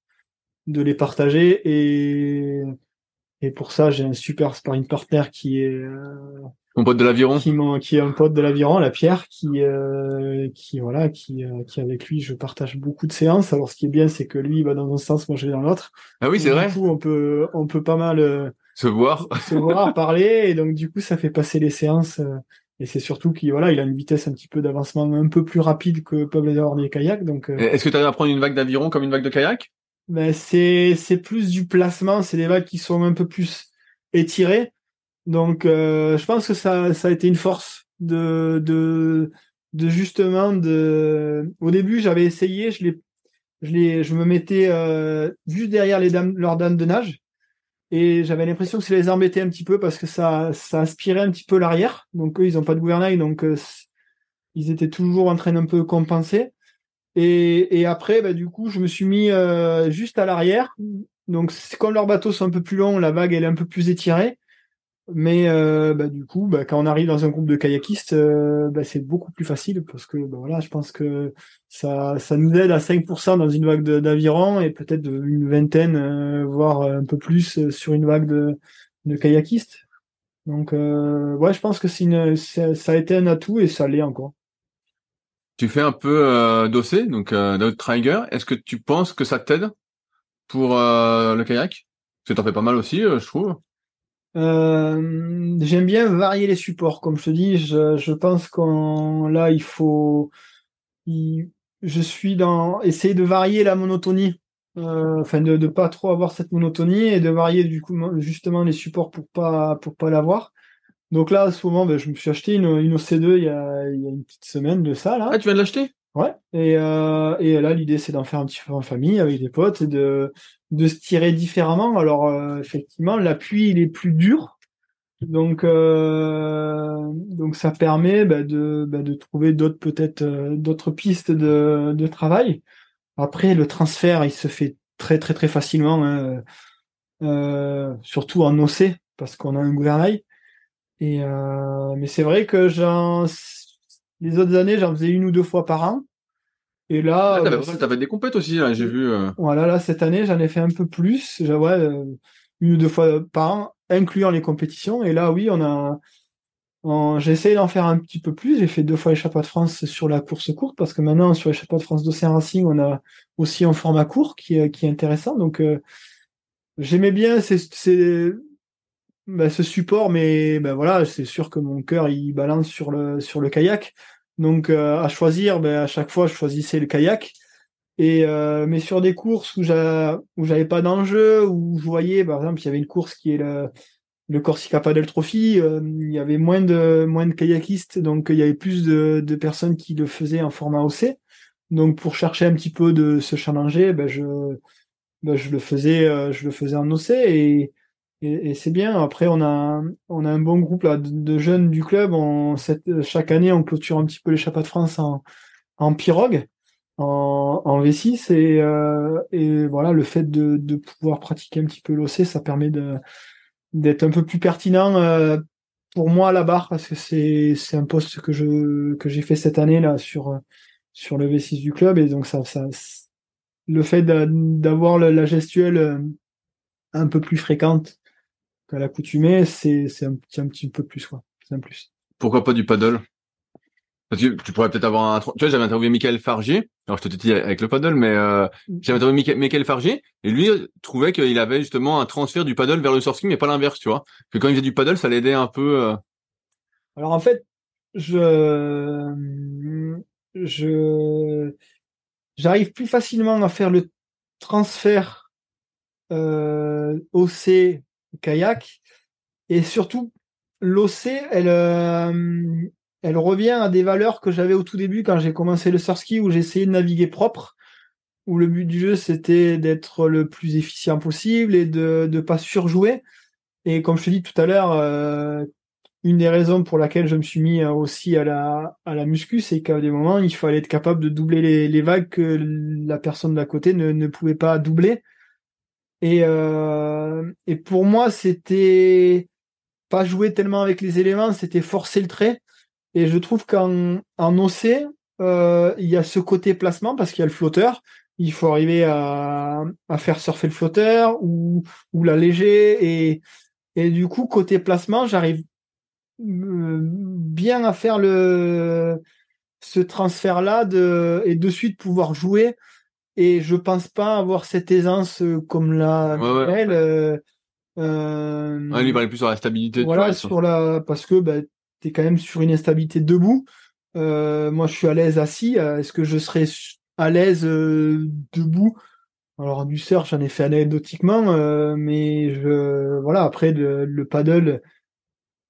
de 0.68 0.82
les 0.82 0.96
partager 0.96 1.62
et 1.66 2.64
et 3.46 3.52
pour 3.52 3.72
ça 3.72 3.92
j'ai 3.92 4.04
un 4.04 4.14
super 4.14 4.56
sparring 4.56 4.88
partner 4.88 5.24
qui 5.32 5.62
est 5.62 5.70
euh, 5.70 6.16
mon 6.76 6.84
pote 6.84 6.98
de 6.98 7.06
l'aviron. 7.06 7.40
qui, 7.40 7.54
qui 7.82 7.98
est 7.98 8.02
un 8.02 8.12
pote 8.12 8.34
de 8.34 8.42
l'aviron 8.42 8.80
la 8.80 8.90
Pierre 8.90 9.28
qui 9.30 9.62
euh, 9.62 10.50
qui 10.54 10.80
voilà 10.80 11.10
qui 11.10 11.46
euh, 11.46 11.64
qui 11.68 11.82
avec 11.82 12.06
lui 12.08 12.22
je 12.22 12.34
partage 12.34 12.78
beaucoup 12.78 13.08
de 13.08 13.14
séances. 13.14 13.54
Alors 13.54 13.70
ce 13.70 13.76
qui 13.76 13.86
est 13.86 13.90
bien 13.90 14.08
c'est 14.08 14.28
que 14.28 14.40
lui 14.40 14.60
il 14.60 14.66
va 14.66 14.74
dans 14.74 14.94
un 14.94 14.98
sens 14.98 15.30
moi 15.30 15.38
je 15.38 15.46
vais 15.46 15.52
dans 15.52 15.62
l'autre. 15.62 15.92
Ah 16.22 16.30
oui 16.30 16.40
c'est 16.40 16.50
vrai 16.50 16.68
du 16.68 16.74
coup 16.74 16.88
on 16.88 16.98
peut 16.98 17.48
on 17.54 17.68
peut 17.68 17.84
pas 17.84 17.96
mal 17.96 18.54
se 18.76 18.88
voir. 18.88 19.28
se 19.48 19.56
voir 19.56 19.94
parler. 19.94 20.44
Et 20.48 20.54
donc 20.54 20.74
du 20.74 20.92
coup 20.92 21.00
ça 21.00 21.18
fait 21.18 21.30
passer 21.30 21.60
les 21.60 21.70
séances 21.70 22.20
et 22.80 22.86
c'est 22.86 23.00
surtout 23.00 23.32
qu'il 23.32 23.52
voilà, 23.52 23.72
il 23.72 23.80
a 23.80 23.84
une 23.84 23.96
vitesse 23.96 24.28
un 24.28 24.34
petit 24.34 24.50
peu 24.50 24.62
d'avancement 24.62 25.12
un 25.14 25.30
peu 25.30 25.46
plus 25.46 25.62
rapide 25.62 26.04
que 26.04 26.26
Pablo 26.26 26.76
des 26.76 26.90
kayak. 26.90 27.24
Donc, 27.24 27.50
euh, 27.50 27.58
est-ce 27.58 27.86
que 27.86 27.90
tu 27.90 27.96
arrives 27.96 28.08
à 28.08 28.12
prendre 28.12 28.32
une 28.32 28.40
vague 28.40 28.54
d'aviron 28.54 28.90
comme 28.90 29.04
une 29.04 29.12
vague 29.12 29.24
de 29.24 29.30
kayak? 29.30 29.72
Ben 30.08 30.34
c'est 30.34 30.96
c'est 30.96 31.18
plus 31.18 31.50
du 31.52 31.68
placement, 31.68 32.22
c'est 32.22 32.38
des 32.38 32.48
vagues 32.48 32.66
qui 32.66 32.78
sont 32.78 33.04
un 33.04 33.14
peu 33.14 33.28
plus 33.28 33.72
étirées. 34.14 34.74
Donc, 35.26 35.66
euh, 35.66 36.18
je 36.18 36.26
pense 36.26 36.48
que 36.48 36.54
ça 36.54 36.94
ça 36.94 37.08
a 37.10 37.12
été 37.12 37.28
une 37.28 37.36
force 37.36 37.86
de 38.00 38.62
de 38.64 39.32
de 39.74 39.90
justement 39.90 40.54
de. 40.54 41.54
Au 41.60 41.72
début, 41.72 42.00
j'avais 42.02 42.26
essayé, 42.26 42.72
je 42.72 42.84
les 42.84 43.02
je 43.62 43.72
les 43.72 44.04
je 44.04 44.16
me 44.16 44.26
mettais 44.26 44.68
euh, 44.70 45.32
juste 45.48 45.70
derrière 45.70 46.00
les 46.00 46.12
dames 46.12 46.38
leurs 46.38 46.58
dames 46.58 46.78
de 46.78 46.86
nage 46.86 47.22
et 47.92 48.24
j'avais 48.24 48.46
l'impression 48.46 48.80
que 48.80 48.84
ça 48.84 48.96
les 48.96 49.10
embêtait 49.10 49.42
un 49.42 49.50
petit 49.50 49.64
peu 49.64 49.80
parce 49.80 49.98
que 49.98 50.08
ça, 50.08 50.52
ça 50.54 50.82
aspirait 50.82 51.22
un 51.22 51.32
petit 51.32 51.44
peu 51.44 51.58
l'arrière. 51.58 52.08
Donc 52.14 52.40
eux, 52.40 52.48
ils 52.48 52.56
n'ont 52.56 52.64
pas 52.64 52.76
de 52.76 52.80
gouvernail, 52.80 53.18
donc 53.18 53.44
euh, 53.44 53.56
ils 54.56 54.72
étaient 54.72 54.90
toujours 54.90 55.30
en 55.30 55.36
train 55.36 55.54
d'un 55.54 55.66
peu 55.66 55.84
compenser. 55.84 56.52
Et, 57.16 57.80
et 57.80 57.86
après, 57.86 58.22
bah, 58.22 58.34
du 58.34 58.48
coup, 58.48 58.70
je 58.70 58.80
me 58.80 58.88
suis 58.88 59.06
mis 59.06 59.32
euh, 59.32 59.90
juste 59.90 60.20
à 60.20 60.26
l'arrière. 60.26 60.76
Donc 61.28 61.52
comme 61.80 61.94
leurs 61.94 62.06
bateaux 62.08 62.32
sont 62.32 62.46
un 62.46 62.50
peu 62.50 62.62
plus 62.62 62.78
longs, 62.78 63.00
la 63.00 63.12
vague 63.12 63.34
elle 63.34 63.44
est 63.44 63.48
un 63.48 63.56
peu 63.56 63.66
plus 63.66 63.90
étirée. 63.90 64.38
Mais 65.14 65.48
euh, 65.50 65.94
bah, 65.94 66.08
du 66.08 66.26
coup, 66.26 66.48
bah, 66.48 66.66
quand 66.66 66.80
on 66.80 66.88
arrive 66.88 67.08
dans 67.08 67.26
un 67.26 67.30
groupe 67.30 67.46
de 67.46 67.56
kayakistes, 67.56 68.14
euh, 68.14 68.70
bah, 68.72 68.84
c'est 68.84 69.06
beaucoup 69.06 69.32
plus 69.32 69.46
facile 69.46 69.84
parce 69.84 70.08
que 70.08 70.18
bah, 70.18 70.38
voilà, 70.40 70.60
je 70.62 70.70
pense 70.70 70.92
que 70.92 71.34
ça, 71.70 72.18
ça 72.18 72.38
nous 72.38 72.54
aide 72.56 72.72
à 72.72 72.80
5% 72.80 73.38
dans 73.38 73.50
une 73.50 73.66
vague 73.68 73.84
d'aviron 73.84 74.60
et 74.62 74.72
peut-être 74.72 75.06
une 75.06 75.48
vingtaine, 75.48 75.96
euh, 75.96 76.46
voire 76.46 76.82
un 76.84 77.06
peu 77.06 77.18
plus 77.18 77.70
sur 77.70 77.94
une 77.94 78.06
vague 78.06 78.26
de, 78.26 78.58
de 79.06 79.16
kayakistes. 79.16 79.78
Donc 80.48 80.74
ouais, 80.74 81.54
je 81.54 81.60
pense 81.60 81.80
que 81.80 81.88
c'est 81.88 82.36
ça, 82.76 82.92
a 82.92 82.96
été 82.96 83.16
un 83.16 83.26
atout 83.28 83.60
et 83.60 83.68
ça 83.68 83.88
l'est 83.88 84.04
encore. 84.04 84.34
Tu 85.58 85.70
fais 85.70 85.82
un 85.82 85.92
peu 85.92 86.68
dossé, 86.70 87.06
donc 87.06 87.32
euh, 87.32 87.72
trigger. 87.72 88.24
Est-ce 88.32 88.46
que 88.46 88.56
tu 88.56 88.80
penses 88.80 89.14
que 89.14 89.24
ça 89.24 89.40
t'aide 89.40 89.70
pour 90.48 90.70
le 90.72 91.44
kayak? 91.44 91.88
Parce 92.26 92.28
que 92.28 92.34
t'en 92.34 92.44
fais 92.44 92.54
pas 92.54 92.62
mal 92.62 92.76
aussi, 92.76 93.02
je 93.02 93.26
trouve. 93.26 93.56
Euh, 94.36 95.56
j'aime 95.62 95.86
bien 95.86 96.08
varier 96.08 96.48
les 96.48 96.56
supports, 96.56 97.00
comme 97.00 97.18
je 97.18 97.24
te 97.26 97.30
dis. 97.30 97.58
Je, 97.58 97.98
je 97.98 98.14
pense 98.14 98.48
qu'on 98.48 99.28
là, 99.28 99.52
il 99.52 99.64
faut. 99.64 100.30
je 101.08 102.02
suis 102.02 102.36
dans 102.36 102.82
essayer 102.82 103.14
de 103.14 103.24
varier 103.24 103.64
la 103.64 103.76
monotonie, 103.76 104.42
euh, 104.78 105.22
enfin 105.22 105.42
de 105.42 105.56
ne 105.56 105.68
pas 105.68 105.90
trop 105.90 106.12
avoir 106.12 106.32
cette 106.32 106.52
monotonie 106.52 107.08
et 107.08 107.20
de 107.20 107.30
varier 107.30 107.64
du 107.64 107.82
coup 107.82 107.96
justement 108.20 108.64
les 108.64 108.74
supports 108.74 109.12
pour 109.12 109.28
pas 109.28 109.78
pour 109.78 109.96
pas 109.96 110.10
l'avoir. 110.10 110.52
Donc 111.12 111.32
là, 111.32 111.52
souvent, 111.52 111.86
ben, 111.86 111.98
je 111.98 112.10
me 112.10 112.16
suis 112.16 112.30
acheté 112.30 112.56
une, 112.56 112.66
une 112.66 112.96
OC2 112.96 113.38
il 113.38 113.44
y, 113.44 113.50
a, 113.50 113.90
il 113.90 114.02
y 114.02 114.08
a 114.08 114.10
une 114.10 114.24
petite 114.24 114.46
semaine 114.46 114.84
de 114.84 114.94
ça 114.94 115.18
là. 115.18 115.30
Ah, 115.32 115.38
tu 115.38 115.44
viens 115.46 115.54
de 115.54 115.60
l'acheter? 115.60 115.92
Ouais. 116.16 116.34
Et, 116.54 116.78
euh, 116.78 117.36
et 117.40 117.60
là, 117.60 117.74
l'idée, 117.74 117.98
c'est 117.98 118.14
d'en 118.14 118.24
faire 118.24 118.40
un 118.40 118.46
petit 118.46 118.62
peu 118.66 118.74
en 118.74 118.82
famille 118.82 119.20
avec 119.20 119.40
des 119.40 119.50
potes 119.50 119.82
et 119.82 119.88
de, 119.88 120.34
de 120.72 120.88
se 120.88 120.96
tirer 120.96 121.34
différemment. 121.34 121.98
Alors, 121.98 122.28
euh, 122.28 122.60
effectivement, 122.60 123.18
l'appui, 123.18 123.70
il 123.70 123.80
est 123.80 123.88
plus 123.88 124.14
dur. 124.14 124.58
Donc, 125.22 125.64
euh, 125.64 126.98
donc 127.14 127.56
ça 127.56 127.72
permet 127.72 128.26
bah, 128.26 128.44
de, 128.44 128.86
bah, 128.88 129.02
de 129.02 129.14
trouver 129.14 129.54
d'autres 129.54 129.80
peut-être 129.80 130.22
euh, 130.22 130.56
d'autres 130.56 130.92
pistes 130.92 131.32
de, 131.32 131.94
de 131.96 132.08
travail. 132.08 132.62
Après, 133.18 133.56
le 133.56 133.66
transfert, 133.68 134.26
il 134.26 134.32
se 134.32 134.48
fait 134.48 134.76
très 134.98 135.20
très 135.20 135.34
très 135.34 135.48
facilement, 135.48 136.04
hein. 136.04 136.44
euh, 137.24 137.94
surtout 138.04 138.44
en 138.44 138.58
OC 138.60 138.96
parce 139.18 139.36
qu'on 139.36 139.56
a 139.56 139.60
un 139.60 139.74
gouvernail. 139.74 140.24
Et 141.00 141.20
mais 141.98 142.08
c'est 142.08 142.24
vrai 142.24 142.46
que 142.46 142.70
j'en 142.70 143.28
les 144.22 144.40
autres 144.40 144.56
années, 144.56 144.78
j'en 144.78 144.92
faisais 144.96 145.10
une 145.10 145.26
ou 145.26 145.32
deux 145.32 145.44
fois 145.44 145.66
par 145.66 145.84
an. 145.84 146.04
Et 146.90 147.02
là, 147.02 147.42
ah, 147.44 147.78
t'avais, 147.78 147.98
des 147.98 148.08
compètes 148.08 148.36
aussi, 148.36 148.60
j'ai 148.74 148.86
vu. 148.86 149.10
Euh. 149.12 149.32
Voilà, 149.38 149.66
là 149.66 149.80
cette 149.80 150.04
année, 150.04 150.26
j'en 150.26 150.40
ai 150.40 150.48
fait 150.48 150.60
un 150.60 150.70
peu 150.70 150.86
plus. 150.86 151.42
Ouais, 151.42 151.72
euh, 151.72 152.06
une 152.62 152.74
ou 152.74 152.78
deux 152.78 152.90
fois 152.90 153.22
par 153.32 153.52
an, 153.54 153.74
incluant 153.90 154.30
les 154.30 154.42
compétitions. 154.42 155.04
Et 155.04 155.14
là, 155.14 155.32
oui, 155.32 155.50
on 155.50 155.62
a. 155.62 156.00
J'ai 157.18 157.32
essayé 157.32 157.56
d'en 157.56 157.68
faire 157.68 157.86
un 157.86 157.98
petit 157.98 158.20
peu 158.20 158.36
plus. 158.36 158.60
J'ai 158.60 158.68
fait 158.68 158.84
deux 158.84 158.96
fois 158.96 159.14
les 159.14 159.20
de 159.20 159.42
France 159.42 159.86
sur 159.86 160.08
la 160.08 160.22
course 160.22 160.54
courte 160.54 160.78
parce 160.78 160.94
que 160.94 161.02
maintenant 161.02 161.34
sur 161.34 161.50
les 161.50 161.58
de 161.58 161.82
France 161.82 162.04
d'Océan 162.04 162.36
Racing, 162.36 162.64
on 162.68 162.78
a 162.78 163.02
aussi 163.38 163.66
un 163.66 163.74
format 163.74 164.06
court 164.06 164.36
qui 164.36 164.60
est, 164.60 164.70
qui 164.70 164.86
est 164.86 164.90
intéressant. 164.90 165.36
Donc 165.36 165.62
euh, 165.62 165.82
j'aimais 166.78 167.12
bien 167.12 167.42
c'est, 167.42 167.58
bah, 169.28 169.50
ce 169.50 169.64
support, 169.64 170.10
mais 170.10 170.60
ben 170.60 170.76
voilà, 170.76 171.04
c'est 171.06 171.26
sûr 171.26 171.50
que 171.50 171.60
mon 171.60 171.82
cœur 171.82 172.10
il 172.10 172.34
balance 172.34 172.68
sur 172.68 172.92
le 172.92 173.20
sur 173.20 173.42
le 173.42 173.50
kayak. 173.50 173.94
Donc 174.38 174.70
euh, 174.70 175.00
à 175.00 175.10
choisir, 175.10 175.60
ben, 175.60 175.82
à 175.84 175.88
chaque 175.88 176.12
fois 176.12 176.28
je 176.28 176.34
choisissais 176.36 176.80
le 176.80 176.86
kayak. 176.86 177.34
Et 177.98 178.26
euh, 178.26 178.68
mais 178.68 178.80
sur 178.80 179.02
des 179.02 179.16
courses 179.16 179.56
où 179.58 179.64
j'avais 179.64 180.66
pas 180.66 180.82
d'enjeu, 180.82 181.48
où 181.48 181.78
je 181.80 181.86
voyais 181.86 182.26
par 182.26 182.38
exemple 182.40 182.62
il 182.62 182.66
y 182.66 182.68
avait 182.68 182.78
une 182.78 182.88
course 182.88 183.16
qui 183.16 183.32
est 183.34 183.38
le 183.38 183.70
le 184.28 184.40
Corsica 184.40 184.80
Padel 184.80 185.06
Trophy, 185.06 185.60
euh, 185.62 185.82
il 185.84 186.12
y 186.12 186.20
avait 186.20 186.38
moins 186.38 186.62
de 186.62 187.06
moins 187.08 187.28
de 187.28 187.34
kayakistes, 187.34 188.00
donc 188.00 188.28
il 188.30 188.36
y 188.38 188.44
avait 188.44 188.56
plus 188.56 188.84
de, 188.84 189.22
de 189.26 189.36
personnes 189.36 189.78
qui 189.78 189.94
le 189.96 190.08
faisaient 190.08 190.42
en 190.42 190.50
format 190.50 190.82
OC. 190.84 191.18
Donc 191.72 191.98
pour 191.98 192.16
chercher 192.16 192.46
un 192.46 192.54
petit 192.54 192.72
peu 192.72 192.94
de 192.94 193.20
se 193.20 193.36
challenger, 193.36 193.94
ben 193.94 194.08
je 194.08 194.24
ben, 195.24 195.36
je 195.36 195.50
le 195.52 195.60
faisais 195.60 196.32
je 196.34 196.46
le 196.46 196.52
faisais 196.52 196.76
en 196.76 196.90
OC 196.92 197.10
et 197.12 197.72
et, 198.22 198.54
c'est 198.54 198.72
bien. 198.72 199.02
Après, 199.02 199.28
on 199.28 199.42
a, 199.42 199.82
on 200.10 200.26
a 200.26 200.30
un 200.30 200.40
bon 200.40 200.60
groupe 200.60 200.84
là, 200.84 200.98
de, 200.98 201.38
jeunes 201.38 201.70
du 201.70 201.84
club. 201.84 202.14
On, 202.14 202.58
cette, 202.58 203.02
chaque 203.02 203.32
année, 203.32 203.52
on 203.52 203.64
clôture 203.64 203.98
un 203.98 204.06
petit 204.06 204.20
peu 204.24 204.36
Chapas 204.36 204.62
de 204.62 204.68
France 204.68 205.00
en, 205.00 205.24
en 205.78 205.94
pirogue, 205.94 206.48
en, 206.98 207.62
en 207.66 207.84
V6. 207.84 208.34
Et, 208.34 208.62
euh, 208.62 209.22
et 209.32 209.68
voilà, 209.68 209.92
le 209.92 210.04
fait 210.04 210.30
de, 210.30 210.58
de 210.58 210.76
pouvoir 210.78 211.20
pratiquer 211.20 211.60
un 211.60 211.66
petit 211.66 211.82
peu 211.82 211.94
l'OC, 211.94 212.26
ça 212.26 212.40
permet 212.40 212.72
d'être 213.74 214.04
un 214.04 214.12
peu 214.12 214.26
plus 214.26 214.40
pertinent 214.40 214.96
euh, 214.96 215.38
pour 215.94 216.10
moi 216.10 216.30
à 216.30 216.32
la 216.32 216.44
barre 216.44 216.70
parce 216.70 216.88
que 216.88 216.96
c'est, 216.96 217.56
un 217.74 217.86
poste 217.86 218.22
que 218.22 218.32
je, 218.32 218.96
que 218.96 219.10
j'ai 219.10 219.22
fait 219.22 219.36
cette 219.36 219.60
année 219.60 219.80
là 219.80 219.98
sur, 219.98 220.40
sur 220.94 221.18
le 221.18 221.28
V6 221.28 221.62
du 221.62 221.74
club. 221.74 221.98
Et 221.98 222.08
donc, 222.08 222.26
ça, 222.26 222.44
ça, 222.46 222.66
le 223.68 223.84
fait 223.84 224.04
d'avoir 224.04 224.98
la 224.98 225.26
gestuelle 225.26 225.78
euh, 225.78 226.00
un 226.94 227.08
peu 227.08 227.20
plus 227.20 227.38
fréquente 227.38 228.00
qu'à 228.70 228.80
l'accoutumée, 228.80 229.46
c'est 229.46 229.88
c'est 229.88 230.06
un, 230.06 230.18
un, 230.38 230.48
petit 230.48 230.70
peu 230.70 230.84
plus 230.84 231.08
quoi. 231.08 231.24
C'est 231.48 231.56
un 231.56 231.60
plus. 231.60 231.92
Pourquoi 232.18 232.44
pas 232.44 232.54
du 232.54 232.66
paddle? 232.66 233.02
Parce 234.10 234.22
que 234.22 234.36
tu 234.44 234.54
pourrais 234.54 234.70
peut-être 234.70 234.84
avoir 234.84 235.16
un. 235.16 235.20
Tu 235.20 235.32
vois, 235.40 235.50
j'avais 235.50 235.64
interviewé 235.64 235.90
Michael 235.90 236.20
Fargier. 236.20 236.70
Alors 236.88 237.00
je 237.00 237.08
te 237.08 237.16
dis 237.16 237.34
avec 237.34 237.60
le 237.60 237.68
paddle, 237.68 237.96
mais 237.96 238.10
euh, 238.10 238.48
mm. 238.68 238.78
j'avais 238.82 238.98
interviewé 238.98 239.36
Michael 239.36 239.66
Fargier 239.66 240.04
et 240.24 240.30
lui 240.30 240.48
trouvait 240.82 241.12
qu'il 241.12 241.40
avait 241.40 241.60
justement 241.60 242.00
un 242.00 242.06
transfert 242.06 242.46
du 242.46 242.54
paddle 242.54 242.82
vers 242.82 242.94
le 242.94 243.02
surfing, 243.02 243.30
mais 243.30 243.38
pas 243.38 243.48
l'inverse, 243.48 243.80
tu 243.80 243.90
vois. 243.90 244.04
Que 244.30 244.38
quand 244.38 244.48
il 244.48 244.52
faisait 244.52 244.62
du 244.62 244.74
paddle, 244.74 244.98
ça 244.98 245.10
l'aidait 245.10 245.34
un 245.34 245.48
peu. 245.48 245.84
Euh... 245.84 245.96
Alors 246.96 247.14
en 247.14 247.20
fait, 247.20 247.46
je 247.96 249.96
je 250.36 251.56
j'arrive 252.38 252.74
plus 252.74 252.88
facilement 252.88 253.42
à 253.42 253.50
faire 253.50 253.72
le 253.72 253.90
transfert 254.40 255.32
euh, 256.12 257.00
OC 257.14 257.82
kayak. 258.22 258.82
Et 259.50 259.62
surtout, 259.62 260.12
l'OC, 260.62 261.08
elle, 261.32 261.48
euh, 261.48 262.70
elle 263.02 263.18
revient 263.18 263.52
à 263.52 263.70
des 263.70 263.84
valeurs 263.84 264.22
que 264.22 264.32
j'avais 264.32 264.54
au 264.54 264.64
tout 264.64 264.78
début 264.78 265.04
quand 265.04 265.20
j'ai 265.20 265.34
commencé 265.34 265.72
le 265.72 265.78
surski 265.78 266.20
où 266.20 266.32
j'essayais 266.32 266.66
de 266.66 266.72
naviguer 266.72 267.08
propre, 267.08 267.56
où 268.28 268.38
le 268.38 268.48
but 268.48 268.66
du 268.66 268.80
jeu 268.80 268.96
c'était 268.96 269.58
d'être 269.58 270.10
le 270.10 270.28
plus 270.30 270.56
efficient 270.56 270.98
possible 271.00 271.56
et 271.56 271.66
de 271.66 272.10
ne 272.12 272.20
pas 272.22 272.38
surjouer. 272.38 273.04
Et 273.66 273.82
comme 273.82 273.98
je 273.98 274.06
te 274.06 274.10
dis 274.10 274.24
tout 274.24 274.40
à 274.40 274.46
l'heure, 274.46 274.72
euh, 274.72 275.46
une 276.04 276.18
des 276.20 276.30
raisons 276.30 276.64
pour 276.64 276.78
laquelle 276.78 277.08
je 277.08 277.16
me 277.16 277.24
suis 277.24 277.42
mis 277.42 277.66
aussi 277.66 278.16
à 278.16 278.24
la, 278.24 278.78
à 278.86 278.94
la 278.96 279.06
muscu, 279.06 279.40
c'est 279.42 279.62
qu'à 279.62 279.82
des 279.82 279.90
moments, 279.90 280.20
il 280.20 280.34
fallait 280.36 280.60
être 280.60 280.68
capable 280.68 281.04
de 281.04 281.10
doubler 281.10 281.42
les, 281.42 281.68
les 281.68 281.82
vagues 281.82 282.10
que 282.10 282.40
la 282.88 283.00
personne 283.00 283.34
d'à 283.36 283.46
côté 283.46 283.74
ne, 283.74 283.92
ne 283.92 284.08
pouvait 284.08 284.36
pas 284.36 284.60
doubler. 284.60 285.02
Et, 286.06 286.24
euh, 286.24 287.34
et 287.48 287.56
pour 287.56 287.84
moi, 287.84 288.12
c'était 288.12 289.28
pas 289.90 290.06
jouer 290.06 290.36
tellement 290.36 290.62
avec 290.62 290.80
les 290.82 291.00
éléments, 291.00 291.34
c'était 291.34 291.62
forcer 291.62 292.00
le 292.00 292.08
trait. 292.08 292.44
Et 292.94 293.08
je 293.08 293.18
trouve 293.18 293.48
qu'en 293.48 294.02
en 294.20 294.38
OC, 294.38 294.86
euh, 295.20 295.74
il 295.80 295.90
y 295.90 295.98
a 295.98 296.04
ce 296.04 296.20
côté 296.20 296.54
placement 296.54 296.96
parce 296.96 297.12
qu'il 297.12 297.22
y 297.22 297.24
a 297.24 297.26
le 297.26 297.32
flotteur. 297.32 297.82
Il 298.20 298.34
faut 298.34 298.52
arriver 298.52 298.84
à, 298.84 299.64
faire 299.98 300.20
surfer 300.20 300.46
le 300.46 300.54
flotteur 300.54 301.18
ou, 301.24 301.64
ou 301.92 302.04
l'alléger. 302.04 303.20
Et, 303.76 303.90
du 303.90 304.08
coup, 304.08 304.28
côté 304.28 304.60
placement, 304.60 305.08
j'arrive 305.08 305.42
euh, 306.22 306.82
bien 306.84 307.64
à 307.64 307.74
faire 307.74 307.98
le 307.98 309.02
ce 309.60 309.80
transfert 309.80 310.44
là 310.44 310.66
de 310.66 311.24
et 311.26 311.34
de 311.36 311.50
suite 311.50 311.80
pouvoir 311.80 312.14
jouer 312.14 312.56
et 313.18 313.42
je 313.42 313.56
pense 313.56 313.88
pas 313.88 314.18
avoir 314.18 314.46
cette 314.46 314.72
aisance 314.72 315.22
comme 315.48 315.74
la 315.74 316.18
Ouais, 316.18 316.46
ouais. 316.46 316.62
elle 316.62 316.72
euh, 316.72 317.18
euh, 317.78 318.70
Ouais, 318.72 318.82
lui, 318.82 318.90
il 318.90 318.94
parlait 318.94 319.08
plus 319.08 319.18
sur 319.18 319.30
la 319.30 319.36
stabilité. 319.36 319.84
voilà 319.84 320.14
sur 320.14 320.42
la 320.42 320.82
parce 320.82 321.06
que 321.06 321.20
bah, 321.20 321.42
tu 321.82 321.88
es 321.88 321.92
quand 321.92 322.04
même 322.04 322.18
sur 322.18 322.42
une 322.42 322.52
instabilité 322.52 323.00
debout 323.00 323.46
Euh, 323.98 324.52
moi 324.52 324.68
je 324.68 324.74
suis 324.74 324.88
à 324.88 324.94
l'aise 324.94 325.18
assis 325.20 325.58
Euh, 325.58 325.78
est-ce 325.80 325.94
que 325.94 326.04
je 326.04 326.18
serais 326.18 326.46
à 326.98 327.10
l'aise 327.10 327.46
euh, 327.46 328.10
debout? 328.34 328.78
Alors 329.40 329.66
du 329.66 329.78
surf 329.78 330.10
j'en 330.10 330.20
ai 330.22 330.30
fait 330.30 330.44
anecdotiquement 330.46 331.32
euh, 331.34 331.76
mais 331.78 332.34
je 332.36 333.00
voilà 333.02 333.24
après 333.24 333.52
le, 333.52 333.86
le 333.86 334.06
paddle 334.06 334.62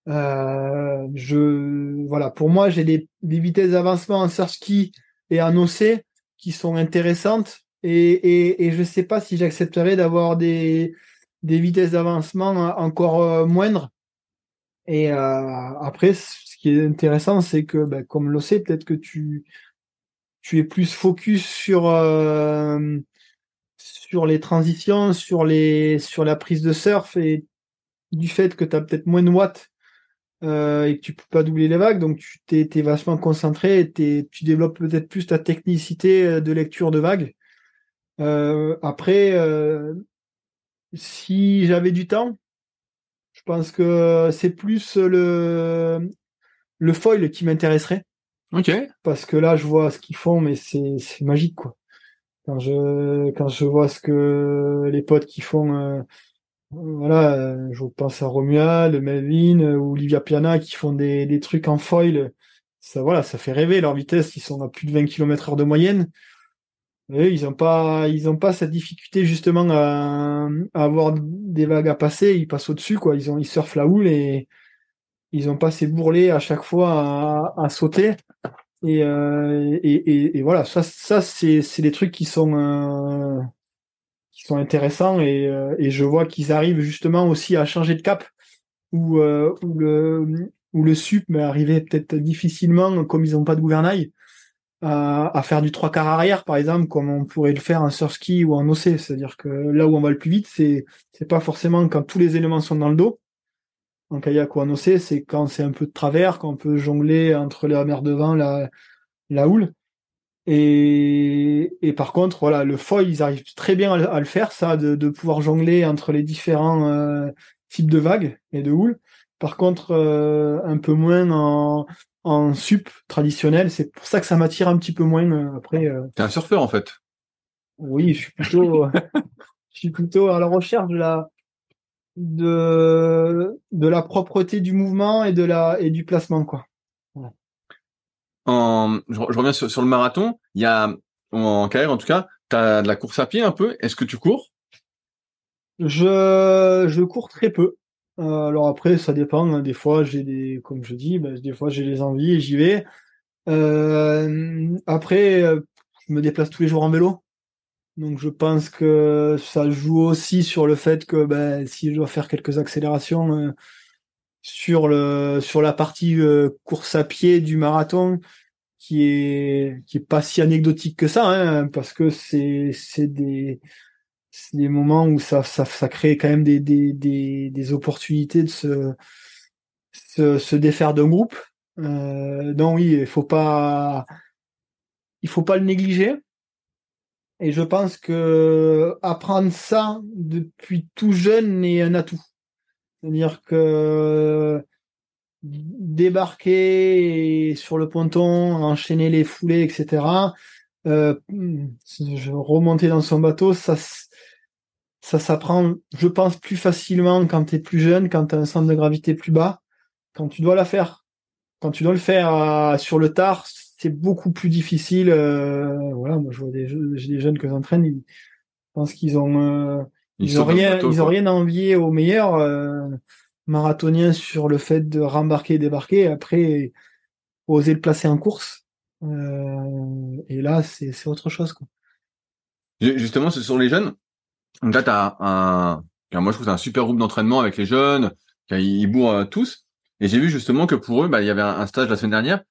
euh, 0.08 1.08
je 1.16 2.06
voilà 2.08 2.30
pour 2.30 2.50
moi 2.50 2.70
j'ai 2.70 2.84
des, 2.84 3.08
des 3.24 3.40
vitesses 3.40 3.72
d'avancement 3.72 4.20
en 4.22 4.30
surf 4.30 4.52
ski 4.52 4.92
et 5.32 5.42
en 5.42 5.56
OC 5.58 6.04
qui 6.46 6.52
sont 6.52 6.76
intéressantes. 6.76 7.62
Et 7.82 8.70
je 8.72 8.84
sais 8.84 9.02
pas 9.02 9.20
si 9.20 9.36
j'accepterais 9.36 9.96
d'avoir 9.96 10.38
des 10.38 10.94
vitesses 11.42 11.92
d'avancement 11.92 12.52
encore 12.78 13.24
euh, 13.24 13.46
moindres. 13.48 13.90
Et 14.86 15.12
euh, 15.12 15.80
après 15.80 16.14
ce 16.14 16.56
qui 16.60 16.70
est 16.70 16.86
intéressant 16.86 17.42
c'est 17.42 17.66
que 17.66 17.84
ben, 17.84 18.06
comme 18.06 18.30
l'OC 18.30 18.64
peut-être 18.64 18.86
que 18.86 18.94
tu 18.94 19.44
tu 20.44 20.60
es 20.60 20.64
plus 20.64 20.94
focus 20.94 21.44
sur 21.44 21.88
euh, 21.88 23.00
sur 23.78 24.28
les 24.28 24.40
transitions 24.40 25.14
sur 25.14 25.44
les 25.44 25.98
sur 25.98 26.26
la 26.26 26.36
prise 26.36 26.62
de 26.62 26.74
surf 26.74 27.18
et 27.18 27.46
du 28.12 28.28
fait 28.28 28.56
que 28.56 28.66
tu 28.66 28.76
as 28.76 28.82
peut-être 28.82 29.08
moins 29.08 29.24
de 29.24 29.32
watts 29.32 29.72
euh, 30.46 30.86
et 30.88 30.98
que 30.98 31.02
tu 31.02 31.14
peux 31.16 31.24
pas 31.32 31.44
doubler 31.44 31.68
les 31.68 31.78
vagues, 31.78 32.00
donc 32.00 32.18
tu 32.20 32.40
t'es, 32.48 32.68
t'es 32.68 32.82
vachement 32.84 33.18
concentré 33.18 33.80
et 33.82 33.92
t'es- 33.92 34.28
tu 34.32 34.46
développes 34.46 34.78
peut-être 34.80 35.10
plus 35.10 35.28
ta 35.28 35.40
technicité 35.40 36.26
euh, 36.28 36.42
de 36.42 36.52
lecture 36.54 36.92
de 36.92 37.00
vagues. 37.00 37.34
Euh, 38.22 38.78
après, 38.84 39.34
euh, 39.34 39.94
si 40.94 41.66
j'avais 41.66 41.92
du 41.92 42.08
temps, 42.08 42.38
je 43.34 43.42
pense 43.46 43.72
que 43.72 44.30
c'est 44.32 44.52
plus 44.52 44.96
le 44.98 46.10
le 46.80 46.94
foil 46.94 47.32
qui 47.32 47.46
m'intéresserait 47.46 48.04
Ok. 48.52 48.72
parce 49.04 49.26
que 49.26 49.38
là 49.38 49.56
je 49.56 49.66
vois 49.66 49.92
ce 49.92 50.00
qu'ils 50.00 50.16
font, 50.16 50.40
mais 50.42 50.56
c'est 50.56 50.98
c'est 51.00 51.26
magique 51.26 51.56
quoi. 51.56 51.76
Quand 52.46 52.60
je 52.60 53.32
quand 53.32 53.48
je 53.50 53.66
vois 53.66 53.88
ce 53.90 54.00
que 54.00 54.90
les 54.92 55.02
potes 55.02 55.26
qui 55.26 55.42
font 55.42 56.06
voilà, 56.84 57.58
je 57.72 57.84
pense 57.86 58.22
à 58.22 58.28
Romuald, 58.28 59.02
Melvin 59.02 59.60
euh, 59.62 59.76
ou 59.78 59.94
Olivia 59.94 60.20
Piana 60.20 60.60
qui 60.60 60.76
font 60.76 60.94
des, 60.94 61.40
trucs 61.40 61.68
en 61.68 61.78
foil. 61.78 62.32
Ça, 62.80 63.02
voilà, 63.02 63.24
ça 63.24 63.38
fait 63.38 63.52
rêver. 63.52 63.82
Leur 63.82 63.96
vitesse, 63.96 64.36
ils 64.36 64.42
sont 64.42 64.62
à 64.62 64.70
plus 64.70 64.88
de 64.88 64.92
20 64.92 65.06
km 65.06 65.50
heure 65.50 65.56
de 65.56 65.64
moyenne. 65.64 66.10
Ils 67.10 67.46
ont 67.46 67.54
pas, 67.54 68.08
ils 68.08 68.28
ont 68.30 68.36
pas 68.36 68.52
cette 68.52 68.72
difficulté 68.72 69.26
justement 69.26 69.68
à, 69.70 70.50
avoir 70.74 71.14
des 71.20 71.66
vagues 71.66 71.88
à 71.88 71.96
passer. 71.96 72.36
Ils 72.36 72.48
passent 72.48 72.70
au-dessus, 72.70 72.98
quoi. 72.98 73.16
Ils 73.16 73.32
ont, 73.32 73.38
ils 73.38 73.46
surfent 73.46 73.76
la 73.76 73.88
houle 73.88 74.08
et 74.08 74.48
ils 75.32 75.50
ont 75.50 75.58
pas 75.58 75.72
ces 75.72 75.88
bourrelets 75.88 76.32
à 76.32 76.40
chaque 76.40 76.64
fois 76.64 77.54
à, 77.58 77.70
sauter. 77.70 78.16
Et, 78.84 79.04
euh, 79.04 79.80
et, 79.84 79.94
et, 79.94 80.38
et 80.38 80.42
voilà, 80.44 80.66
ça, 80.66 80.84
ça 80.84 81.22
c'est, 81.22 81.62
c'est 81.62 81.82
des 81.82 81.92
trucs 81.92 82.12
qui 82.12 82.26
sont, 82.26 82.56
euh, 82.56 83.42
qui 84.36 84.44
sont 84.44 84.58
intéressants 84.58 85.20
et, 85.22 85.48
euh, 85.48 85.76
et 85.80 85.90
je 85.92 86.04
vois 86.04 86.26
qu'ils 86.26 86.52
arrivent 86.52 86.82
justement 86.82 87.28
aussi 87.28 87.56
à 87.56 87.66
changer 87.66 87.96
de 87.96 88.02
cap 88.02 88.26
où, 88.92 89.20
euh, 89.20 89.56
où 89.64 89.80
le 89.80 90.52
où 90.74 90.84
le 90.84 90.94
sup 90.94 91.24
mais 91.30 91.42
arrivait 91.42 91.80
peut-être 91.80 92.16
difficilement 92.16 93.06
comme 93.06 93.24
ils 93.24 93.32
n'ont 93.32 93.46
pas 93.46 93.56
de 93.56 93.62
gouvernail 93.62 94.12
à, 94.82 95.36
à 95.38 95.42
faire 95.42 95.62
du 95.62 95.72
trois 95.72 95.90
quarts 95.90 96.08
arrière 96.08 96.44
par 96.44 96.58
exemple 96.58 96.88
comme 96.88 97.10
on 97.10 97.24
pourrait 97.24 97.54
le 97.54 97.62
faire 97.62 97.82
en 97.82 97.90
surf 97.90 98.12
ski 98.12 98.44
ou 98.44 98.56
en 98.56 98.68
OC 98.68 99.00
c'est-à-dire 99.00 99.38
que 99.38 99.48
là 99.48 99.88
où 99.88 99.96
on 99.96 100.02
va 100.02 100.10
le 100.10 100.18
plus 100.18 100.30
vite 100.30 100.48
c'est 100.48 100.86
c'est 101.14 101.30
pas 101.30 101.40
forcément 101.40 101.88
quand 101.88 102.04
tous 102.04 102.20
les 102.20 102.36
éléments 102.36 102.60
sont 102.62 102.76
dans 102.76 102.90
le 102.90 102.98
dos. 102.98 103.20
En 104.10 104.20
kayak 104.20 104.54
ou 104.56 104.60
en 104.60 104.70
OC 104.70 105.00
c'est 105.00 105.24
quand 105.24 105.48
c'est 105.48 105.64
un 105.64 105.72
peu 105.72 105.86
de 105.86 105.92
travers 105.92 106.40
quand 106.40 106.50
on 106.50 106.58
peut 106.58 106.76
jongler 106.76 107.34
entre 107.36 107.70
la 107.70 107.86
mer 107.86 108.02
devant 108.02 108.36
la 108.36 108.70
la 109.30 109.48
houle 109.48 109.74
et, 110.48 111.76
et 111.82 111.94
par 111.94 112.14
contre, 112.14 112.40
voilà, 112.40 112.64
le 112.64 112.78
foil, 112.78 113.10
ils 113.10 113.24
arrivent 113.24 113.44
très 113.56 113.76
bien 113.76 113.94
à, 113.94 113.98
le- 113.98 114.10
à 114.10 114.20
le 114.20 114.26
faire, 114.26 114.52
ça, 114.52 114.78
de, 114.78 114.96
de 114.96 115.10
pouvoir 115.10 115.42
jongler 115.42 115.86
entre 115.86 116.12
les 116.12 116.24
différents 116.24 116.88
euh, 116.90 117.30
types 117.70 117.90
de 117.90 117.98
vagues 118.00 118.38
et 118.52 118.62
de 118.62 118.72
houles. 118.72 119.00
Par 119.40 119.58
contre, 119.58 119.92
euh, 119.92 120.60
un 120.66 120.78
peu 120.78 120.94
moins 120.94 121.30
en, 121.32 121.86
en 122.24 122.54
sup 122.54 122.90
traditionnel. 123.08 123.72
C'est 123.72 123.92
pour 123.92 124.06
ça 124.06 124.20
que 124.20 124.26
ça 124.28 124.38
m'attire 124.38 124.68
un 124.68 124.78
petit 124.78 124.94
peu 124.94 125.04
moins. 125.04 125.30
euh, 125.32 125.58
Après, 125.58 125.86
euh, 125.88 126.04
T'es 126.16 126.24
un 126.24 126.30
surfeur, 126.30 126.62
en 126.62 126.68
fait. 126.68 126.94
oui, 127.78 128.14
je 128.14 128.20
suis 128.24 128.32
plutôt, 128.32 128.86
je 129.74 129.80
suis 129.80 129.90
plutôt 129.92 130.30
à 130.30 130.40
la 130.40 130.48
recherche 130.48 130.90
de 130.90 130.96
la 130.98 131.30
de 132.18 133.60
de 133.72 133.88
la 133.88 134.02
propreté 134.02 134.62
du 134.62 134.74
mouvement 134.74 135.24
et 135.26 135.34
de 135.34 135.44
la 135.44 135.80
et 135.82 135.92
du 135.92 136.06
placement, 136.06 136.46
quoi. 136.46 136.66
Je, 138.48 138.52
re- 138.52 139.32
je 139.32 139.38
reviens 139.38 139.54
sur, 139.54 139.82
le 139.82 139.88
marathon. 139.88 140.40
Il 140.54 140.62
y 140.62 140.66
a, 140.66 140.94
en 141.32 141.68
carrière, 141.70 141.92
en 141.92 141.98
tout 141.98 142.08
cas, 142.08 142.28
t'as 142.50 142.82
de 142.82 142.88
la 142.88 142.96
course 142.96 143.20
à 143.20 143.26
pied 143.26 143.42
un 143.42 143.52
peu. 143.52 143.76
Est-ce 143.80 143.96
que 143.96 144.06
tu 144.06 144.18
cours? 144.18 144.52
Je, 145.80 147.04
cours 147.04 147.30
très 147.30 147.50
peu. 147.50 147.76
Euh, 148.20 148.48
alors 148.48 148.68
après, 148.68 148.98
ça 148.98 149.14
dépend. 149.14 149.52
hein. 149.54 149.60
Des 149.62 149.74
fois, 149.74 150.04
j'ai 150.04 150.24
des, 150.24 150.62
comme 150.64 150.84
je 150.84 150.96
dis, 150.96 151.20
ben, 151.20 151.38
des 151.38 151.54
fois 151.54 151.70
j'ai 151.70 151.84
des 151.84 152.02
envies 152.02 152.32
et 152.34 152.40
j'y 152.40 152.56
vais. 152.56 152.86
Euh, 153.50 154.78
après, 154.88 155.44
euh, 155.44 155.60
je 156.08 156.14
me 156.14 156.22
déplace 156.22 156.50
tous 156.50 156.62
les 156.64 156.70
jours 156.70 156.84
en 156.84 156.90
vélo. 156.90 157.24
Donc 157.98 158.20
je 158.20 158.30
pense 158.30 158.70
que 158.70 159.38
ça 159.40 159.70
joue 159.70 160.00
aussi 160.02 160.44
sur 160.44 160.68
le 160.68 160.76
fait 160.76 161.06
que 161.06 161.26
ben, 161.26 161.66
si 161.68 161.92
je 161.92 161.96
dois 161.96 162.08
faire 162.08 162.28
quelques 162.28 162.58
accélérations 162.58 163.54
sur 164.48 164.88
le 164.88 165.40
sur 165.42 165.64
la 165.64 165.74
partie 165.74 166.20
euh, 166.20 166.50
course 166.66 166.94
à 166.94 167.04
pied 167.04 167.42
du 167.42 167.58
marathon, 167.58 168.20
qui 168.78 169.04
est 169.04 169.84
qui 169.88 169.98
est 169.98 170.08
pas 170.08 170.22
si 170.22 170.40
anecdotique 170.42 170.98
que 171.00 171.08
ça, 171.08 171.26
hein, 171.28 171.68
parce 171.68 171.94
que 171.94 172.12
c'est 172.12 172.72
c'est 172.72 173.08
des 173.08 173.60
des 174.54 174.70
moments 174.70 175.08
où 175.08 175.18
ça, 175.18 175.42
ça, 175.44 175.66
ça 175.66 175.88
crée 175.90 176.18
quand 176.18 176.30
même 176.30 176.44
des, 176.44 176.60
des, 176.60 176.94
des, 176.94 177.50
des 177.50 177.74
opportunités 177.74 178.44
de 178.44 178.50
se, 178.50 178.94
se, 179.92 180.38
se 180.38 180.56
défaire 180.56 180.94
d'un 180.94 181.08
groupe. 181.08 181.36
Euh, 181.80 182.54
non, 182.54 182.76
oui, 182.76 182.98
il 183.00 183.08
faut 183.08 183.24
pas, 183.24 184.06
il 185.22 185.30
faut 185.30 185.42
pas 185.44 185.58
le 185.58 185.66
négliger. 185.66 186.18
Et 187.40 187.52
je 187.52 187.62
pense 187.62 187.98
que 187.98 188.96
apprendre 189.02 189.52
ça 189.52 190.00
depuis 190.14 190.88
tout 190.96 191.14
jeune 191.14 191.64
est 191.64 191.82
un 191.82 191.96
atout. 191.96 192.22
C'est-à-dire 193.06 193.44
que 193.44 194.66
débarquer 195.44 197.54
sur 197.56 197.78
le 197.78 197.88
ponton, 197.88 198.54
enchaîner 198.54 199.12
les 199.12 199.24
foulées, 199.24 199.62
etc. 199.62 200.04
Euh, 200.88 201.14
je 201.30 202.32
remonter 202.32 202.88
dans 202.88 203.02
son 203.02 203.20
bateau, 203.20 203.54
ça, 203.54 203.76
ça 205.02 205.20
s'apprend, 205.20 205.76
je 205.96 206.08
pense, 206.08 206.38
plus 206.38 206.58
facilement 206.58 207.28
quand 207.28 207.46
tu 207.46 207.58
es 207.58 207.60
plus 207.60 207.80
jeune, 207.80 208.10
quand 208.10 208.26
tu 208.26 208.34
as 208.34 208.40
un 208.40 208.46
centre 208.46 208.68
de 208.68 208.74
gravité 208.74 209.14
plus 209.14 209.32
bas. 209.32 209.62
Quand 210.14 210.28
tu 210.28 210.42
dois 210.42 210.56
la 210.56 210.66
faire, 210.66 211.06
quand 211.60 211.70
tu 211.70 211.84
dois 211.84 211.94
le 211.94 212.00
faire 212.00 212.34
euh, 212.34 212.78
sur 212.80 212.98
le 212.98 213.14
tard, 213.14 213.46
c'est 213.78 213.90
beaucoup 213.90 214.32
plus 214.32 214.50
difficile. 214.50 215.12
euh, 215.12 215.78
voilà, 215.94 216.18
moi 216.18 216.32
je 216.32 216.40
vois 216.40 216.50
des, 216.50 216.68
j'ai 216.68 217.10
des 217.10 217.20
jeunes 217.20 217.38
que 217.38 217.48
j'entraîne, 217.48 217.86
ils 217.86 218.02
pensent 218.74 218.94
qu'ils 218.94 219.20
ont, 219.20 219.40
euh, 219.42 219.84
ils, 220.20 220.40
ont 220.40 220.46
sautent 220.46 220.48
dans 220.48 220.54
le 220.54 220.58
rien, 220.60 220.70
bateau, 220.72 220.92
ils 220.92 221.02
ont 221.02 221.06
rien 221.06 221.26
à 221.28 221.32
envier 221.32 221.76
aux 221.76 221.92
meilleurs 221.92 222.36
euh, 222.36 222.88
marathoniens 223.48 224.14
sur 224.14 224.48
le 224.48 224.58
fait 224.58 224.88
de 224.88 225.00
rembarquer 225.00 225.56
et 225.56 225.60
débarquer. 225.60 226.08
Après, 226.08 226.72
oser 227.48 227.74
le 227.74 227.82
placer 227.82 228.08
en 228.08 228.18
course. 228.18 228.66
Euh, 229.04 230.18
et 230.30 230.42
là, 230.42 230.64
c'est 230.64 230.92
c'est 230.92 231.08
autre 231.08 231.30
chose. 231.30 231.54
Quoi. 231.54 231.68
Ju- 232.82 232.98
Justement, 232.98 233.30
ce 233.30 233.42
sont 233.42 233.58
les 233.58 233.70
jeunes. 233.70 233.94
Donc 234.64 234.74
là, 234.74 234.84
t'as 234.84 235.16
un, 235.20 235.84
moi 236.14 236.32
je 236.32 236.38
trouve 236.38 236.38
que 236.40 236.44
c'est 236.46 236.50
un 236.50 236.58
super 236.58 236.86
groupe 236.86 236.98
d'entraînement 236.98 237.40
avec 237.40 237.58
les 237.58 237.66
jeunes. 237.66 238.12
Ils 238.52 238.88
bourrent 238.88 239.12
euh, 239.12 239.26
tous. 239.26 239.66
Et 240.00 240.08
j'ai 240.08 240.20
vu 240.20 240.30
justement 240.30 240.68
que 240.68 240.76
pour 240.76 241.04
eux, 241.04 241.08
bah, 241.08 241.22
il 241.22 241.28
y 241.28 241.30
avait 241.30 241.42
un, 241.42 241.66
stage 241.68 241.90
la 241.90 241.98
semaine 241.98 242.12
dernière. 242.12 242.42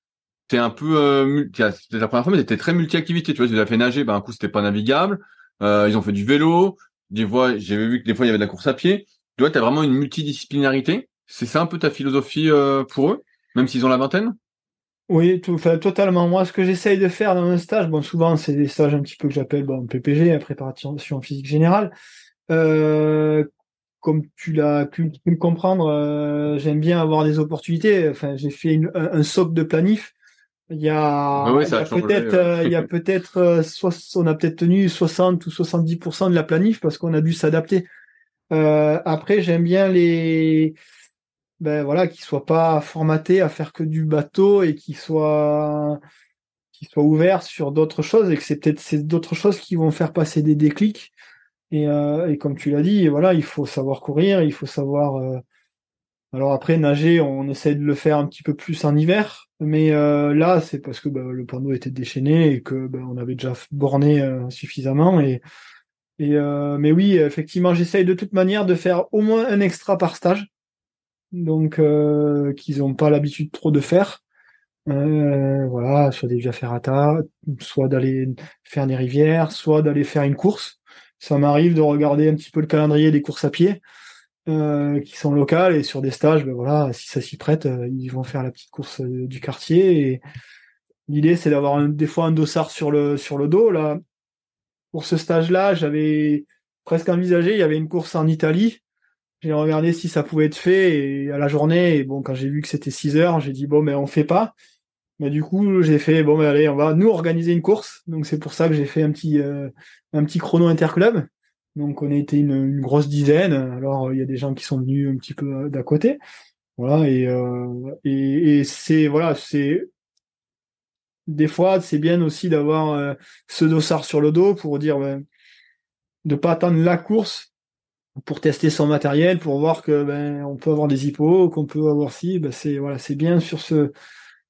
T'es 0.49 0.59
un 0.59 0.71
peu, 0.71 0.99
euh, 0.99 1.45
c'était 1.55 1.99
la 1.99 2.09
première 2.09 2.25
fois, 2.25 2.33
mais 2.33 2.39
t'étais 2.39 2.57
très 2.57 2.75
multi-activité. 2.75 3.33
Tu 3.33 3.39
vois, 3.39 3.49
tu 3.49 3.59
as 3.59 3.67
fait 3.67 3.77
nager, 3.77 4.05
bah, 4.05 4.15
un 4.15 4.21
coup 4.21 4.33
c'était 4.33 4.49
pas 4.49 4.63
navigable. 4.63 5.25
Euh, 5.63 5.87
ils 5.89 5.97
ont 5.97 6.03
fait 6.03 6.13
du 6.13 6.25
vélo. 6.25 6.77
Des 7.15 7.25
fois, 7.25 7.57
j'avais 7.57 7.87
vu 7.87 8.03
que 8.03 8.07
des 8.07 8.15
fois 8.15 8.27
il 8.27 8.29
y 8.29 8.31
avait 8.31 8.39
de 8.39 8.45
la 8.45 8.51
course 8.51 8.67
à 8.67 8.75
pied. 8.75 9.07
Tu 9.37 9.45
vois, 9.45 9.51
t'as 9.51 9.61
vraiment 9.61 9.85
une 9.85 9.93
multidisciplinarité. 9.93 11.09
C'est 11.27 11.47
ça 11.47 11.63
un 11.63 11.67
peu 11.67 11.79
ta 11.79 11.91
philosophie 11.91 12.51
euh, 12.51 12.83
pour 12.83 13.13
eux, 13.13 13.23
même 13.55 13.69
s'ils 13.69 13.87
ont 13.87 13.89
la 13.89 13.97
vingtaine? 13.97 14.35
Oui, 15.09 15.41
tout, 15.41 15.57
totalement. 15.57 16.27
Moi, 16.27 16.45
ce 16.45 16.53
que 16.53 16.65
j'essaye 16.65 16.99
de 16.99 17.07
faire 17.07 17.37
dans 17.37 17.45
un 17.45 17.57
stage, 17.57 17.89
bon, 17.89 18.03
souvent, 18.03 18.37
c'est 18.37 18.55
des 18.55 18.67
stages 18.67 18.97
un 18.97 19.01
petit 19.01 19.15
peu 19.15 19.29
que 19.29 19.35
j'appelle 19.35 19.63
bon, 19.63 19.87
PPG, 19.87 20.37
préparation 20.41 20.97
physique 21.21 21.47
générale. 21.47 21.93
Euh, 22.51 23.45
comme 24.01 24.23
tu 24.35 24.53
l'as 24.53 24.85
pu, 24.85 25.13
comprendre, 25.39 25.87
euh, 25.87 26.59
j'aime 26.59 26.81
bien 26.81 27.01
avoir 27.01 27.23
des 27.23 27.39
opportunités. 27.39 28.09
Enfin, 28.09 28.35
j'ai 28.35 28.51
fait 28.51 28.81
un, 28.93 29.19
un, 29.19 29.23
socle 29.23 29.55
de 29.55 29.63
planif. 29.63 30.15
Il 30.71 30.81
y 30.81 30.89
a, 30.89 31.45
peut-être, 31.91 32.35
euh, 32.35 32.65
il 32.65 32.71
y 32.71 32.75
a 32.75 32.83
peut-être, 32.83 33.37
euh, 33.37 33.63
on 34.15 34.27
a 34.27 34.35
peut-être 34.35 34.57
tenu 34.57 34.89
60 34.89 35.45
ou 35.45 35.51
70% 35.51 36.31
de 36.31 36.35
la 36.35 36.43
planif 36.43 36.81
parce 36.81 36.97
qu'on 36.97 37.13
a 37.13 37.21
dû 37.21 37.35
s'adapter. 37.35 37.87
Euh, 38.53 38.99
après, 39.05 39.43
j'aime 39.43 39.65
bien 39.65 39.89
les, 39.89 40.75
ben 41.61 41.85
voilà, 41.85 42.09
qui 42.09 42.23
soit 42.23 42.47
pas 42.47 42.81
formaté 42.81 43.43
à 43.43 43.51
faire 43.51 43.73
que 43.75 43.83
du 43.83 44.05
bateau 44.05 44.63
et 44.63 44.75
qui 44.75 44.95
soit 44.95 46.01
qui 46.73 46.87
soit 46.87 47.05
ouvert 47.05 47.43
sur 47.43 47.71
d'autres 47.71 48.03
choses 48.03 48.31
et 48.31 48.37
que 48.37 48.43
c'est 48.43 48.57
peut-être 48.57 48.81
c'est 48.81 49.07
d'autres 49.07 49.35
choses 49.35 49.61
qui 49.61 49.77
vont 49.77 49.91
faire 49.91 50.13
passer 50.13 50.43
des 50.43 50.57
déclics. 50.57 51.13
Et, 51.71 51.89
euh, 51.89 52.31
et 52.31 52.39
comme 52.39 52.57
tu 52.57 52.71
l'as 52.71 52.83
dit, 52.83 53.07
voilà, 53.09 53.35
il 53.35 53.43
faut 53.45 53.67
savoir 53.67 54.01
courir, 54.01 54.43
il 54.43 54.53
faut 54.53 54.67
savoir. 54.67 55.43
Alors 56.35 56.53
après 56.53 56.79
nager, 56.79 57.21
on 57.21 57.49
essaie 57.49 57.77
de 57.77 57.85
le 57.85 57.95
faire 57.95 58.19
un 58.19 58.27
petit 58.27 58.43
peu 58.43 58.55
plus 58.55 58.85
en 58.85 58.97
hiver, 58.97 59.49
mais 59.61 59.93
euh, 59.93 60.35
là 60.35 60.61
c'est 60.61 60.81
parce 60.81 60.99
que 60.99 61.09
ben, 61.09 61.31
le 61.31 61.47
panneau 61.47 61.73
était 61.73 61.91
déchaîné 61.91 62.53
et 62.55 62.61
que 62.61 62.89
ben, 62.89 63.05
on 63.09 63.17
avait 63.19 63.37
déjà 63.37 63.53
borné 63.71 64.21
euh, 64.21 64.51
suffisamment 64.51 65.21
et 65.21 65.41
euh, 66.21 66.77
mais 66.79 66.91
oui, 66.91 67.17
effectivement, 67.17 67.73
j'essaye 67.73 68.05
de 68.05 68.15
toute 68.15 68.33
manière 68.33 68.67
de 68.67 68.75
faire 68.75 69.05
au 69.13 69.21
moins 69.21 69.47
un 69.47 69.61
extra 69.61 69.97
par 69.97 70.17
stage 70.17 70.47
donc 71.31 71.81
qu'ils 72.57 72.79
n'ont 72.79 72.95
pas 72.95 73.11
l'habitude 73.11 73.53
trop 73.53 73.71
de 73.71 73.81
faire. 73.81 74.21
Voilà, 74.87 76.11
soit 76.13 76.29
des 76.29 76.37
via 76.37 76.53
ferrata, 76.53 77.17
soit 77.61 77.89
d'aller 77.89 78.29
faire 78.65 78.87
des 78.87 78.97
rivières, 78.97 79.53
soit 79.53 79.83
d'aller 79.83 80.05
faire 80.05 80.25
une 80.25 80.37
course. 80.37 80.81
Ça 81.19 81.39
m'arrive 81.39 81.75
de 81.75 81.81
regarder 81.81 82.29
un 82.29 82.35
petit 82.35 82.51
peu 82.51 82.61
le 82.61 82.67
calendrier 82.67 83.11
des 83.11 83.23
courses 83.23 83.45
à 83.45 83.51
pied 83.51 83.81
euh, 84.49 85.01
qui 85.01 85.17
sont 85.17 85.33
locales 85.33 85.75
et 85.75 85.83
sur 85.83 86.03
des 86.03 86.11
stages, 86.11 86.45
ben 86.45 86.53
voilà, 86.53 86.93
si 86.93 87.09
ça 87.09 87.21
s'y 87.21 87.37
prête, 87.37 87.67
euh, 87.67 87.89
ils 87.89 88.09
vont 88.09 88.25
faire 88.25 88.43
la 88.43 88.51
petite 88.51 88.71
course 88.71 89.01
euh, 89.01 89.27
du 89.27 89.41
quartier. 89.41 90.09
Et 90.09 90.21
l'idée, 91.09 91.37
c'est 91.37 91.51
d'avoir 91.51 91.87
des 91.89 92.07
fois 92.07 92.27
un 92.27 92.33
dossard 92.33 92.71
sur 92.71 92.91
le 92.91 93.17
sur 93.17 93.39
le 93.39 93.49
dos. 93.49 93.71
Là, 93.71 93.99
pour 94.93 95.05
ce 95.05 95.17
stage-là, 95.17 95.75
j'avais 95.75 96.47
presque 96.85 97.09
envisagé. 97.09 97.53
Il 97.53 97.59
y 97.59 97.63
avait 97.63 97.77
une 97.77 97.89
course 97.89 98.15
en 98.15 98.27
Italie 98.27 98.81
j'ai 99.45 99.53
regardé 99.53 99.93
si 99.93 100.09
ça 100.09 100.23
pouvait 100.23 100.47
être 100.47 100.57
fait 100.57 101.25
et 101.25 101.31
à 101.31 101.37
la 101.37 101.49
journée. 101.49 101.97
Et 101.97 102.05
bon, 102.05 102.23
quand 102.23 102.35
j'ai 102.35 102.49
vu 102.49 102.63
que 102.63 102.69
c'était 102.69 102.91
6 102.91 103.17
heures, 103.17 103.41
j'ai 103.41 103.53
dit 103.53 103.67
bon, 103.67 103.83
mais 103.83 103.95
on 103.95 104.07
fait 104.07 104.25
pas. 104.25 104.55
Mais 105.19 105.31
du 105.31 105.43
coup, 105.43 105.83
j'ai 105.83 105.99
fait 105.99 106.23
bon, 106.23 106.39
mais 106.39 106.47
allez, 106.47 106.69
on 106.69 106.77
va 106.77 106.95
nous 106.95 107.09
organiser 107.09 107.53
une 107.53 107.63
course. 107.63 108.03
Donc 108.07 108.27
c'est 108.27 108.39
pour 108.39 108.55
ça 108.55 108.69
que 108.69 108.75
j'ai 108.75 108.87
fait 108.87 109.03
un 109.03 109.13
petit 109.13 109.39
euh, 109.41 109.69
un 110.15 110.25
petit 110.25 110.39
chrono 110.39 110.67
interclub. 110.67 111.27
Donc 111.77 112.03
on 112.03 112.11
a 112.11 112.15
été 112.15 112.39
une, 112.39 112.53
une 112.53 112.81
grosse 112.81 113.09
dizaine. 113.09 113.53
Alors 113.53 114.13
il 114.13 114.19
y 114.19 114.23
a 114.23 114.27
des 114.27 114.37
gens 114.37 114.55
qui 114.55 114.65
sont 114.65 114.81
venus 114.81 115.09
un 115.09 115.17
petit 115.17 115.35
peu 115.35 115.69
d'à 115.71 115.83
côté. 115.83 116.19
Voilà 116.77 117.09
et 117.09 117.27
euh, 117.27 117.97
et, 118.05 118.59
et 118.59 118.65
c'est 118.65 119.07
voilà 119.09 119.35
c'est 119.35 119.89
des 121.27 121.47
fois 121.49 121.81
c'est 121.81 121.99
bien 121.99 122.21
aussi 122.23 122.49
d'avoir 122.49 122.93
euh, 122.93 123.15
ce 123.49 123.65
dossard 123.65 124.05
sur 124.05 124.21
le 124.21 124.33
dos 124.33 124.55
pour 124.55 124.79
dire 124.79 124.99
ben, 124.99 125.25
de 126.25 126.35
pas 126.35 126.53
attendre 126.53 126.79
la 126.79 126.97
course 126.97 127.55
pour 128.25 128.41
tester 128.41 128.71
son 128.71 128.87
matériel, 128.87 129.39
pour 129.39 129.59
voir 129.59 129.83
que 129.83 130.05
ben 130.05 130.45
on 130.45 130.57
peut 130.57 130.71
avoir 130.71 130.89
des 130.89 131.07
hippos, 131.07 131.51
qu'on 131.51 131.67
peut 131.67 131.89
avoir 131.89 132.13
si, 132.13 132.39
ben 132.39 132.53
c'est 132.53 132.79
voilà, 132.79 132.99
c'est 132.99 133.17
bien 133.17 133.41
sur 133.41 133.61
ce 133.61 133.93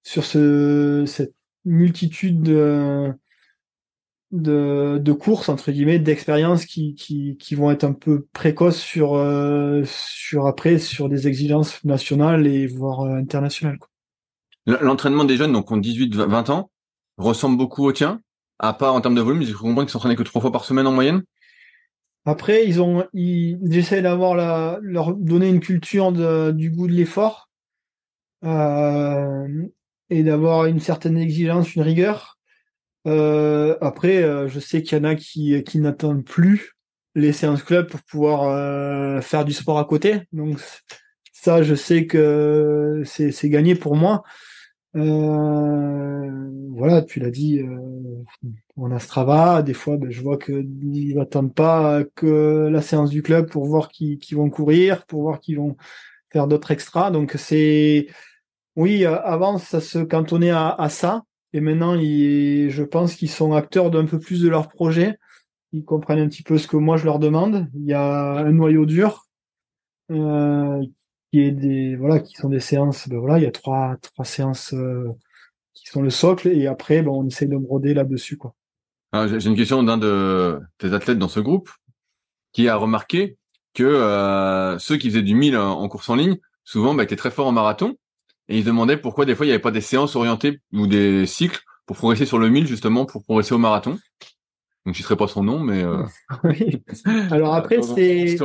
sur 0.02 0.24
ce 0.24 1.04
cette 1.06 1.34
multitude 1.64 2.42
de 2.42 3.12
de, 4.34 4.98
de 5.00 5.12
courses 5.12 5.48
entre 5.48 5.70
guillemets 5.70 5.98
d'expériences 5.98 6.66
qui, 6.66 6.94
qui 6.94 7.36
qui 7.38 7.54
vont 7.54 7.70
être 7.70 7.84
un 7.84 7.92
peu 7.92 8.26
précoces 8.32 8.80
sur 8.80 9.14
euh, 9.14 9.82
sur 9.86 10.46
après 10.46 10.78
sur 10.78 11.08
des 11.08 11.28
exigences 11.28 11.82
nationales 11.84 12.46
et 12.46 12.66
voire 12.66 13.02
euh, 13.02 13.16
internationales 13.16 13.78
L'entraînement 14.66 15.24
des 15.24 15.36
jeunes 15.36 15.52
donc 15.52 15.70
ont 15.70 15.76
18 15.76 16.14
20 16.14 16.50
ans 16.50 16.70
ressemble 17.16 17.56
beaucoup 17.56 17.86
au 17.86 17.92
tien 17.92 18.20
à 18.58 18.72
part 18.72 18.94
en 18.94 19.00
termes 19.00 19.14
de 19.14 19.20
volume, 19.20 19.42
je 19.42 19.52
comprends 19.54 19.82
qu'ils 19.82 19.90
s'entraînent 19.90 20.16
que 20.16 20.22
trois 20.22 20.40
fois 20.40 20.52
par 20.52 20.64
semaine 20.64 20.86
en 20.86 20.92
moyenne. 20.92 21.22
Après, 22.24 22.66
ils 22.66 22.80
ont, 22.80 23.06
ils, 23.12 23.58
j'essaie 23.70 24.00
d'avoir 24.00 24.34
la, 24.34 24.78
leur 24.80 25.14
donner 25.14 25.48
une 25.48 25.60
culture 25.60 26.12
de, 26.12 26.52
du 26.52 26.70
goût 26.70 26.86
de 26.86 26.92
l'effort 26.92 27.50
euh, 28.44 29.46
et 30.08 30.22
d'avoir 30.22 30.66
une 30.66 30.80
certaine 30.80 31.18
exigence, 31.18 31.74
une 31.74 31.82
rigueur. 31.82 32.33
Euh, 33.06 33.76
après, 33.80 34.22
euh, 34.22 34.48
je 34.48 34.60
sais 34.60 34.82
qu'il 34.82 34.98
y 34.98 35.00
en 35.00 35.04
a 35.04 35.14
qui, 35.14 35.62
qui 35.64 35.78
n'attendent 35.78 36.24
plus 36.24 36.74
les 37.14 37.32
séances 37.32 37.62
club 37.62 37.88
pour 37.88 38.02
pouvoir 38.02 38.44
euh, 38.44 39.20
faire 39.20 39.44
du 39.44 39.52
sport 39.52 39.78
à 39.78 39.84
côté. 39.84 40.22
Donc 40.32 40.58
ça, 41.32 41.62
je 41.62 41.74
sais 41.74 42.06
que 42.06 43.02
c'est, 43.04 43.48
gagné 43.48 43.74
pour 43.74 43.96
moi. 43.96 44.22
Euh, 44.96 46.50
voilà, 46.70 47.02
tu 47.02 47.20
l'as 47.20 47.30
dit, 47.30 47.60
euh, 47.60 48.24
on 48.76 48.92
a 48.92 48.98
Strava, 48.98 49.62
des 49.62 49.74
fois 49.74 49.96
ben, 49.96 50.10
je 50.10 50.22
vois 50.22 50.38
qu'ils 50.38 51.16
n'attendent 51.16 51.54
pas 51.54 52.02
que 52.14 52.68
la 52.70 52.80
séance 52.80 53.10
du 53.10 53.22
club 53.22 53.50
pour 53.50 53.66
voir 53.66 53.88
qui, 53.88 54.18
qui 54.18 54.34
vont 54.34 54.50
courir, 54.50 55.04
pour 55.06 55.22
voir 55.22 55.40
qui 55.40 55.56
vont 55.56 55.76
faire 56.32 56.46
d'autres 56.46 56.70
extras. 56.70 57.10
Donc 57.10 57.34
c'est 57.36 58.06
oui, 58.76 59.04
euh, 59.04 59.20
avant 59.22 59.58
ça 59.58 59.80
se 59.80 59.98
cantonnait 59.98 60.50
à, 60.50 60.70
à 60.70 60.88
ça, 60.88 61.22
et 61.54 61.60
maintenant 61.60 61.94
je 61.96 62.82
pense 62.82 63.14
qu'ils 63.14 63.30
sont 63.30 63.54
acteurs 63.54 63.90
d'un 63.90 64.04
peu 64.04 64.18
plus 64.18 64.42
de 64.42 64.48
leur 64.48 64.68
projet. 64.68 65.18
Ils 65.72 65.84
comprennent 65.84 66.18
un 66.18 66.28
petit 66.28 66.42
peu 66.42 66.58
ce 66.58 66.66
que 66.66 66.76
moi 66.76 66.96
je 66.96 67.04
leur 67.04 67.20
demande. 67.20 67.68
Il 67.74 67.86
y 67.86 67.94
a 67.94 68.38
un 68.38 68.52
noyau 68.52 68.86
dur 68.86 69.24
euh, 70.10 70.84
qui 71.30 71.40
est 71.40 71.52
des 71.52 71.96
voilà 71.96 72.18
qui 72.18 72.34
sont 72.34 72.48
des 72.48 72.60
séances 72.60 73.08
ben 73.08 73.18
voilà 73.18 73.38
il 73.38 73.44
y 73.44 73.46
a 73.46 73.50
trois 73.50 73.96
trois 74.02 74.24
séances 74.24 74.74
euh, 74.74 75.08
qui 75.72 75.86
sont 75.86 76.02
le 76.02 76.10
socle 76.10 76.48
et 76.48 76.66
après 76.66 77.02
ben, 77.02 77.10
on 77.10 77.26
essaie 77.26 77.46
de 77.46 77.56
broder 77.56 77.94
là 77.94 78.04
dessus 78.04 78.36
quoi 78.36 78.54
ah, 79.12 79.26
j'ai 79.26 79.48
une 79.48 79.56
question 79.56 79.82
d'un 79.82 79.96
de 79.96 80.60
tes 80.76 80.92
athlètes 80.92 81.18
dans 81.18 81.28
ce 81.28 81.40
groupe 81.40 81.70
qui 82.52 82.68
a 82.68 82.76
remarqué 82.76 83.38
que 83.72 83.82
euh, 83.82 84.78
ceux 84.78 84.96
qui 84.96 85.08
faisaient 85.08 85.22
du 85.22 85.34
1000 85.34 85.56
en 85.56 85.88
course 85.88 86.10
en 86.10 86.16
ligne 86.16 86.36
souvent 86.64 86.94
bah, 86.94 87.02
étaient 87.02 87.16
très 87.16 87.30
forts 87.30 87.46
en 87.46 87.52
marathon 87.52 87.96
et 88.48 88.58
ils 88.58 88.62
se 88.62 88.66
demandaient 88.66 88.96
pourquoi 88.96 89.24
des 89.24 89.34
fois 89.34 89.46
il 89.46 89.48
n'y 89.48 89.54
avait 89.54 89.62
pas 89.62 89.70
des 89.70 89.80
séances 89.80 90.16
orientées 90.16 90.60
ou 90.72 90.86
des 90.86 91.26
cycles 91.26 91.60
pour 91.86 91.96
progresser 91.96 92.26
sur 92.26 92.38
le 92.38 92.48
1000 92.48 92.66
justement 92.66 93.06
pour 93.06 93.24
progresser 93.24 93.54
au 93.54 93.58
marathon 93.58 93.98
donc 94.86 94.94
je 94.94 95.02
ne 95.02 95.14
pas 95.14 95.28
son 95.28 95.42
nom 95.42 95.60
mais 95.60 95.82
euh... 95.82 96.02
oui. 96.44 96.82
alors 97.30 97.54
après 97.54 97.82
c'est 97.82 98.36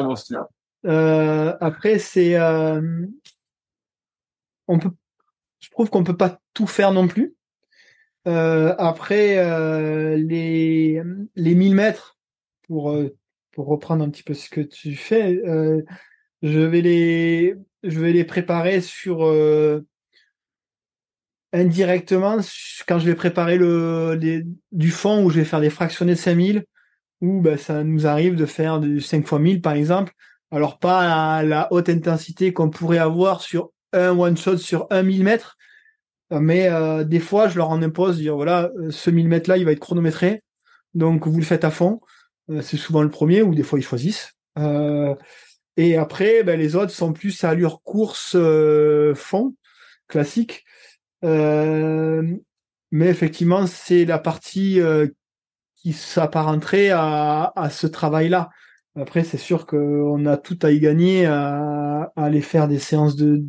euh, 0.86 1.56
après, 1.60 2.00
c'est, 2.00 2.36
euh, 2.36 3.06
on 4.68 4.80
peut, 4.80 4.92
je 5.60 5.70
trouve 5.70 5.90
qu'on 5.90 6.04
peut 6.04 6.18
pas 6.18 6.40
tout 6.54 6.68
faire 6.68 6.92
non 6.92 7.08
plus. 7.08 7.36
Euh, 8.28 8.76
après, 8.78 9.38
euh, 9.40 10.18
les 10.18 11.02
les 11.36 11.56
1000 11.56 11.76
mètres, 11.76 12.18
pour 12.68 12.96
pour 13.52 13.68
reprendre 13.68 14.04
un 14.04 14.10
petit 14.10 14.24
peu 14.24 14.34
ce 14.34 14.50
que 14.50 14.62
tu 14.62 14.96
fais, 14.96 15.42
je 16.42 16.60
vais 16.60 16.82
les 16.82 17.56
je 17.84 18.00
vais 18.00 18.14
les 18.14 18.26
préparer 18.26 18.82
sur 18.82 19.20
indirectement 21.54 22.38
quand 22.88 23.00
je 23.00 23.06
vais 23.06 23.16
préparer 23.16 23.58
le 23.58 24.20
du 24.72 24.92
fond 24.92 25.24
où 25.24 25.30
je 25.30 25.40
vais 25.40 25.46
faire 25.46 25.62
des 25.62 25.70
fractionnés 25.70 26.14
de 26.14 26.20
5000 26.20 26.66
où 27.22 27.42
bah, 27.42 27.58
ça 27.58 27.84
nous 27.84 28.06
arrive 28.06 28.36
de 28.36 28.46
faire 28.46 28.80
du 28.80 29.02
5 29.02 29.26
fois 29.26 29.40
1000 29.40 29.62
par 29.62 29.74
exemple 29.74 30.14
alors 30.52 30.80
pas 30.80 31.38
à 31.38 31.44
la 31.44 31.72
haute 31.72 31.90
intensité 31.90 32.54
qu'on 32.54 32.70
pourrait 32.70 32.98
avoir 32.98 33.42
sur 33.42 33.72
un 33.94 34.18
one 34.18 34.38
shot 34.38 34.58
sur 34.58 34.88
un 34.90 35.04
millimètre, 35.04 35.58
mais 36.32 36.68
euh, 36.70 37.04
des 37.04 37.20
fois 37.20 37.48
je 37.48 37.58
leur 37.58 37.70
en 37.70 37.82
impose 37.82 38.18
dire 38.18 38.36
voilà 38.36 38.72
euh, 38.78 38.92
ce 38.92 39.10
millimètre 39.10 39.50
là 39.50 39.58
il 39.58 39.66
va 39.66 39.72
être 39.72 39.80
chronométré, 39.80 40.44
donc 40.94 41.28
vous 41.28 41.40
le 41.40 41.46
faites 41.46 41.64
à 41.64 41.72
fond. 41.72 42.02
Euh, 42.50 42.62
c'est 42.62 42.78
souvent 42.78 43.04
le 43.04 43.10
premier 43.10 43.42
ou 43.42 43.54
des 43.56 43.64
fois 43.64 43.80
ils 43.80 43.84
choisissent. 43.84 44.34
et 45.78 45.98
après 45.98 46.44
ben, 46.44 46.60
les 46.60 46.76
autres 46.76 46.92
sont 46.92 47.14
plus 47.14 47.44
à 47.44 47.50
allure 47.50 47.82
course 47.84 48.36
fond 49.16 49.56
classique. 50.08 50.66
Mais 51.24 53.08
effectivement 53.08 53.68
c'est 53.68 54.06
la 54.06 54.20
partie 54.20 54.80
qui 55.76 55.94
s'apparenterait 55.94 56.90
à, 56.90 57.52
à 57.56 57.70
ce 57.70 57.88
travail 57.88 58.30
là. 58.30 58.50
Après, 59.00 59.24
c'est 59.24 59.38
sûr 59.38 59.66
qu'on 59.66 60.26
a 60.26 60.38
tout 60.38 60.58
à 60.62 60.72
y 60.72 60.80
gagner 60.80 61.26
à, 61.26 62.12
aller 62.16 62.42
faire 62.42 62.68
des 62.68 62.80
séances 62.80 63.16
de, 63.16 63.44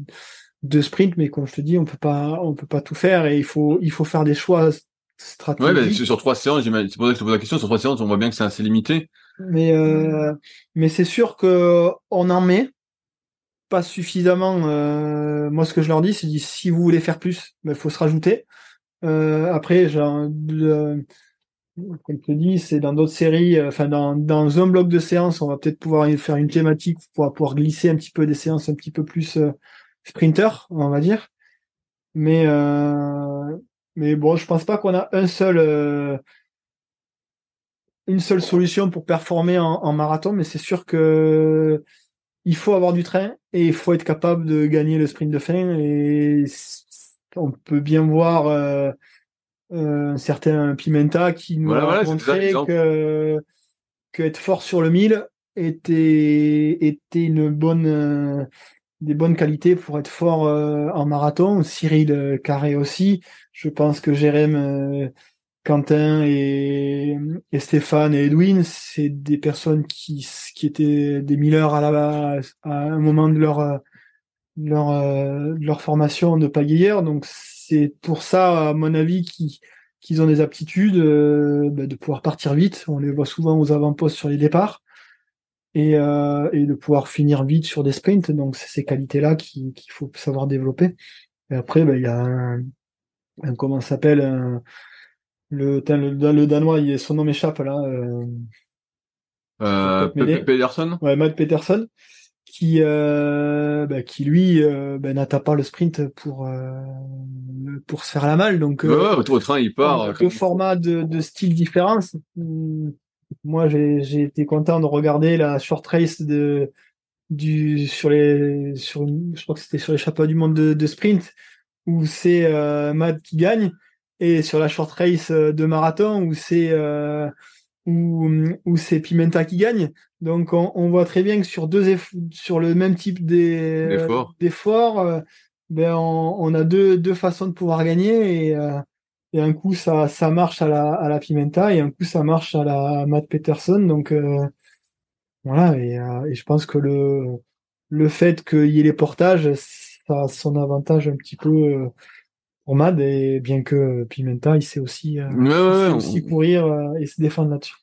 de 0.62 0.80
sprint, 0.80 1.16
mais 1.16 1.28
comme 1.28 1.46
je 1.46 1.54
te 1.54 1.60
dis, 1.60 1.78
on 1.78 1.84
peut 1.84 1.98
pas, 1.98 2.38
on 2.42 2.54
peut 2.54 2.66
pas 2.66 2.80
tout 2.80 2.94
faire 2.94 3.26
et 3.26 3.38
il 3.38 3.44
faut, 3.44 3.78
il 3.82 3.90
faut 3.90 4.04
faire 4.04 4.24
des 4.24 4.34
choix 4.34 4.70
stratégiques. 5.16 5.76
Ouais, 5.76 5.86
mais 5.86 5.92
sur 5.92 6.16
trois 6.18 6.34
séances, 6.34 6.64
c'est 6.64 6.70
pour 6.70 7.06
ça 7.06 7.12
que 7.12 7.14
je 7.14 7.18
te 7.18 7.24
pose 7.24 7.32
la 7.32 7.38
question. 7.38 7.58
Sur 7.58 7.68
trois 7.68 7.78
séances, 7.78 8.00
on 8.00 8.06
voit 8.06 8.16
bien 8.16 8.30
que 8.30 8.36
c'est 8.36 8.44
assez 8.44 8.62
limité. 8.62 9.08
Mais, 9.38 9.72
euh, 9.72 10.34
mais 10.74 10.88
c'est 10.88 11.04
sûr 11.04 11.36
que 11.36 11.90
on 12.10 12.30
en 12.30 12.40
met. 12.40 12.70
Pas 13.70 13.82
suffisamment. 13.82 14.58
moi, 15.50 15.64
ce 15.64 15.72
que 15.72 15.82
je 15.82 15.88
leur 15.88 16.02
dis, 16.02 16.12
c'est 16.12 16.28
si 16.38 16.70
vous 16.70 16.82
voulez 16.82 17.00
faire 17.00 17.18
plus, 17.18 17.54
il 17.64 17.68
ben, 17.68 17.74
faut 17.74 17.90
se 17.90 17.98
rajouter. 17.98 18.46
après, 19.02 19.88
genre, 19.88 20.28
comme 22.04 22.20
tu 22.20 22.34
dis, 22.34 22.58
c'est 22.58 22.80
dans 22.80 22.92
d'autres 22.92 23.12
séries, 23.12 23.60
enfin 23.62 23.88
dans, 23.88 24.14
dans 24.14 24.60
un 24.60 24.66
bloc 24.66 24.88
de 24.88 24.98
séance, 24.98 25.40
on 25.40 25.48
va 25.48 25.56
peut-être 25.56 25.78
pouvoir 25.78 26.10
faire 26.18 26.36
une 26.36 26.48
thématique 26.48 26.98
pour 27.14 27.32
pouvoir 27.32 27.54
glisser 27.54 27.88
un 27.88 27.96
petit 27.96 28.10
peu 28.10 28.26
des 28.26 28.34
séances 28.34 28.68
un 28.68 28.74
petit 28.74 28.90
peu 28.90 29.04
plus 29.04 29.38
sprinter, 30.04 30.66
on 30.70 30.88
va 30.88 31.00
dire. 31.00 31.28
Mais 32.14 32.46
euh, 32.46 33.56
mais 33.96 34.16
bon, 34.16 34.36
je 34.36 34.46
pense 34.46 34.64
pas 34.64 34.78
qu'on 34.78 34.94
a 34.94 35.08
un 35.12 35.26
seul 35.26 35.58
euh, 35.58 36.18
une 38.06 38.20
seule 38.20 38.42
solution 38.42 38.90
pour 38.90 39.04
performer 39.04 39.58
en, 39.58 39.92
marathon, 39.92 40.32
mais 40.32 40.44
c'est 40.44 40.58
sûr 40.58 40.84
que 40.84 41.84
il 42.44 42.56
faut 42.56 42.74
avoir 42.74 42.92
du 42.92 43.04
train 43.04 43.36
et 43.52 43.66
il 43.66 43.72
faut 43.72 43.92
être 43.92 44.04
capable 44.04 44.46
de 44.46 44.66
gagner 44.66 44.98
le 44.98 45.06
sprint 45.06 45.30
de 45.30 45.38
fin. 45.38 45.78
Et 45.78 46.44
on 47.36 47.50
peut 47.50 47.80
bien 47.80 48.02
voir 48.02 48.46
euh, 48.46 48.92
un 49.70 50.16
certain 50.16 50.74
Pimenta 50.74 51.32
qui 51.32 51.58
nous 51.58 51.72
a 51.72 52.02
montré 52.04 52.52
que, 52.66 53.38
que 54.12 54.22
être 54.22 54.38
fort 54.38 54.62
sur 54.62 54.82
le 54.82 54.90
1000 54.90 55.26
était 55.56 56.78
était 56.80 57.24
une 57.24 57.50
bonne 57.50 58.48
des 59.00 59.14
bonnes 59.14 59.36
qualités 59.36 59.76
pour 59.76 59.98
être 59.98 60.08
fort 60.08 60.46
euh, 60.46 60.90
en 60.90 61.06
marathon. 61.06 61.62
Cyril 61.62 62.12
euh, 62.12 62.38
Carré 62.38 62.74
aussi. 62.74 63.22
Je 63.52 63.68
pense 63.68 64.00
que 64.00 64.12
Jérém, 64.12 64.54
euh, 64.54 65.08
Quentin 65.64 66.22
et, 66.24 67.18
Stéphane 67.58 68.14
et 68.14 68.24
Edwin, 68.24 68.62
c'est 68.64 69.10
des 69.10 69.38
personnes 69.38 69.86
qui, 69.86 70.26
qui 70.54 70.66
étaient 70.66 71.20
des 71.20 71.36
milleurs 71.36 71.74
à, 71.74 71.80
la, 71.80 72.40
à 72.62 72.84
un 72.84 72.98
moment 72.98 73.28
de 73.28 73.38
leur, 73.38 73.80
leur, 74.56 75.54
leur 75.58 75.82
formation 75.82 76.36
de 76.38 76.46
pagailleur. 76.46 77.02
Donc 77.02 77.26
c'est 77.26 77.94
pour 78.00 78.22
ça, 78.22 78.70
à 78.70 78.74
mon 78.74 78.94
avis, 78.94 79.22
qu'ils 80.00 80.22
ont 80.22 80.26
des 80.26 80.40
aptitudes 80.40 80.96
bah, 80.96 81.86
de 81.86 81.94
pouvoir 81.94 82.22
partir 82.22 82.54
vite. 82.54 82.84
On 82.88 82.98
les 82.98 83.10
voit 83.10 83.26
souvent 83.26 83.58
aux 83.58 83.70
avant-postes 83.70 84.16
sur 84.16 84.30
les 84.30 84.38
départs 84.38 84.82
et, 85.74 85.96
euh, 85.96 86.48
et 86.52 86.64
de 86.64 86.74
pouvoir 86.74 87.08
finir 87.08 87.44
vite 87.44 87.66
sur 87.66 87.84
des 87.84 87.92
sprints. 87.92 88.30
Donc 88.30 88.56
c'est 88.56 88.68
ces 88.68 88.84
qualités-là 88.84 89.36
qu'il 89.36 89.74
faut 89.90 90.10
savoir 90.14 90.46
développer. 90.46 90.96
Et 91.50 91.54
après, 91.54 91.84
ben, 91.84 91.96
il 91.96 92.02
y 92.02 92.06
a 92.06 92.18
un, 92.18 92.64
un 93.42 93.54
comment 93.54 93.80
s'appelle 93.80 94.20
le, 95.50 95.82
le, 95.86 96.32
le 96.32 96.46
danois, 96.46 96.80
il, 96.80 96.98
son 96.98 97.14
nom 97.14 97.24
m'échappe 97.24 97.58
là. 97.58 97.76
Euh, 97.84 98.24
euh, 99.62 100.08
Peterson? 100.08 100.98
Ouais, 101.02 101.16
Matt 101.16 101.36
Peterson, 101.36 101.86
qui 102.46 102.78
euh, 102.80 103.86
bah, 103.86 104.02
qui 104.02 104.24
lui 104.24 104.62
euh, 104.62 104.98
bah, 104.98 105.12
n'atteint 105.12 105.40
pas 105.40 105.54
le 105.54 105.62
sprint 105.62 106.08
pour 106.14 106.46
euh, 106.46 106.72
pour 107.86 108.04
se 108.04 108.12
faire 108.12 108.26
la 108.26 108.36
malle. 108.36 108.58
Donc 108.58 108.84
ouais, 108.84 108.90
ouais, 108.90 109.30
au 109.30 109.38
train 109.38 109.58
il 109.58 109.74
part. 109.74 110.14
Deux 110.14 110.30
formats 110.30 110.76
de, 110.76 111.02
de 111.02 111.20
style 111.20 111.54
différents 111.54 112.00
moi, 113.44 113.68
j'ai 113.68 114.22
été 114.22 114.44
content 114.46 114.80
de 114.80 114.86
regarder 114.86 115.36
la 115.36 115.58
short 115.58 115.86
race 115.86 116.22
de 116.22 116.72
du 117.28 117.86
sur 117.86 118.10
les 118.10 118.74
sur 118.74 119.06
je 119.06 119.42
crois 119.44 119.54
que 119.54 119.60
c'était 119.60 119.78
sur 119.78 119.92
les 119.92 119.98
chapeaux 119.98 120.26
du 120.26 120.34
monde 120.34 120.54
de, 120.54 120.86
sprint 120.86 121.32
où 121.86 122.04
c'est 122.04 122.44
euh, 122.44 122.92
Mad 122.92 123.22
qui 123.22 123.36
gagne 123.36 123.70
et 124.20 124.42
sur 124.42 124.58
la 124.58 124.68
short 124.68 124.90
race 124.92 125.30
euh, 125.30 125.52
de 125.52 125.64
marathon 125.66 126.22
où 126.22 126.34
c'est 126.34 126.70
euh, 126.70 127.28
où, 127.86 128.28
où 128.64 128.76
c'est 128.76 129.00
Pimenta 129.00 129.44
qui 129.44 129.56
gagne. 129.56 129.90
Donc 130.20 130.52
on, 130.52 130.72
on, 130.74 130.90
voit 130.90 131.04
très 131.06 131.22
bien 131.22 131.40
que 131.40 131.46
sur 131.46 131.66
deux 131.68 131.96
sur 132.30 132.60
le 132.60 132.74
même 132.74 132.94
type 132.94 133.24
d'efforts, 133.24 135.00
euh, 135.00 135.20
ben 135.70 135.94
on, 135.94 136.36
on, 136.38 136.54
a 136.54 136.64
deux, 136.64 136.98
deux 136.98 137.14
façons 137.14 137.46
de 137.46 137.52
pouvoir 137.52 137.84
gagner. 137.84 138.48
Et 138.48 138.56
et 139.32 139.40
un 139.40 139.52
coup 139.52 139.74
ça 139.74 140.08
ça 140.08 140.30
marche 140.30 140.60
à 140.62 140.68
la 140.68 140.92
à 140.94 141.08
la 141.08 141.18
Pimenta 141.20 141.72
et 141.72 141.80
un 141.80 141.90
coup 141.90 142.04
ça 142.04 142.22
marche 142.22 142.54
à 142.54 142.64
la 142.64 143.06
Matt 143.06 143.28
Peterson. 143.28 143.80
Donc 143.80 144.12
euh, 144.12 144.46
voilà. 145.44 145.76
Et, 145.78 145.98
euh, 145.98 146.26
et, 146.26 146.34
je 146.34 146.44
pense 146.44 146.66
que 146.66 146.78
le 146.78 147.42
le 147.90 148.08
fait 148.08 148.44
qu'il 148.44 148.70
y 148.70 148.80
ait 148.80 148.84
les 148.84 148.92
portages 148.92 149.52
ça 149.54 150.22
a 150.24 150.28
son 150.28 150.56
avantage 150.56 151.08
un 151.08 151.16
petit 151.16 151.36
peu 151.36 151.90
euh, 152.60 152.64
pour 152.64 152.76
Mad 152.76 153.00
et 153.00 153.40
bien 153.40 153.62
que 153.62 154.04
Pimenta 154.04 154.56
il 154.56 154.62
sait 154.62 154.80
aussi, 154.80 155.18
aussi 155.20 156.22
courir 156.22 156.66
et 157.00 157.06
se 157.06 157.20
défendre 157.20 157.50
là-dessus. 157.50 157.76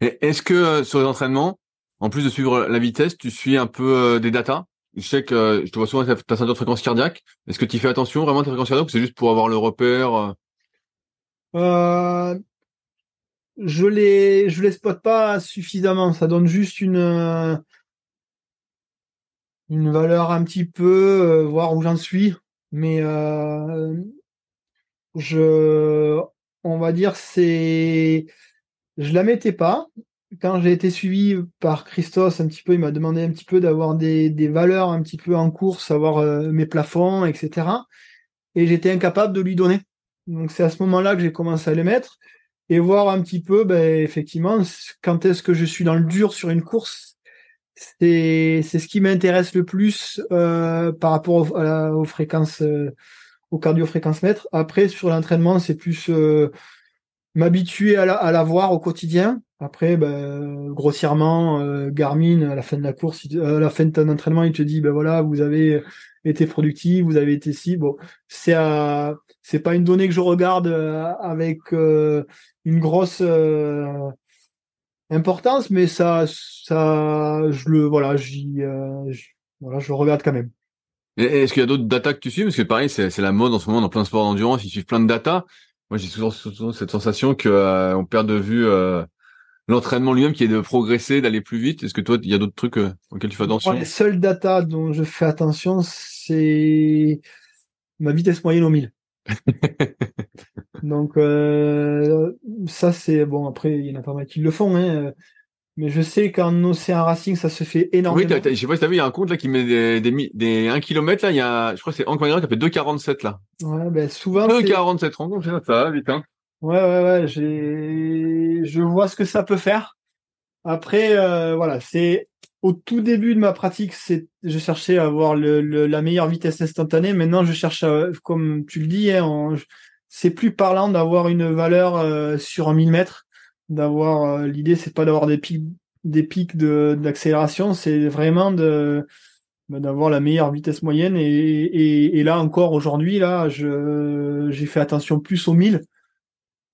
Est-ce 0.00 0.42
que 0.42 0.84
sur 0.84 1.00
les 1.00 1.04
entraînements, 1.04 1.58
en 2.00 2.10
plus 2.10 2.24
de 2.24 2.30
suivre 2.30 2.66
la 2.66 2.78
vitesse, 2.78 3.16
tu 3.16 3.30
suis 3.30 3.56
un 3.56 3.66
peu 3.66 4.20
des 4.20 4.30
datas? 4.30 4.64
Je 4.96 5.06
sais 5.06 5.24
que 5.24 5.62
je 5.64 5.70
te 5.70 5.78
vois 5.78 5.86
souvent 5.86 6.04
ta, 6.04 6.16
ta 6.16 6.36
ceinture 6.36 6.54
de 6.54 6.54
fréquence 6.54 6.82
cardiaque. 6.82 7.22
Est-ce 7.46 7.58
que 7.58 7.64
tu 7.64 7.78
fais 7.78 7.88
attention 7.88 8.24
vraiment 8.24 8.40
à 8.40 8.44
ta 8.44 8.50
fréquence 8.50 8.68
cardiaque 8.68 8.86
ou 8.86 8.90
c'est 8.90 9.00
juste 9.00 9.14
pour 9.14 9.30
avoir 9.30 9.48
le 9.48 9.56
repère 9.56 10.34
euh, 11.54 12.38
je 13.56 13.86
les 13.86 14.50
je 14.50 14.62
les 14.62 14.72
spot 14.72 15.00
pas 15.02 15.40
suffisamment. 15.40 16.12
Ça 16.12 16.26
donne 16.26 16.46
juste 16.46 16.80
une 16.80 16.96
euh, 16.96 17.56
une 19.68 19.90
valeur 19.90 20.30
un 20.30 20.44
petit 20.44 20.64
peu 20.64 21.20
euh, 21.22 21.44
voir 21.44 21.74
où 21.74 21.82
j'en 21.82 21.96
suis, 21.96 22.34
mais 22.72 23.00
euh, 23.02 23.94
je 25.14 26.20
on 26.64 26.78
va 26.78 26.92
dire 26.92 27.16
c'est 27.16 28.26
je 28.96 29.12
la 29.12 29.22
mettais 29.22 29.52
pas 29.52 29.88
quand 30.40 30.60
j'ai 30.60 30.72
été 30.72 30.90
suivi 30.90 31.36
par 31.58 31.84
Christos 31.84 32.40
un 32.40 32.48
petit 32.48 32.62
peu, 32.62 32.74
il 32.74 32.80
m'a 32.80 32.90
demandé 32.90 33.22
un 33.22 33.30
petit 33.30 33.46
peu 33.46 33.60
d'avoir 33.60 33.94
des, 33.94 34.48
valeurs 34.48 34.90
un 34.90 35.02
petit 35.02 35.16
peu 35.16 35.34
en 35.34 35.50
cours, 35.50 35.80
savoir 35.80 36.22
mes 36.52 36.66
plafonds, 36.66 37.24
etc. 37.24 37.66
Et 38.54 38.66
j'étais 38.66 38.90
incapable 38.90 39.32
de 39.32 39.40
lui 39.40 39.56
donner. 39.56 39.80
Donc 40.26 40.50
c'est 40.50 40.62
à 40.62 40.68
ce 40.68 40.82
moment-là 40.82 41.16
que 41.16 41.22
j'ai 41.22 41.32
commencé 41.32 41.70
à 41.70 41.74
les 41.74 41.84
mettre 41.84 42.18
et 42.68 42.78
voir 42.78 43.08
un 43.08 43.22
petit 43.22 43.40
peu, 43.40 43.64
ben, 43.64 44.02
effectivement, 44.02 44.62
quand 45.02 45.24
est-ce 45.24 45.42
que 45.42 45.54
je 45.54 45.64
suis 45.64 45.84
dans 45.84 45.94
le 45.94 46.04
dur 46.04 46.34
sur 46.34 46.50
une 46.50 46.62
course. 46.62 47.17
C'est 47.80 48.60
c'est 48.64 48.80
ce 48.80 48.88
qui 48.88 49.00
m'intéresse 49.00 49.54
le 49.54 49.64
plus 49.64 50.20
euh, 50.32 50.90
par 50.90 51.12
rapport 51.12 51.52
aux 51.52 52.04
fréquences, 52.04 52.60
euh, 52.60 52.90
au 53.52 53.58
cardio-fréquence. 53.58 54.20
Après 54.50 54.88
sur 54.88 55.08
l'entraînement, 55.08 55.60
c'est 55.60 55.76
plus 55.76 56.10
euh, 56.10 56.50
m'habituer 57.36 57.96
à 57.96 58.04
la, 58.04 58.14
à 58.14 58.32
la 58.32 58.42
voir 58.42 58.72
au 58.72 58.80
quotidien. 58.80 59.40
Après, 59.60 59.96
ben, 59.96 60.70
grossièrement, 60.72 61.60
euh, 61.60 61.90
Garmin 61.90 62.48
à 62.50 62.56
la 62.56 62.62
fin 62.62 62.76
de 62.78 62.82
la 62.82 62.92
course, 62.92 63.26
à 63.32 63.60
la 63.60 63.70
fin 63.70 63.84
de 63.84 63.90
ton 63.90 64.08
entraînement, 64.08 64.42
il 64.42 64.52
te 64.52 64.62
dit 64.62 64.80
ben 64.80 64.90
voilà, 64.90 65.22
vous 65.22 65.40
avez 65.40 65.82
été 66.24 66.46
productif, 66.46 67.04
vous 67.04 67.16
avez 67.16 67.32
été 67.32 67.52
si 67.52 67.76
bon. 67.76 67.96
C'est 68.26 68.56
c'est 69.42 69.60
pas 69.60 69.76
une 69.76 69.84
donnée 69.84 70.08
que 70.08 70.14
je 70.14 70.20
regarde 70.20 70.66
avec 71.20 71.58
une 71.72 72.80
grosse 72.80 73.22
importance, 75.10 75.70
mais 75.70 75.86
ça, 75.86 76.24
ça, 76.26 77.40
je 77.50 77.68
le 77.68 77.86
voilà, 77.86 78.16
j'y 78.16 78.60
voilà, 79.60 79.80
je 79.80 79.88
le 79.88 79.94
regarde 79.94 80.22
quand 80.22 80.32
même. 80.32 80.50
Est-ce 81.16 81.52
qu'il 81.52 81.60
y 81.60 81.64
a 81.64 81.66
d'autres 81.66 81.84
data 81.84 82.14
que 82.14 82.20
tu 82.20 82.30
suis? 82.30 82.44
Parce 82.44 82.54
que 82.54 82.62
pareil, 82.62 82.88
c'est 82.88 83.18
la 83.18 83.32
mode 83.32 83.52
en 83.52 83.58
ce 83.58 83.68
moment 83.68 83.80
dans 83.80 83.88
plein 83.88 84.02
de 84.02 84.06
sports 84.06 84.24
d'endurance, 84.24 84.64
ils 84.64 84.70
suivent 84.70 84.86
plein 84.86 85.00
de 85.00 85.06
data. 85.06 85.44
Moi, 85.90 85.98
j'ai 85.98 86.06
souvent, 86.06 86.30
cette 86.72 86.90
sensation 86.90 87.34
que 87.34 87.48
euh, 87.48 87.96
on 87.96 88.04
perd 88.04 88.28
de 88.28 88.34
vue 88.34 88.66
euh, 88.66 89.04
l'entraînement 89.68 90.12
lui-même 90.12 90.32
qui 90.32 90.44
est 90.44 90.48
de 90.48 90.60
progresser, 90.60 91.20
d'aller 91.20 91.40
plus 91.40 91.58
vite. 91.58 91.82
Est-ce 91.82 91.94
que 91.94 92.02
toi, 92.02 92.18
il 92.22 92.30
y 92.30 92.34
a 92.34 92.38
d'autres 92.38 92.54
trucs 92.54 92.76
euh, 92.76 92.92
auxquels 93.10 93.30
tu 93.30 93.36
fais 93.36 93.44
attention? 93.44 93.72
Les 93.72 93.84
seuls 93.84 94.20
data 94.20 94.62
dont 94.62 94.92
je 94.92 95.02
fais 95.02 95.24
attention, 95.24 95.80
c'est 95.82 97.20
ma 97.98 98.12
vitesse 98.12 98.44
moyenne 98.44 98.64
au 98.64 98.70
1000. 98.70 98.92
Donc 100.82 101.14
ça, 102.66 102.92
c'est 102.92 103.24
bon. 103.24 103.46
Après, 103.46 103.78
il 103.78 103.86
y 103.86 103.96
en 103.96 104.00
a 104.00 104.02
pas 104.02 104.14
mal 104.14 104.26
qui 104.26 104.40
le 104.40 104.50
font. 104.50 104.76
Hein. 104.76 105.12
Mais 105.78 105.90
je 105.90 106.02
sais 106.02 106.32
qu'en 106.32 106.64
Océan 106.64 107.04
Racing, 107.04 107.36
ça 107.36 107.48
se 107.48 107.62
fait 107.62 107.88
énormément. 107.92 108.28
Oui, 108.28 108.50
je 108.50 108.54
sais 108.60 108.66
pas 108.66 108.74
si 108.74 108.80
t'as 108.80 108.88
vu, 108.88 108.94
il 108.94 108.98
y 108.98 109.00
a 109.00 109.04
un 109.04 109.12
compte 109.12 109.30
là 109.30 109.36
qui 109.36 109.48
met 109.48 109.62
des, 109.64 110.00
des, 110.00 110.30
des 110.34 110.66
1 110.66 110.80
km 110.80 111.24
là, 111.24 111.30
il 111.30 111.36
y 111.36 111.40
a, 111.40 111.76
je 111.76 111.80
crois 111.80 111.92
que 111.92 111.96
c'est 111.96 112.08
Hank 112.08 112.18
qui 112.18 112.28
a 112.28 112.40
fait 112.40 112.56
2,47 112.56 113.22
là. 113.22 113.38
Ouais, 113.62 113.88
ben 113.88 114.08
souvent. 114.08 114.48
2,47, 114.48 115.14
rends 115.14 115.28
compte, 115.28 115.44
ça 115.44 115.60
va 115.68 115.90
vite, 115.92 116.08
hein. 116.08 116.24
Ouais, 116.62 116.80
ouais, 116.80 117.02
ouais, 117.04 117.28
j'ai, 117.28 118.64
je 118.64 118.82
vois 118.82 119.06
ce 119.06 119.14
que 119.14 119.24
ça 119.24 119.44
peut 119.44 119.56
faire. 119.56 119.96
Après, 120.64 121.16
euh, 121.16 121.54
voilà, 121.54 121.78
c'est 121.78 122.28
au 122.62 122.72
tout 122.72 123.00
début 123.00 123.34
de 123.34 123.40
ma 123.40 123.52
pratique, 123.52 123.92
c'est, 123.92 124.26
je 124.42 124.58
cherchais 124.58 124.98
à 124.98 125.04
avoir 125.04 125.36
le, 125.36 125.60
la 125.60 126.02
meilleure 126.02 126.28
vitesse 126.28 126.60
instantanée. 126.60 127.12
Maintenant, 127.12 127.44
je 127.44 127.52
cherche, 127.52 127.84
à, 127.84 128.08
comme 128.24 128.66
tu 128.66 128.80
le 128.80 128.86
dis, 128.86 129.12
hein, 129.12 129.54
c'est 130.08 130.30
plus 130.30 130.52
parlant 130.52 130.88
d'avoir 130.88 131.28
une 131.28 131.52
valeur 131.52 131.96
euh, 131.96 132.38
sur 132.38 132.68
un 132.68 132.74
1000 132.74 132.90
mètres 132.90 133.26
d'avoir 133.68 134.24
euh, 134.24 134.46
l'idée 134.46 134.76
c'est 134.76 134.94
pas 134.94 135.04
d'avoir 135.04 135.26
des 135.26 135.38
pics 135.38 135.64
des 136.04 136.22
pics 136.22 136.56
de 136.56 136.98
d'accélération 136.98 137.74
c'est 137.74 138.08
vraiment 138.08 138.50
de 138.50 139.06
bah, 139.68 139.80
d'avoir 139.80 140.08
la 140.08 140.20
meilleure 140.20 140.50
vitesse 140.50 140.82
moyenne 140.82 141.16
et, 141.16 141.26
et, 141.26 142.18
et 142.18 142.22
là 142.22 142.38
encore 142.38 142.72
aujourd'hui 142.72 143.18
là 143.18 143.48
je 143.48 144.48
j'ai 144.50 144.66
fait 144.66 144.80
attention 144.80 145.20
plus 145.20 145.48
au 145.48 145.52
1000 145.52 145.82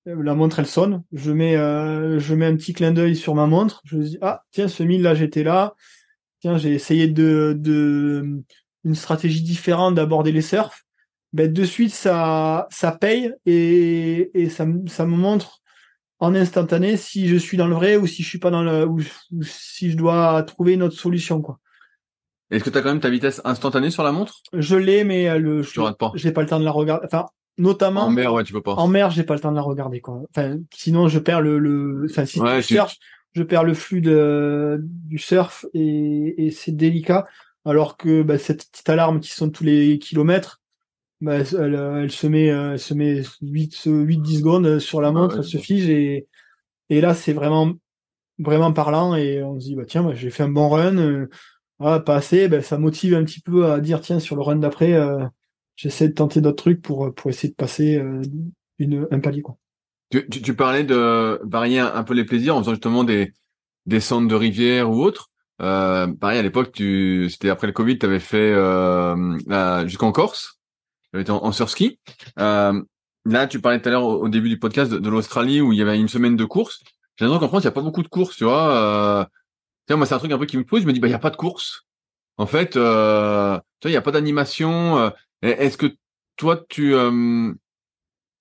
la 0.07 0.35
montre 0.35 0.59
elle 0.59 0.67
sonne 0.67 1.03
je 1.13 1.33
mets 1.33 1.57
euh, 1.57 2.19
je 2.19 2.35
mets 2.35 2.47
un 2.47 2.57
petit 2.57 2.73
clin 2.73 2.93
d'œil 2.93 3.17
sur 3.17 3.35
ma 3.35 3.47
montre 3.47 3.81
je 3.85 3.97
dis 3.99 4.19
ah 4.21 4.45
tiens 4.51 4.69
ce 4.69 4.83
1000 4.83 5.03
là 5.03 5.15
j'étais 5.15 5.43
là 5.43 5.75
tiens, 6.45 6.59
j'ai 6.59 6.75
essayé 6.75 7.09
de, 7.09 7.57
de 7.59 8.43
une 8.85 8.95
stratégie 8.95 9.43
différente 9.43 9.95
d'aborder 9.95 10.31
les 10.31 10.43
surfs, 10.43 10.85
ben 11.33 11.51
de 11.51 11.65
suite 11.65 11.95
ça 11.95 12.69
ça 12.71 12.93
paye 12.93 13.33
et, 13.47 14.31
et 14.39 14.51
ça, 14.51 14.67
ça 14.87 15.07
me 15.07 15.17
montre 15.17 15.63
en 16.19 16.35
instantané 16.35 16.99
si 16.99 17.29
je 17.29 17.37
suis 17.37 17.57
dans 17.57 17.67
le 17.67 17.75
vrai 17.75 17.97
ou 17.97 18.07
si 18.07 18.23
je 18.23 18.29
suis 18.29 18.39
pas 18.39 18.51
dans 18.51 18.63
le 18.63 18.87
ou, 18.87 19.01
si 19.41 19.91
je 19.91 19.97
dois 19.97 20.43
trouver 20.43 20.75
une 20.75 20.83
autre 20.83 20.99
solution 20.99 21.41
quoi. 21.41 21.59
Est-ce 22.51 22.63
que 22.63 22.69
tu 22.69 22.77
as 22.77 22.83
quand 22.83 22.91
même 22.91 23.01
ta 23.01 23.09
vitesse 23.09 23.41
instantanée 23.45 23.91
sur 23.91 24.03
la 24.03 24.13
montre? 24.13 24.43
Je 24.53 24.77
l'ai 24.77 25.03
mais 25.03 25.39
le 25.39 25.63
je 25.63 25.81
pas. 25.95 26.13
J'ai 26.15 26.31
pas 26.31 26.43
le 26.43 26.47
temps 26.47 26.61
de 26.61 26.65
la 26.65 26.73
regarder. 26.73 27.07
Enfin 27.07 27.25
notamment 27.59 28.07
en 28.07 28.11
mer 28.11 28.33
ouais 28.33 28.45
tu 28.45 28.53
peux 28.53 28.63
pas. 28.63 28.75
En 28.75 28.89
mer 28.89 29.11
j'ai 29.11 29.25
pas 29.25 29.35
le 29.35 29.41
temps 29.41 29.51
de 29.51 29.57
la 29.57 29.63
regarder 29.63 30.01
quoi. 30.01 30.23
Enfin 30.31 30.59
sinon 30.73 31.09
je 31.09 31.19
perds 31.19 31.41
le 31.41 31.59
le 31.59 32.07
enfin 32.11 32.27
si 32.27 32.41
je 32.41 32.61
cherche 32.61 32.99
je 33.33 33.43
perds 33.43 33.65
le 33.65 33.75
flux 33.75 34.01
de 34.01 34.81
du 34.83 35.19
surf 35.19 35.65
et, 35.75 36.47
et 36.47 36.51
c'est 36.51 36.73
délicat 36.73 37.27
alors 37.65 37.97
que 37.97 38.23
bah, 38.23 38.39
cette 38.39 38.71
petite 38.71 38.89
alarme 38.89 39.21
qui 39.21 39.31
sonne 39.31 39.53
tous 39.53 39.65
les 39.65 39.99
kilomètres 39.99 40.61
bah, 41.21 41.39
elle, 41.39 41.75
elle, 41.75 42.11
se 42.11 42.27
met, 42.27 42.47
elle 42.47 42.79
se 42.79 42.93
met 42.93 43.23
8, 43.41 43.83
8, 43.87 44.19
10 44.19 44.39
secondes 44.39 44.79
sur 44.79 45.01
la 45.01 45.11
montre, 45.11 45.39
elle 45.39 45.45
se 45.45 45.57
fige 45.57 45.89
et, 45.89 46.27
et 46.91 47.01
là, 47.01 47.15
c'est 47.15 47.33
vraiment, 47.33 47.73
vraiment 48.39 48.73
parlant 48.73 49.15
et 49.15 49.43
on 49.43 49.59
se 49.59 49.67
dit, 49.67 49.75
bah, 49.75 49.85
tiens, 49.87 50.03
bah, 50.03 50.15
j'ai 50.15 50.31
fait 50.31 50.43
un 50.43 50.51
bon 50.51 50.69
run, 50.69 50.99
euh, 50.99 51.31
ah, 51.81 52.01
pas 52.01 52.17
assez, 52.17 52.49
bah, 52.49 52.61
ça 52.61 52.77
motive 52.79 53.15
un 53.15 53.25
petit 53.25 53.41
peu 53.41 53.71
à 53.71 53.81
dire, 53.81 54.01
tiens, 54.03 54.21
sur 54.21 54.37
le 54.37 54.43
run 54.43 54.57
d'après, 54.57 54.93
euh, 54.93 55.25
j'essaie 55.77 56.09
de 56.09 56.15
tenter 56.15 56.41
d'autres 56.41 56.63
trucs 56.63 56.83
pour, 56.83 57.15
pour 57.15 57.31
essayer 57.31 57.49
de 57.49 57.55
passer 57.55 57.97
euh, 57.97 58.23
une, 58.79 59.07
un 59.11 59.21
palier, 59.21 59.43
quoi. 59.43 59.57
Tu, 60.11 60.29
tu, 60.29 60.43
tu, 60.43 60.55
parlais 60.55 60.85
de 60.85 61.41
varier 61.45 61.81
un 61.81 62.05
peu 62.05 62.15
les 62.15 62.25
plaisirs 62.25 62.55
en 62.55 62.61
faisant 62.61 62.73
justement 62.73 63.05
des 63.05 63.33
descentes 63.87 64.29
de 64.29 64.35
rivière 64.35 64.91
ou 64.91 65.03
autres. 65.03 65.31
Euh, 65.63 66.07
pareil 66.07 66.39
à 66.39 66.43
l'époque, 66.43 66.73
tu 66.73 67.29
c'était 67.31 67.49
après 67.49 67.67
le 67.67 67.73
Covid, 67.73 67.99
tu 67.99 68.07
avais 68.07 68.21
fait 68.21 68.53
euh, 68.53 69.87
jusqu'en 69.87 70.13
Corse 70.13 70.61
été 71.21 71.31
en, 71.31 71.45
en 71.45 71.53
surski. 71.53 71.99
Euh, 72.39 72.83
là, 73.25 73.47
tu 73.47 73.61
parlais 73.61 73.81
tout 73.81 73.89
à 73.89 73.93
l'heure 73.93 74.05
au, 74.05 74.29
début 74.29 74.49
du 74.49 74.59
podcast 74.59 74.93
de, 74.93 75.11
l'Australie 75.11 75.61
où 75.61 75.73
il 75.73 75.79
y 75.79 75.83
avait 75.83 75.99
une 75.99 76.09
semaine 76.09 76.37
de 76.37 76.45
course. 76.45 76.81
J'ai 77.17 77.25
l'impression 77.25 77.41
qu'en 77.41 77.49
France, 77.49 77.63
il 77.63 77.67
n'y 77.67 77.73
a 77.73 77.73
pas 77.73 77.83
beaucoup 77.83 78.03
de 78.03 78.09
courses, 78.09 78.37
tu 78.37 78.45
vois. 78.45 78.77
Euh, 78.77 79.25
tiens, 79.87 79.97
moi, 79.97 80.07
c'est 80.07 80.15
un 80.15 80.19
truc 80.19 80.33
un 80.33 80.39
peu 80.39 80.47
qui 80.47 80.57
me 80.57 80.65
pose. 80.65 80.83
Je 80.83 80.87
me 80.87 80.93
dis, 80.93 81.01
bah, 81.01 81.07
il 81.07 81.11
n'y 81.11 81.17
a 81.17 81.21
pas 81.21 81.31
de 81.31 81.37
course. 81.37 81.87
En 82.37 82.47
fait, 82.47 82.77
euh, 82.77 83.57
tu 83.81 83.87
vois, 83.87 83.91
il 83.91 83.95
n'y 83.95 83.97
a 83.97 84.03
pas 84.03 84.11
d'animation. 84.11 85.13
Est-ce 85.45 85.77
que 85.77 85.95
toi, 86.37 86.65
tu 86.69 86.95
euh, 86.95 87.53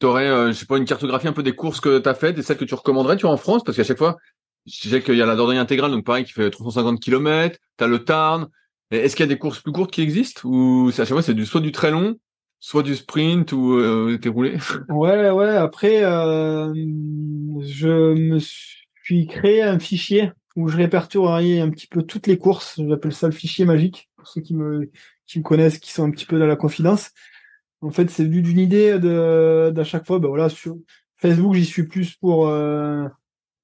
aurais, 0.02 0.28
euh, 0.28 0.48
je 0.48 0.54
sais 0.54 0.66
pas, 0.66 0.78
une 0.78 0.86
cartographie 0.86 1.28
un 1.28 1.34
peu 1.34 1.44
des 1.44 1.56
courses 1.56 1.80
que 1.80 2.00
tu 2.00 2.10
as 2.10 2.14
faites 2.14 2.38
et 2.38 2.42
celles 2.42 2.58
que 2.58 2.66
tu 2.66 2.76
recommanderais, 2.76 3.18
tu 3.18 3.24
vois, 3.24 3.32
en 3.34 3.38
France? 3.38 3.64
Parce 3.64 3.78
qu'à 3.78 3.84
chaque 3.84 3.98
fois, 3.98 4.18
je 4.66 4.90
sais 4.90 5.02
qu'il 5.02 5.16
y 5.16 5.22
a 5.22 5.26
la 5.26 5.36
Dordogne 5.36 5.58
intégrale, 5.58 5.92
donc 5.92 6.06
pareil, 6.06 6.24
qui 6.24 6.32
fait 6.32 6.50
350 6.50 7.00
km. 7.00 7.58
Tu 7.78 7.84
as 7.84 7.88
le 7.88 8.04
Tarn. 8.04 8.48
Est-ce 8.92 9.16
qu'il 9.16 9.26
y 9.26 9.30
a 9.30 9.34
des 9.34 9.40
courses 9.40 9.60
plus 9.60 9.72
courtes 9.72 9.92
qui 9.92 10.02
existent? 10.02 10.42
Ou 10.46 10.90
à 10.90 10.92
chaque 10.92 11.08
fois 11.08 11.22
c'est 11.22 11.34
du 11.34 11.46
soit 11.46 11.62
du 11.62 11.72
très 11.72 11.90
long, 11.92 12.16
soit 12.60 12.84
du 12.84 12.96
sprint 12.96 13.52
ou 13.52 13.74
euh, 13.74 14.18
t'es 14.22 14.30
roulé? 14.30 14.58
Ouais, 14.90 15.30
ouais. 15.32 15.50
Après, 15.50 16.04
euh, 16.04 16.74
je 16.74 18.14
me 18.14 18.40
suis 18.40 19.28
créé 19.28 19.64
un 19.64 19.80
fichier 19.80 20.32
où 20.56 20.68
je 20.68 20.78
répertorie 20.78 21.60
un 21.60 21.70
petit 21.70 21.88
peu 21.88 22.04
toutes 22.04 22.28
les 22.28 22.38
courses. 22.38 22.80
J'appelle 22.88 23.14
ça 23.14 23.28
le 23.28 23.34
fichier 23.34 23.66
magique 23.66 24.10
pour 24.16 24.28
ceux 24.28 24.42
qui 24.42 24.54
me 24.54 24.90
qui 25.28 25.40
me 25.40 25.44
connaissent, 25.44 25.80
qui 25.80 25.92
sont 25.92 26.04
un 26.06 26.12
petit 26.12 26.26
peu 26.26 26.40
dans 26.40 26.48
la 26.48 26.56
confidence. 26.56 27.12
En 27.82 27.92
fait, 27.92 28.10
c'est 28.10 28.24
venu 28.24 28.42
d'une 28.42 28.60
idée 28.60 29.00
de 29.00 29.72
d'à 29.74 29.84
chaque 29.84 30.06
fois. 30.06 30.20
Ben 30.20 30.30
voilà, 30.30 30.50
sur 30.50 30.78
Facebook, 31.18 31.54
j'y 31.56 31.66
suis 31.66 31.84
plus 31.84 32.16
pour 32.16 32.48
euh, 32.48 33.08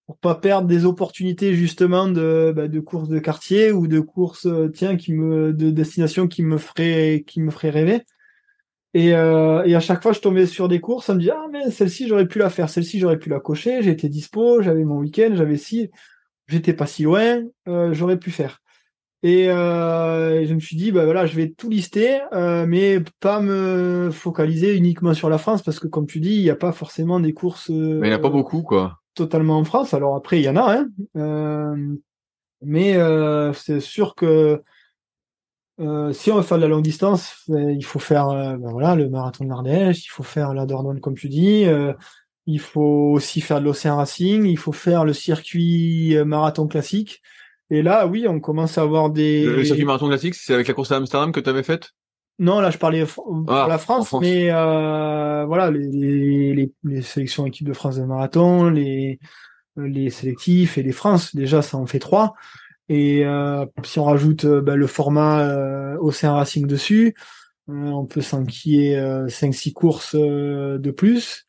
pour 0.06 0.18
pas 0.18 0.36
perdre 0.36 0.68
des 0.68 0.86
opportunités 0.86 1.54
justement 1.54 2.08
de 2.08 2.54
bah, 2.56 2.68
de 2.68 2.80
courses 2.80 3.10
de 3.10 3.20
quartier 3.20 3.72
ou 3.72 3.88
de 3.88 4.00
courses 4.00 4.48
euh, 4.48 4.70
tiens 4.70 4.98
qui 4.98 5.14
me 5.14 5.54
de 5.54 5.70
destination 5.70 6.28
qui 6.28 6.44
me 6.44 6.58
ferait 6.58 7.24
qui 7.28 7.42
me 7.42 7.52
ferait 7.52 7.70
rêver. 7.70 8.04
Et, 8.96 9.14
euh, 9.14 9.64
et 9.66 9.76
à 9.76 9.80
chaque 9.80 10.02
fois, 10.02 10.14
je 10.14 10.20
tombais 10.20 10.48
sur 10.48 10.68
des 10.68 10.80
courses, 10.82 11.06
ça 11.06 11.14
me 11.14 11.20
dit 11.20 11.30
ah 11.30 11.46
mais 11.52 11.70
celle-ci 11.70 12.08
j'aurais 12.08 12.28
pu 12.28 12.40
la 12.40 12.50
faire, 12.50 12.70
celle-ci 12.70 13.00
j'aurais 13.00 13.20
pu 13.20 13.30
la 13.30 13.40
cocher, 13.40 13.84
j'étais 13.84 14.10
dispo, 14.10 14.62
j'avais 14.62 14.84
mon 14.84 14.98
week-end, 14.98 15.32
j'avais 15.34 15.58
si, 15.58 15.92
j'étais 16.48 16.74
pas 16.74 16.88
si 16.88 17.04
loin, 17.04 17.44
euh, 17.68 17.94
j'aurais 17.94 18.18
pu 18.18 18.32
faire. 18.32 18.62
Et 19.22 19.50
euh, 19.50 20.46
je 20.46 20.54
me 20.54 20.60
suis 20.60 20.76
dit 20.76 20.92
bah 20.92 21.04
voilà, 21.06 21.26
je 21.26 21.36
vais 21.36 21.50
tout 21.50 21.70
lister, 21.70 22.20
euh, 22.32 22.66
mais 22.66 23.00
pas 23.20 23.42
me 23.42 24.10
focaliser 24.12 24.76
uniquement 24.76 25.14
sur 25.14 25.30
la 25.30 25.38
France 25.38 25.62
parce 25.62 25.80
que 25.80 25.88
comme 25.88 26.08
tu 26.08 26.20
dis, 26.20 26.36
il 26.36 26.44
n'y 26.44 26.50
a 26.50 26.56
pas 26.56 26.72
forcément 26.72 27.20
des 27.20 27.34
courses. 27.34 27.70
mais 27.70 28.08
il 28.08 28.10
n'y 28.10 28.14
a 28.14 28.20
pas 28.20 28.30
beaucoup 28.30 28.62
quoi. 28.62 29.00
Totalement 29.16 29.58
en 29.58 29.66
France. 29.66 29.94
Alors 29.94 30.16
après, 30.16 30.40
il 30.40 30.44
y 30.44 30.50
en 30.50 30.56
a, 30.56 30.86
hein. 31.16 31.76
mais 32.62 32.98
c'est 33.54 33.82
sûr 33.82 34.16
que 34.16 34.62
euh, 35.80 36.12
si 36.12 36.30
on 36.30 36.36
veut 36.36 36.42
faire 36.42 36.58
de 36.58 36.64
la 36.64 36.68
longue 36.68 36.84
distance, 36.84 37.46
euh, 37.50 37.72
il 37.72 37.86
faut 37.86 38.00
faire 38.00 38.30
euh, 38.30 38.58
ben 38.58 38.70
voilà 38.70 38.96
le 38.96 39.10
marathon 39.10 39.46
de 39.46 39.50
l'Ardèche, 39.50 40.06
il 40.06 40.10
faut 40.10 40.24
faire 40.24 40.54
la 40.54 40.66
Dordogne 40.66 41.00
comme 41.00 41.16
tu 41.16 41.30
dis, 41.30 41.66
il 42.46 42.60
faut 42.60 43.12
aussi 43.14 43.42
faire 43.42 43.60
de 43.60 43.66
l'Océan 43.66 43.98
Racing, 43.98 44.46
il 44.46 44.58
faut 44.58 44.72
faire 44.72 45.06
le 45.06 45.14
circuit 45.14 46.18
marathon 46.26 46.68
classique. 46.68 47.22
Et 47.70 47.82
là, 47.82 48.08
oui, 48.08 48.28
on 48.28 48.40
commence 48.40 48.78
à 48.78 48.82
avoir 48.82 49.10
des. 49.10 49.46
Le, 49.46 49.64
circuit 49.64 49.86
marathon 49.86 50.08
classique, 50.08 50.36
c'est 50.36 50.54
avec 50.54 50.68
la 50.68 50.74
course 50.74 50.92
à 50.92 50.98
Amsterdam 50.98 51.32
que 51.32 51.40
tu 51.40 51.50
avais 51.50 51.64
faite? 51.64 51.92
Non, 52.40 52.62
là, 52.62 52.72
je 52.72 52.78
parlais 52.78 53.06
pour 53.06 53.44
ah, 53.50 53.68
la 53.68 53.78
France, 53.78 54.14
mais 54.14 54.50
voilà, 54.50 55.72
les, 55.72 56.54
les, 56.54 56.72
les, 56.84 57.02
sélections 57.02 57.46
équipes 57.46 57.68
de 57.68 57.74
France 57.74 57.98
de 57.98 58.04
marathon, 58.04 58.70
les 58.70 59.20
les 59.86 60.10
sélectifs 60.10 60.78
et 60.78 60.84
les 60.84 60.92
France, 60.92 61.36
déjà, 61.36 61.62
ça 61.62 61.78
en 61.78 61.86
fait 61.86 62.00
trois. 62.00 62.36
Et 62.88 63.26
euh, 63.26 63.66
si 63.84 64.00
on 64.00 64.06
rajoute 64.06 64.46
euh, 64.46 64.62
bah, 64.62 64.76
le 64.76 64.88
format 64.88 65.42
euh, 65.42 65.98
Océan 66.00 66.36
Racing 66.36 66.66
dessus, 66.66 67.16
on 67.68 68.08
peut 68.08 68.22
s'enquiller 68.22 68.98
5-6 69.28 69.74
courses 69.74 70.16
de 70.16 70.92
plus, 70.92 71.46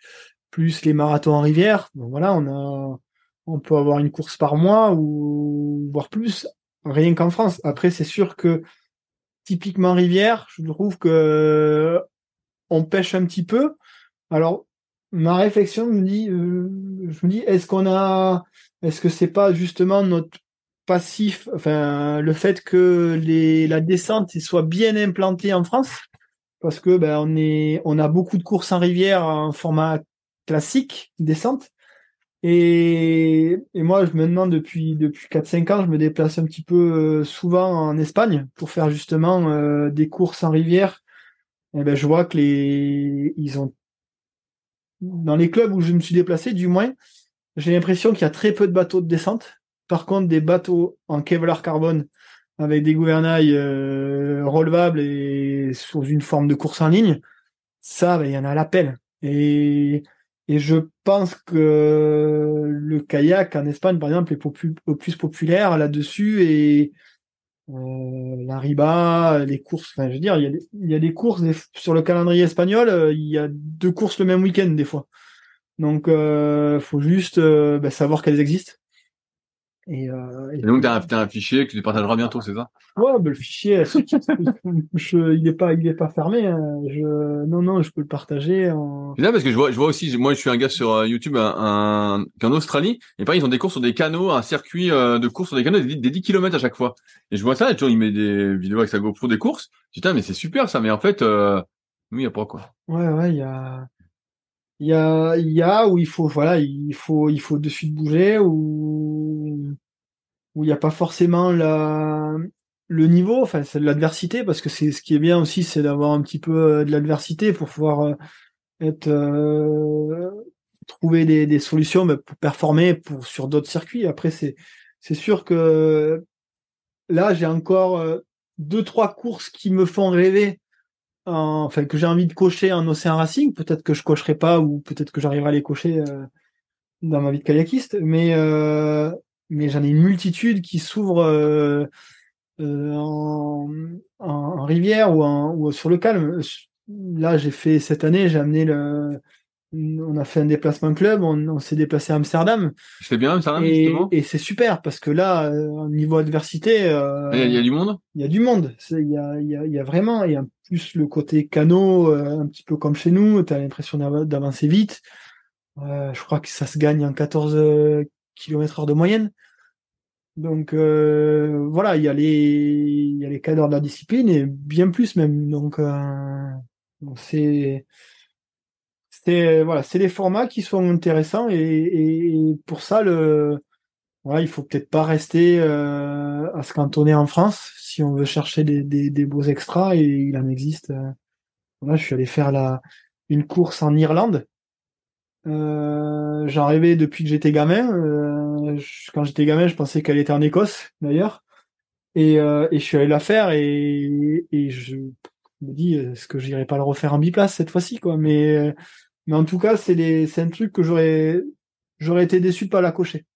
plus 0.50 0.84
les 0.84 0.92
marathons 0.92 1.32
en 1.32 1.40
rivière. 1.40 1.88
Donc 1.94 2.10
voilà, 2.10 2.34
on 2.34 2.46
a, 2.46 2.98
on 3.47 3.59
peut 3.59 3.76
avoir 3.76 3.99
une 3.99 4.11
course 4.11 4.36
par 4.36 4.57
mois 4.57 4.93
ou 4.95 5.91
voire 5.93 6.09
plus, 6.09 6.47
rien 6.84 7.14
qu'en 7.14 7.30
France. 7.30 7.61
Après, 7.64 7.91
c'est 7.91 8.05
sûr 8.05 8.36
que 8.36 8.62
typiquement 9.45 9.95
rivière, 9.95 10.47
je 10.51 10.62
trouve 10.64 10.99
que 10.99 12.01
on 12.68 12.84
pêche 12.84 13.14
un 13.14 13.24
petit 13.24 13.45
peu. 13.45 13.74
Alors, 14.30 14.66
ma 15.11 15.36
réflexion 15.36 15.86
me 15.86 16.03
dit, 16.03 16.28
dis, 17.26 17.41
est-ce 17.41 17.66
qu'on 17.66 17.86
a, 17.86 18.45
est-ce 18.82 19.01
que 19.01 19.09
c'est 19.09 19.26
pas 19.26 19.53
justement 19.53 20.05
notre 20.05 20.38
passif, 20.86 21.49
le 21.64 22.32
fait 22.32 22.62
que 22.62 23.20
la 23.68 23.80
descente 23.80 24.30
soit 24.38 24.62
bien 24.62 24.97
implantée 24.97 25.53
en 25.53 25.64
France, 25.64 25.99
parce 26.61 26.80
que 26.80 26.97
ben 26.97 27.80
on 27.84 27.99
a 27.99 28.09
beaucoup 28.09 28.38
de 28.38 28.43
courses 28.43 28.72
en 28.72 28.78
rivière 28.78 29.24
en 29.24 29.53
format 29.53 30.01
classique 30.47 31.12
descente. 31.18 31.70
Et, 32.43 33.59
et 33.74 33.82
moi, 33.82 34.05
maintenant, 34.14 34.47
depuis, 34.47 34.97
depuis 34.97 35.28
4-5 35.28 35.72
ans, 35.72 35.84
je 35.84 35.91
me 35.91 35.99
déplace 35.99 36.38
un 36.38 36.45
petit 36.45 36.62
peu 36.62 37.20
euh, 37.20 37.24
souvent 37.24 37.70
en 37.70 37.99
Espagne 37.99 38.47
pour 38.55 38.70
faire 38.70 38.91
justement 38.91 39.51
euh, 39.51 39.91
des 39.91 40.09
courses 40.09 40.43
en 40.43 40.51
rivière. 40.51 41.03
Et 41.74 41.84
ben, 41.84 41.95
je 41.95 42.07
vois 42.07 42.24
que 42.24 42.38
les, 42.38 43.34
ils 43.36 43.59
ont, 43.59 43.74
dans 45.01 45.36
les 45.36 45.51
clubs 45.51 45.72
où 45.74 45.80
je 45.80 45.93
me 45.93 46.01
suis 46.01 46.14
déplacé, 46.14 46.53
du 46.53 46.66
moins, 46.66 46.93
j'ai 47.57 47.72
l'impression 47.72 48.12
qu'il 48.12 48.22
y 48.22 48.24
a 48.24 48.30
très 48.30 48.53
peu 48.53 48.66
de 48.66 48.72
bateaux 48.72 49.01
de 49.01 49.07
descente. 49.07 49.61
Par 49.86 50.07
contre, 50.07 50.28
des 50.28 50.41
bateaux 50.41 50.99
en 51.09 51.20
Kevlar 51.22 51.62
carbone 51.62 52.07
avec 52.59 52.82
des 52.82 52.95
gouvernails 52.95 53.55
euh, 53.55 54.47
relevables 54.47 55.01
et 55.01 55.72
sous 55.74 56.05
une 56.05 56.20
forme 56.20 56.49
de 56.49 56.55
course 56.55 56.80
en 56.80 56.88
ligne, 56.88 57.20
ça, 57.80 58.18
ben, 58.18 58.26
il 58.26 58.32
y 58.32 58.38
en 58.38 58.45
a 58.45 58.51
à 58.51 58.55
l'appel. 58.55 58.99
Et, 59.22 60.03
et 60.51 60.59
je 60.59 60.74
pense 61.05 61.36
que 61.36 62.66
le 62.66 63.01
kayak 63.03 63.55
en 63.55 63.66
Espagne, 63.66 64.01
par 64.01 64.09
exemple, 64.09 64.32
est 64.32 64.36
plus, 64.36 64.74
plus 64.98 65.14
populaire 65.14 65.78
là-dessus 65.78 66.42
et 66.42 66.92
euh, 67.68 68.36
la 68.46 68.59
riba, 68.59 69.44
les 69.44 69.62
courses, 69.62 69.92
enfin, 69.96 70.09
je 70.09 70.14
veux 70.14 70.18
dire, 70.18 70.36
il 70.38 70.90
y 70.90 70.94
a, 70.96 70.98
des 70.98 71.14
courses 71.14 71.44
sur 71.76 71.94
le 71.94 72.03
calendrier 72.03 72.42
espagnol, 72.42 72.88
euh, 72.88 73.12
il 73.12 73.28
y 73.28 73.38
a 73.38 73.46
deux 73.48 73.92
courses 73.92 74.18
le 74.18 74.24
même 74.24 74.42
week-end 74.42 74.70
des 74.70 74.84
fois. 74.84 75.07
Donc, 75.78 76.09
euh, 76.09 76.80
faut 76.80 77.01
juste 77.01 77.38
ben, 77.38 77.90
savoir 77.90 78.20
qu'elles 78.20 78.40
existent 78.40 78.72
et, 79.93 80.09
euh, 80.09 80.53
et 80.53 80.62
donc, 80.62 80.82
tu 80.82 80.86
as, 80.86 81.18
un 81.18 81.26
fichier 81.26 81.66
que 81.66 81.72
tu 81.72 81.82
partageras 81.82 82.14
bientôt, 82.14 82.41
c'est 82.41 82.55
ça? 82.55 82.70
Ouais, 82.97 83.11
ben, 83.18 83.30
le 83.30 83.34
fichier, 83.34 83.82
je, 84.95 85.34
il 85.34 85.43
n'est 85.43 85.53
pas, 85.53 85.72
il 85.72 85.84
est 85.84 85.95
pas 85.95 86.09
fermé. 86.09 86.47
Hein. 86.47 86.80
Je, 86.88 87.45
non, 87.47 87.61
non, 87.61 87.82
je 87.82 87.91
peux 87.91 88.01
le 88.01 88.07
partager. 88.07 88.70
En... 88.70 89.16
C'est 89.18 89.32
parce 89.32 89.43
que 89.43 89.51
je 89.51 89.57
vois, 89.57 89.72
je 89.72 89.76
vois 89.76 89.88
aussi, 89.88 90.16
moi, 90.16 90.32
je 90.32 90.38
suis 90.38 90.49
un 90.49 90.57
gars 90.57 90.68
sur 90.68 90.93
euh, 90.93 91.09
YouTube, 91.09 91.36
un, 91.36 92.24
en 92.41 92.53
Australie, 92.53 93.01
et 93.18 93.24
pareil, 93.24 93.41
ils 93.41 93.45
ont 93.45 93.49
des 93.49 93.59
courses 93.59 93.72
sur 93.72 93.80
des 93.80 93.93
canaux, 93.93 94.30
un 94.30 94.43
circuit 94.43 94.93
euh, 94.93 95.18
de 95.18 95.26
course 95.26 95.49
sur 95.49 95.57
des 95.57 95.64
canaux 95.64 95.80
des, 95.80 95.97
10 95.97 96.22
km 96.22 96.55
à 96.55 96.61
chaque 96.61 96.76
fois. 96.76 96.95
Et 97.32 97.36
je 97.36 97.43
vois 97.43 97.57
ça, 97.57 97.68
et 97.68 97.74
toujours, 97.74 97.91
il 97.91 97.99
met 97.99 98.12
des 98.12 98.57
vidéos 98.57 98.78
avec 98.78 98.91
sa 98.91 99.01
GoPro 99.01 99.26
des 99.26 99.38
courses. 99.38 99.70
Dis, 99.93 100.01
mais 100.14 100.22
c'est 100.22 100.34
super 100.34 100.68
ça, 100.68 100.78
mais 100.78 100.93
en 100.93 101.01
fait, 101.01 101.20
euh, 101.20 101.61
oui, 102.12 102.18
il 102.18 102.20
n'y 102.20 102.26
a 102.26 102.30
pas 102.30 102.47
quoi. 102.47 102.74
Ouais, 102.86 103.09
ouais, 103.09 103.30
il 103.30 103.38
y 103.38 103.43
a 103.43 103.88
il 104.80 104.86
y 104.86 104.95
a 104.95 105.36
il 105.36 105.51
y 105.51 105.62
a 105.62 105.86
où 105.86 105.99
il 105.99 106.07
faut 106.07 106.26
voilà 106.26 106.59
il 106.59 106.95
faut 106.95 107.28
il 107.28 107.38
faut 107.38 107.59
de 107.59 107.68
suite 107.68 107.95
bouger 107.95 108.38
ou 108.38 109.19
où 110.55 110.64
il 110.64 110.68
n'y 110.68 110.72
a 110.72 110.76
pas 110.76 110.90
forcément 110.90 111.51
le 111.53 113.07
niveau, 113.07 113.42
enfin 113.42 113.62
c'est 113.62 113.80
de 113.80 113.84
l'adversité 113.84 114.44
parce 114.44 114.61
que 114.61 114.68
c'est 114.68 114.92
ce 114.92 115.03
qui 115.03 115.14
est 115.14 115.20
bien 115.20 115.38
aussi, 115.38 115.62
c'est 115.62 115.82
d'avoir 115.82 116.12
un 116.12 116.22
petit 116.22 116.40
peu 116.40 116.84
de 116.84 116.90
l'adversité 116.90 117.53
pour 117.53 117.68
pouvoir 117.68 118.16
être 118.80 119.11
trouver 120.86 121.24
des, 121.46 121.59
solutions 121.61 122.05
bah, 122.05 122.16
pour 122.16 122.36
performer 122.36 122.94
pour 122.94 123.26
sur 123.26 123.46
d'autres 123.48 123.70
circuits. 123.70 124.07
Après 124.07 124.30
c'est 124.30 124.57
sûr 125.14 125.44
que 125.44 126.24
là 127.09 127.32
j'ai 127.34 127.46
encore 127.46 128.05
deux 128.59 128.84
trois 128.84 129.14
courses 129.14 129.51
qui 129.51 129.70
me 129.70 129.86
font 129.86 130.11
rêver 130.11 130.61
enfin 131.26 131.84
que 131.84 131.96
j'ai 131.96 132.07
envie 132.07 132.26
de 132.26 132.34
cocher 132.34 132.72
en 132.72 132.86
Océan 132.88 133.16
Racing 133.16 133.55
peut-être 133.55 133.82
que 133.82 133.94
je 133.94 134.03
cocherai 134.03 134.34
pas 134.34 134.59
ou 134.59 134.80
peut-être 134.80 135.12
que 135.12 135.20
j'arriverai 135.20 135.51
à 135.51 135.53
les 135.53 135.62
cocher 135.62 136.03
dans 137.03 137.20
ma 137.20 137.30
vie 137.30 137.38
de 137.38 137.44
kayakiste 137.44 137.96
mais 138.01 138.34
mais 139.51 139.68
j'en 139.68 139.82
ai 139.82 139.88
une 139.88 140.03
multitude 140.03 140.62
qui 140.62 140.78
s'ouvrent 140.78 141.24
euh, 141.24 141.84
euh, 142.61 142.94
en, 142.94 143.68
en, 144.18 144.64
rivière 144.64 145.14
ou, 145.14 145.22
en, 145.22 145.55
ou 145.55 145.72
sur 145.72 145.90
le 145.90 145.98
calme. 145.98 146.40
Là, 146.88 147.36
j'ai 147.36 147.51
fait 147.51 147.78
cette 147.78 148.05
année, 148.05 148.28
j'ai 148.28 148.38
amené 148.38 148.64
le, 148.64 149.20
on 149.72 150.16
a 150.16 150.24
fait 150.24 150.40
un 150.40 150.46
déplacement 150.46 150.94
club, 150.94 151.22
on, 151.22 151.48
on 151.48 151.59
s'est 151.59 151.76
déplacé 151.76 152.12
à 152.12 152.16
Amsterdam. 152.16 152.72
C'est 153.01 153.18
bien 153.18 153.32
Amsterdam 153.32 153.64
et, 153.64 153.84
justement? 153.84 154.09
Et 154.11 154.22
c'est 154.22 154.38
super 154.38 154.82
parce 154.82 154.98
que 154.98 155.11
là, 155.11 155.51
au 155.51 155.88
niveau 155.88 156.16
adversité, 156.18 156.90
euh, 156.90 157.30
il 157.32 157.53
y, 157.53 157.59
a 157.59 157.62
du 157.62 157.70
monde? 157.70 157.98
Il 158.14 158.22
y 158.22 158.24
a 158.24 158.28
du 158.28 158.40
monde. 158.40 158.74
Il 158.90 159.11
y 159.11 159.16
a, 159.16 159.40
il 159.40 159.48
y 159.48 159.57
a, 159.57 159.64
il 159.66 159.72
y 159.72 159.78
a 159.78 159.84
vraiment, 159.84 160.24
et 160.24 160.36
en 160.36 160.46
plus 160.66 160.94
le 160.94 161.07
côté 161.07 161.46
canot, 161.46 162.12
un 162.12 162.46
petit 162.46 162.64
peu 162.64 162.76
comme 162.76 162.96
chez 162.96 163.11
nous, 163.11 163.42
tu 163.42 163.53
as 163.53 163.59
l'impression 163.59 163.98
d'avancer 164.24 164.66
vite. 164.66 165.03
Euh, 165.78 166.12
je 166.12 166.20
crois 166.22 166.40
que 166.40 166.48
ça 166.48 166.66
se 166.66 166.78
gagne 166.78 167.05
en 167.05 167.12
14 167.12 167.57
km 168.41 168.80
heure 168.80 168.86
de 168.86 168.93
moyenne. 168.93 169.32
Donc 170.36 170.72
euh, 170.72 171.68
voilà, 171.70 171.97
il 171.97 172.03
y 172.03 172.09
a 172.09 172.14
les 172.14 172.26
il 173.20 173.20
les 173.28 173.41
cadres 173.41 173.68
de 173.68 173.72
la 173.72 173.80
discipline 173.80 174.28
et 174.28 174.47
bien 174.47 174.91
plus 174.91 175.16
même. 175.16 175.51
Donc 175.51 175.78
euh, 175.78 176.51
c'est 177.16 177.84
voilà, 179.62 179.82
c'est 179.82 179.99
les 179.99 180.09
formats 180.09 180.47
qui 180.47 180.62
sont 180.62 180.88
intéressants 180.88 181.49
et, 181.51 182.57
pour 182.66 182.82
ça 182.82 183.03
le 183.03 183.62
voilà, 184.24 184.43
il 184.43 184.49
faut 184.49 184.62
peut-être 184.62 184.91
pas 184.91 185.05
rester 185.05 185.61
euh, 185.61 186.55
à 186.55 186.62
se 186.62 186.72
cantonner 186.74 187.14
en 187.14 187.26
France 187.26 187.72
si 187.78 188.03
on 188.03 188.14
veut 188.14 188.26
chercher 188.26 188.64
des, 188.64 188.82
des, 188.82 189.11
des 189.11 189.26
beaux 189.26 189.43
extras 189.43 189.97
et 189.97 190.03
il 190.03 190.36
en 190.36 190.49
existe. 190.49 190.91
Euh, 190.91 191.11
voilà, 191.80 191.97
je 191.97 192.05
suis 192.05 192.14
allé 192.14 192.26
faire 192.26 192.53
la 192.53 192.82
une 193.30 193.47
course 193.47 193.82
en 193.82 193.97
Irlande 193.97 194.47
euh, 195.47 196.47
j'en 196.49 196.66
rêvais 196.66 196.97
depuis 196.97 197.24
que 197.24 197.30
j'étais 197.30 197.53
gamin. 197.53 197.93
Euh, 197.93 198.78
quand 199.14 199.24
j'étais 199.24 199.47
gamin, 199.47 199.66
je 199.66 199.74
pensais 199.74 200.03
qu'elle 200.03 200.18
était 200.18 200.32
en 200.32 200.41
Écosse, 200.41 200.91
d'ailleurs. 201.01 201.43
Et, 202.14 202.41
euh, 202.41 202.68
et 202.70 202.78
je 202.78 202.84
suis 202.84 202.97
allé 202.97 203.07
la 203.07 203.20
faire 203.20 203.51
et, 203.51 204.47
et 204.51 204.70
je 204.70 204.97
me 204.97 205.12
dis, 205.61 205.95
est-ce 205.95 206.26
que 206.26 206.38
j'irai 206.38 206.64
pas 206.64 206.76
le 206.76 206.82
refaire 206.82 207.14
en 207.14 207.18
biplace 207.18 207.55
cette 207.55 207.70
fois-ci, 207.70 207.99
quoi. 207.99 208.16
Mais, 208.16 208.74
mais 209.26 209.36
en 209.36 209.45
tout 209.45 209.59
cas, 209.59 209.76
c'est 209.76 210.38
un 210.38 210.49
truc 210.49 210.72
que 210.72 210.82
j'aurais, 210.82 211.43
j'aurais 211.99 212.24
été 212.24 212.41
déçu 212.41 212.64
de 212.66 212.70
pas 212.70 212.80
la 212.80 212.93
cocher. 212.93 213.26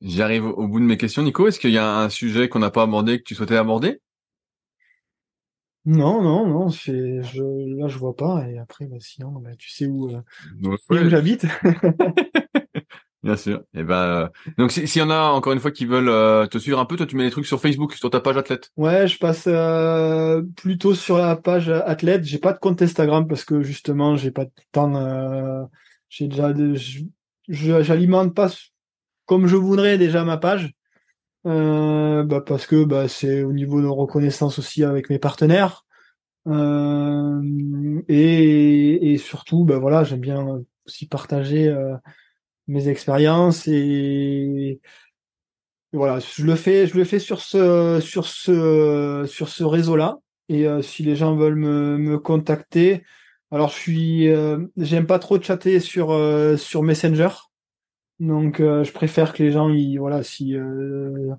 J'arrive 0.00 0.44
au 0.44 0.68
bout 0.68 0.80
de 0.80 0.84
mes 0.84 0.98
questions, 0.98 1.22
Nico. 1.22 1.46
Est-ce 1.48 1.58
qu'il 1.58 1.70
y 1.70 1.78
a 1.78 1.98
un 1.98 2.08
sujet 2.10 2.48
qu'on 2.48 2.58
n'a 2.58 2.70
pas 2.70 2.82
abordé 2.82 3.18
que 3.18 3.24
tu 3.24 3.34
souhaitais 3.34 3.56
aborder? 3.56 4.00
Non, 5.86 6.22
non, 6.22 6.46
non, 6.46 6.70
c'est 6.70 7.22
je 7.22 7.42
là 7.78 7.88
je 7.88 7.98
vois 7.98 8.16
pas 8.16 8.48
et 8.48 8.58
après 8.58 8.86
bah, 8.86 8.96
sinon 9.00 9.32
bah, 9.32 9.50
tu 9.58 9.70
sais 9.70 9.86
où, 9.86 10.10
euh, 10.10 10.76
où 10.90 11.08
j'habite. 11.08 11.46
Bien 13.22 13.36
sûr. 13.36 13.62
Et 13.74 13.82
ben 13.84 13.94
euh, 13.94 14.28
donc 14.58 14.70
s'il 14.70 14.96
y 14.96 15.02
en 15.02 15.10
a 15.10 15.30
encore 15.30 15.52
une 15.52 15.60
fois 15.60 15.70
qui 15.70 15.86
veulent 15.86 16.08
euh, 16.10 16.46
te 16.46 16.58
suivre 16.58 16.78
un 16.78 16.84
peu, 16.84 16.96
toi 16.96 17.06
tu 17.06 17.16
mets 17.16 17.24
des 17.24 17.30
trucs 17.30 17.46
sur 17.46 17.60
Facebook, 17.60 17.94
sur 17.94 18.10
ta 18.10 18.20
page 18.20 18.36
athlète. 18.36 18.70
Ouais, 18.76 19.06
je 19.06 19.18
passe 19.18 19.48
plutôt 20.56 20.94
sur 20.94 21.18
la 21.18 21.36
page 21.36 21.68
athlète. 21.68 22.24
J'ai 22.24 22.38
pas 22.38 22.52
de 22.52 22.58
compte 22.58 22.80
Instagram 22.80 23.26
parce 23.26 23.44
que 23.44 23.62
justement 23.62 24.16
j'ai 24.16 24.30
pas 24.30 24.44
de 24.44 24.52
temps. 24.72 25.68
j'ai 26.08 26.28
déjà 26.28 26.54
je 27.48 27.82
j'alimente 27.82 28.34
pas 28.34 28.50
comme 29.26 29.46
je 29.46 29.56
voudrais 29.56 29.98
déjà 29.98 30.24
ma 30.24 30.36
page. 30.36 30.72
Euh, 31.46 32.22
bah 32.24 32.40
parce 32.40 32.66
que 32.66 32.84
bah, 32.84 33.06
c'est 33.08 33.42
au 33.42 33.52
niveau 33.52 33.82
de 33.82 33.86
reconnaissance 33.86 34.58
aussi 34.58 34.82
avec 34.84 35.10
mes 35.10 35.18
partenaires. 35.18 35.84
Euh, 36.46 38.02
et, 38.08 39.12
et, 39.12 39.18
surtout, 39.18 39.64
bah, 39.64 39.78
voilà, 39.78 40.04
j'aime 40.04 40.20
bien 40.20 40.62
aussi 40.86 41.06
partager 41.06 41.68
euh, 41.68 41.96
mes 42.68 42.88
expériences 42.88 43.66
et, 43.68 44.80
voilà, 45.92 46.18
je 46.18 46.44
le 46.44 46.56
fais, 46.56 46.86
je 46.86 46.96
le 46.96 47.04
fais 47.04 47.20
sur 47.20 47.40
ce 47.40 48.00
sur 48.00 48.26
ce 48.26 49.24
sur 49.28 49.48
ce 49.48 49.64
réseau-là. 49.64 50.18
Et 50.48 50.66
euh, 50.66 50.82
si 50.82 51.04
les 51.04 51.14
gens 51.16 51.36
veulent 51.36 51.54
me, 51.54 51.96
me 51.98 52.18
contacter, 52.18 53.04
alors 53.50 53.68
je 53.70 53.74
suis, 53.76 54.28
j'aime 54.76 55.06
pas 55.06 55.18
trop 55.20 55.40
chatter 55.40 55.80
sur 55.80 56.08
sur 56.58 56.82
Messenger. 56.82 57.28
Donc, 58.24 58.60
euh, 58.60 58.84
je 58.84 58.92
préfère 58.92 59.34
que 59.34 59.42
les 59.42 59.52
gens, 59.52 59.68
ils, 59.68 59.98
voilà, 59.98 60.22
si 60.22 60.56
euh, 60.56 61.34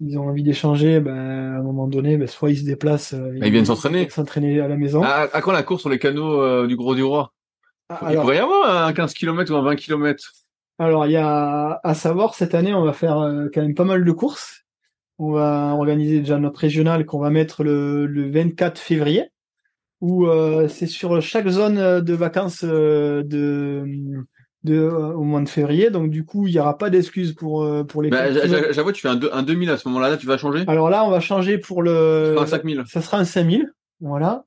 ils 0.00 0.18
ont 0.18 0.28
envie 0.28 0.42
d'échanger, 0.42 1.00
ben, 1.00 1.16
à 1.16 1.58
un 1.58 1.62
moment 1.62 1.88
donné, 1.88 2.18
ben, 2.18 2.28
soit 2.28 2.50
ils 2.50 2.58
se 2.58 2.64
déplacent, 2.64 3.14
euh, 3.14 3.32
ils, 3.36 3.50
viennent 3.50 3.64
s'entraîner, 3.64 4.08
s'entraîner 4.10 4.60
à 4.60 4.68
la 4.68 4.76
maison. 4.76 5.02
À, 5.02 5.28
à, 5.32 5.40
quand 5.40 5.52
la 5.52 5.62
course 5.62 5.80
sur 5.80 5.88
les 5.88 5.98
canaux 5.98 6.66
du 6.66 6.76
Gros 6.76 6.94
du 6.94 7.02
Roi? 7.02 7.32
Ah, 7.88 8.08
Il 8.10 8.16
pourrait 8.16 8.36
y 8.36 8.40
avoir 8.40 8.86
un 8.86 8.92
15 8.92 9.14
km 9.14 9.52
ou 9.52 9.56
un 9.56 9.62
20 9.62 9.76
km. 9.76 10.32
Alors, 10.78 11.06
il 11.06 11.12
y 11.12 11.16
a 11.16 11.80
à 11.82 11.94
savoir 11.94 12.34
cette 12.34 12.54
année, 12.54 12.74
on 12.74 12.84
va 12.84 12.92
faire 12.92 13.16
quand 13.54 13.62
même 13.62 13.74
pas 13.74 13.84
mal 13.84 14.04
de 14.04 14.12
courses. 14.12 14.64
On 15.18 15.30
va 15.32 15.72
organiser 15.74 16.18
déjà 16.18 16.38
notre 16.38 16.60
régional 16.60 17.06
qu'on 17.06 17.20
va 17.20 17.30
mettre 17.30 17.64
le, 17.64 18.06
le 18.06 18.30
24 18.30 18.78
février, 18.78 19.30
où 20.02 20.26
c'est 20.68 20.86
sur 20.86 21.22
chaque 21.22 21.48
zone 21.48 22.00
de 22.00 22.14
vacances 22.14 22.64
de 22.64 24.26
de, 24.64 24.76
euh, 24.76 25.12
au 25.12 25.22
mois 25.22 25.40
de 25.42 25.48
février. 25.48 25.90
Donc 25.90 26.10
du 26.10 26.24
coup, 26.24 26.46
il 26.46 26.54
n'y 26.54 26.58
aura 26.58 26.76
pas 26.76 26.90
d'excuses 26.90 27.32
pour 27.34 27.62
euh, 27.62 27.84
pour 27.84 28.02
les. 28.02 28.10
Bah, 28.10 28.32
J'avoue, 28.72 28.92
tu 28.92 29.02
fais 29.02 29.08
un, 29.08 29.20
un 29.32 29.42
2000 29.42 29.70
à 29.70 29.76
ce 29.76 29.86
moment-là. 29.88 30.10
Là, 30.10 30.16
tu 30.16 30.26
vas 30.26 30.38
changer? 30.38 30.64
Alors 30.66 30.90
là, 30.90 31.04
on 31.04 31.10
va 31.10 31.20
changer 31.20 31.58
pour 31.58 31.82
le. 31.82 32.36
un 32.38 32.46
5000. 32.46 32.84
Ça 32.86 33.02
sera 33.02 33.18
un 33.18 33.24
5000. 33.24 33.72
Voilà. 34.00 34.44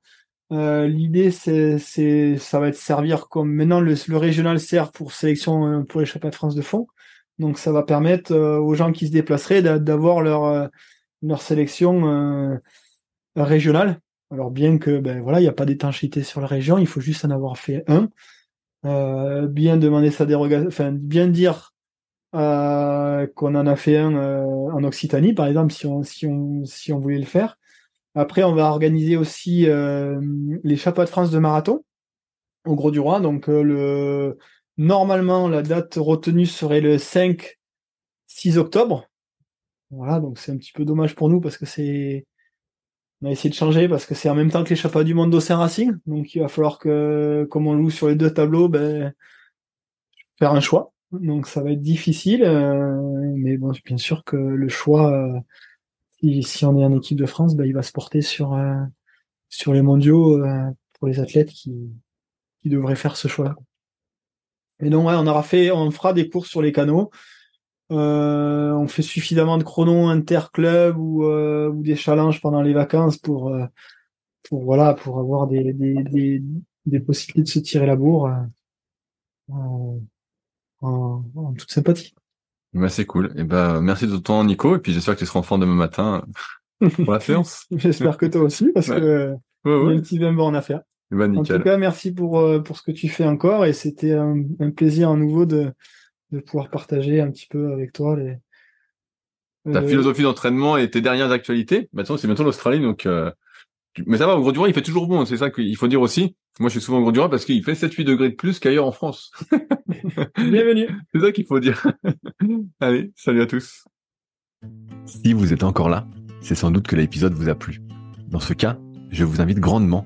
Euh, 0.52 0.88
L'idée, 0.88 1.30
c'est, 1.30 1.78
c'est, 1.78 2.38
ça 2.38 2.60
va 2.60 2.70
être 2.70 2.78
servir 2.78 3.28
comme 3.28 3.52
maintenant 3.52 3.82
le, 3.82 3.96
le 4.08 4.18
régional 4.18 4.60
sert 4.60 4.92
pour 4.92 5.12
sélection 5.12 5.68
euh, 5.68 5.84
pour 5.84 6.00
les 6.00 6.06
championnats 6.06 6.32
de 6.32 6.36
France 6.36 6.56
de 6.56 6.62
fond. 6.62 6.88
Donc 7.38 7.60
ça 7.60 7.72
va 7.72 7.84
permettre 7.84 8.36
aux 8.36 8.74
gens 8.74 8.92
qui 8.92 9.06
se 9.08 9.12
déplaceraient 9.12 9.62
d'avoir 9.62 10.22
leur 10.22 10.72
leur 11.22 11.40
sélection 11.40 12.60
régionale. 13.36 14.00
Alors 14.32 14.50
bien 14.50 14.80
que 14.80 14.98
ben 14.98 15.22
voilà, 15.22 15.40
il 15.40 15.44
n'y 15.44 15.48
a 15.48 15.54
pas 15.54 15.66
d'étanchéité 15.66 16.24
sur 16.24 16.42
la 16.42 16.48
région, 16.48 16.80
il 16.80 16.88
faut 16.88 17.00
juste 17.00 17.26
en 17.26 17.30
avoir 17.30 17.60
fait 17.60 17.84
un. 17.88 18.10
Euh, 18.86 19.48
bien 19.48 19.78
demander 19.78 20.12
sa 20.12 20.26
dérogation, 20.26 20.68
enfin 20.68 20.92
bien 20.92 21.28
dire 21.28 21.74
euh, 22.36 23.28
qu'on 23.36 23.56
en 23.56 23.66
a 23.66 23.76
fait 23.76 23.98
un 23.98 24.16
euh, 24.16 24.44
en 24.72 24.84
Occitanie, 24.84 25.34
par 25.34 25.48
exemple, 25.48 25.74
si 25.74 25.86
on, 25.88 26.04
si 26.04 26.28
on, 26.28 26.64
si 26.66 26.94
on 26.94 27.00
voulait 27.00 27.18
le 27.18 27.26
faire. 27.26 27.58
Après, 28.16 28.44
on 28.44 28.54
va 28.54 28.66
organiser 28.70 29.16
aussi 29.16 29.68
les 30.64 30.76
chapeaux 30.76 31.04
de 31.04 31.10
France 31.10 31.30
de 31.30 31.38
marathon 31.38 31.84
au 32.66 32.76
Gros 32.76 32.90
du 32.90 33.00
Roi. 33.00 33.20
Donc, 33.20 33.46
le 33.48 34.40
normalement, 34.78 35.48
la 35.48 35.62
date 35.62 35.96
retenue 35.98 36.48
serait 36.48 36.82
le 36.82 36.98
5-6 36.98 38.58
octobre. 38.58 39.08
Voilà, 39.92 40.20
donc 40.20 40.40
c'est 40.40 40.52
un 40.52 40.58
petit 40.58 40.74
peu 40.74 40.84
dommage 40.84 41.16
pour 41.16 41.30
nous 41.30 41.40
parce 41.42 41.58
que 41.58 41.68
c'est 41.68 42.26
on 43.22 43.28
a 43.28 43.32
essayé 43.32 43.50
de 43.50 43.56
changer 43.56 43.88
parce 43.88 44.06
que 44.06 44.16
c'est 44.16 44.30
en 44.30 44.36
même 44.36 44.52
temps 44.52 44.64
que 44.64 44.74
les 44.74 45.04
du 45.04 45.14
monde 45.14 45.32
d'Océan 45.32 45.60
Racing. 45.60 45.94
Donc 46.06 46.36
il 46.36 46.42
va 46.42 46.48
falloir 46.48 46.78
que, 46.78 47.48
comme 47.50 47.68
on 47.68 47.74
loue 47.74 47.90
sur 47.90 48.08
les 48.08 48.16
deux 48.16 48.32
tableaux, 48.32 48.70
ben, 48.70 49.14
faire 50.38 50.52
un 50.52 50.60
choix. 50.60 50.94
Donc 51.12 51.48
ça 51.48 51.64
va 51.64 51.72
être 51.72 51.82
difficile. 51.82 52.44
Euh, 52.44 53.34
mais 53.36 53.58
bon, 53.58 53.72
bien 53.86 53.98
sûr 53.98 54.24
que 54.24 54.38
le 54.38 54.70
choix, 54.70 55.12
euh, 55.12 55.40
si, 56.44 56.66
on 56.66 56.78
est 56.78 56.86
en 56.86 56.96
équipe 56.96 57.18
de 57.18 57.26
France, 57.26 57.56
ben, 57.56 57.66
il 57.66 57.74
va 57.74 57.82
se 57.82 57.92
porter 57.92 58.22
sur, 58.22 58.54
euh, 58.54 58.76
sur 59.50 59.74
les 59.74 59.82
mondiaux 59.82 60.40
pour 61.00 61.08
les 61.08 61.20
athlètes 61.20 61.50
qui, 61.50 61.74
qui 62.62 62.70
devraient 62.70 62.96
faire 62.96 63.18
ce 63.18 63.28
choix. 63.28 63.56
Et 64.80 64.92
donc 64.92 65.08
ouais, 65.08 65.16
on 65.16 65.26
aura 65.26 65.42
fait, 65.42 65.72
on 65.72 65.90
fera 65.90 66.14
des 66.14 66.30
courses 66.30 66.50
sur 66.50 66.62
les 66.62 66.72
canaux. 66.72 67.10
Euh, 67.92 68.72
on 68.74 68.88
fait 68.88 69.02
suffisamment 69.02 69.58
de 69.58 69.64
chronos 69.64 70.08
interclub 70.08 70.98
ou, 70.98 71.24
euh, 71.24 71.70
ou 71.70 71.84
des 71.84 71.96
challenges 71.96 72.42
pendant 72.42 72.62
les 72.62 72.74
vacances 72.74 73.18
pour, 73.18 73.48
euh, 73.48 73.66
pour 74.50 74.66
voilà 74.66 74.94
pour 74.94 75.20
avoir 75.20 75.48
des, 75.48 75.72
des, 75.72 76.04
des, 76.04 76.44
des, 76.86 77.00
possibilités 77.00 77.44
de 77.44 77.48
se 77.48 77.60
tirer 77.60 77.86
la 77.86 77.96
bourre 77.96 78.30
en, 79.50 80.02
en, 80.82 81.54
toute 81.58 81.72
sympathie. 81.72 82.14
Bah, 82.74 82.90
c'est 82.90 83.06
cool. 83.06 83.32
Et 83.38 83.46
ben 83.46 83.80
merci 83.80 84.06
de 84.06 84.18
ton 84.18 84.20
temps 84.20 84.44
Nico 84.44 84.76
et 84.76 84.80
puis 84.80 84.92
j'espère 84.92 85.16
que 85.16 85.20
tu 85.20 85.26
seras 85.26 85.40
en 85.40 85.44
forme 85.44 85.62
demain 85.62 85.76
matin 85.76 86.26
pour 87.06 87.14
la 87.14 87.22
séance. 87.22 87.68
j'espère 87.72 88.18
que 88.18 88.26
toi 88.26 88.42
aussi 88.42 88.70
parce 88.74 88.88
que 88.88 89.34
il 89.64 89.72
y 89.72 89.74
a 89.74 89.78
un 89.78 90.00
petit 90.02 90.20
bon 90.20 90.54
à 90.54 90.62
faire. 90.62 90.82
Bah, 91.10 91.26
en 91.30 91.42
tout 91.42 91.60
cas, 91.60 91.78
merci 91.78 92.14
pour 92.14 92.44
pour 92.64 92.78
ce 92.78 92.84
que 92.84 92.92
tu 92.92 93.08
fais 93.08 93.26
encore 93.26 93.66
et 93.66 93.72
c'était 93.72 94.12
un, 94.12 94.44
un 94.60 94.72
plaisir 94.72 95.10
à 95.10 95.16
nouveau 95.16 95.46
de 95.46 95.72
de 96.32 96.40
pouvoir 96.40 96.70
partager 96.70 97.22
un 97.22 97.32
petit 97.32 97.48
peu 97.48 97.72
avec 97.72 97.94
toi 97.94 98.18
les, 98.18 98.38
ta 99.72 99.80
Euh, 99.82 99.88
philosophie 99.88 100.24
d'entraînement 100.24 100.78
et 100.78 100.90
tes 100.90 101.02
dernières 101.02 101.32
actualités. 101.32 101.90
Maintenant, 101.94 102.18
c'est 102.18 102.28
bientôt 102.28 102.44
l'Australie, 102.44 102.80
donc. 102.82 103.06
euh, 103.06 103.32
Mais 104.06 104.18
ça 104.18 104.28
va, 104.28 104.36
au 104.36 104.42
Gros 104.42 104.52
du 104.52 104.60
Roi, 104.60 104.68
il 104.70 104.74
fait 104.74 104.82
toujours 104.82 105.08
bon. 105.08 105.26
C'est 105.26 105.38
ça 105.38 105.50
qu'il 105.50 105.76
faut 105.76 105.88
dire 105.88 106.02
aussi. 106.02 106.36
Moi, 106.60 106.70
je 106.70 106.74
suis 106.80 106.82
souvent 106.82 107.00
au 107.00 107.02
Gros 107.02 107.12
du 107.12 107.20
Roi 107.20 107.30
parce 107.30 107.46
qu'il 107.46 107.64
fait 107.64 107.74
7-8 107.74 108.04
degrés 108.04 108.30
de 108.30 108.36
plus 108.36 108.60
qu'ailleurs 108.60 108.86
en 108.86 108.92
France. 108.92 109.32
Bienvenue. 110.38 110.88
C'est 111.14 111.20
ça 111.22 111.32
qu'il 111.32 111.46
faut 111.46 111.60
dire. 111.60 111.86
Allez, 112.80 113.12
salut 113.16 113.42
à 113.42 113.46
tous. 113.46 113.86
Si 115.06 115.34
vous 115.34 115.54
êtes 115.54 115.64
encore 115.64 115.90
là, 115.90 116.08
c'est 116.42 116.56
sans 116.56 116.72
doute 116.72 116.88
que 116.88 116.96
l'épisode 116.96 117.34
vous 117.34 117.50
a 117.50 117.56
plu. 117.56 117.82
Dans 118.28 118.40
ce 118.40 118.54
cas, 118.54 118.78
je 119.12 119.24
vous 119.24 119.42
invite 119.42 119.60
grandement 119.60 120.06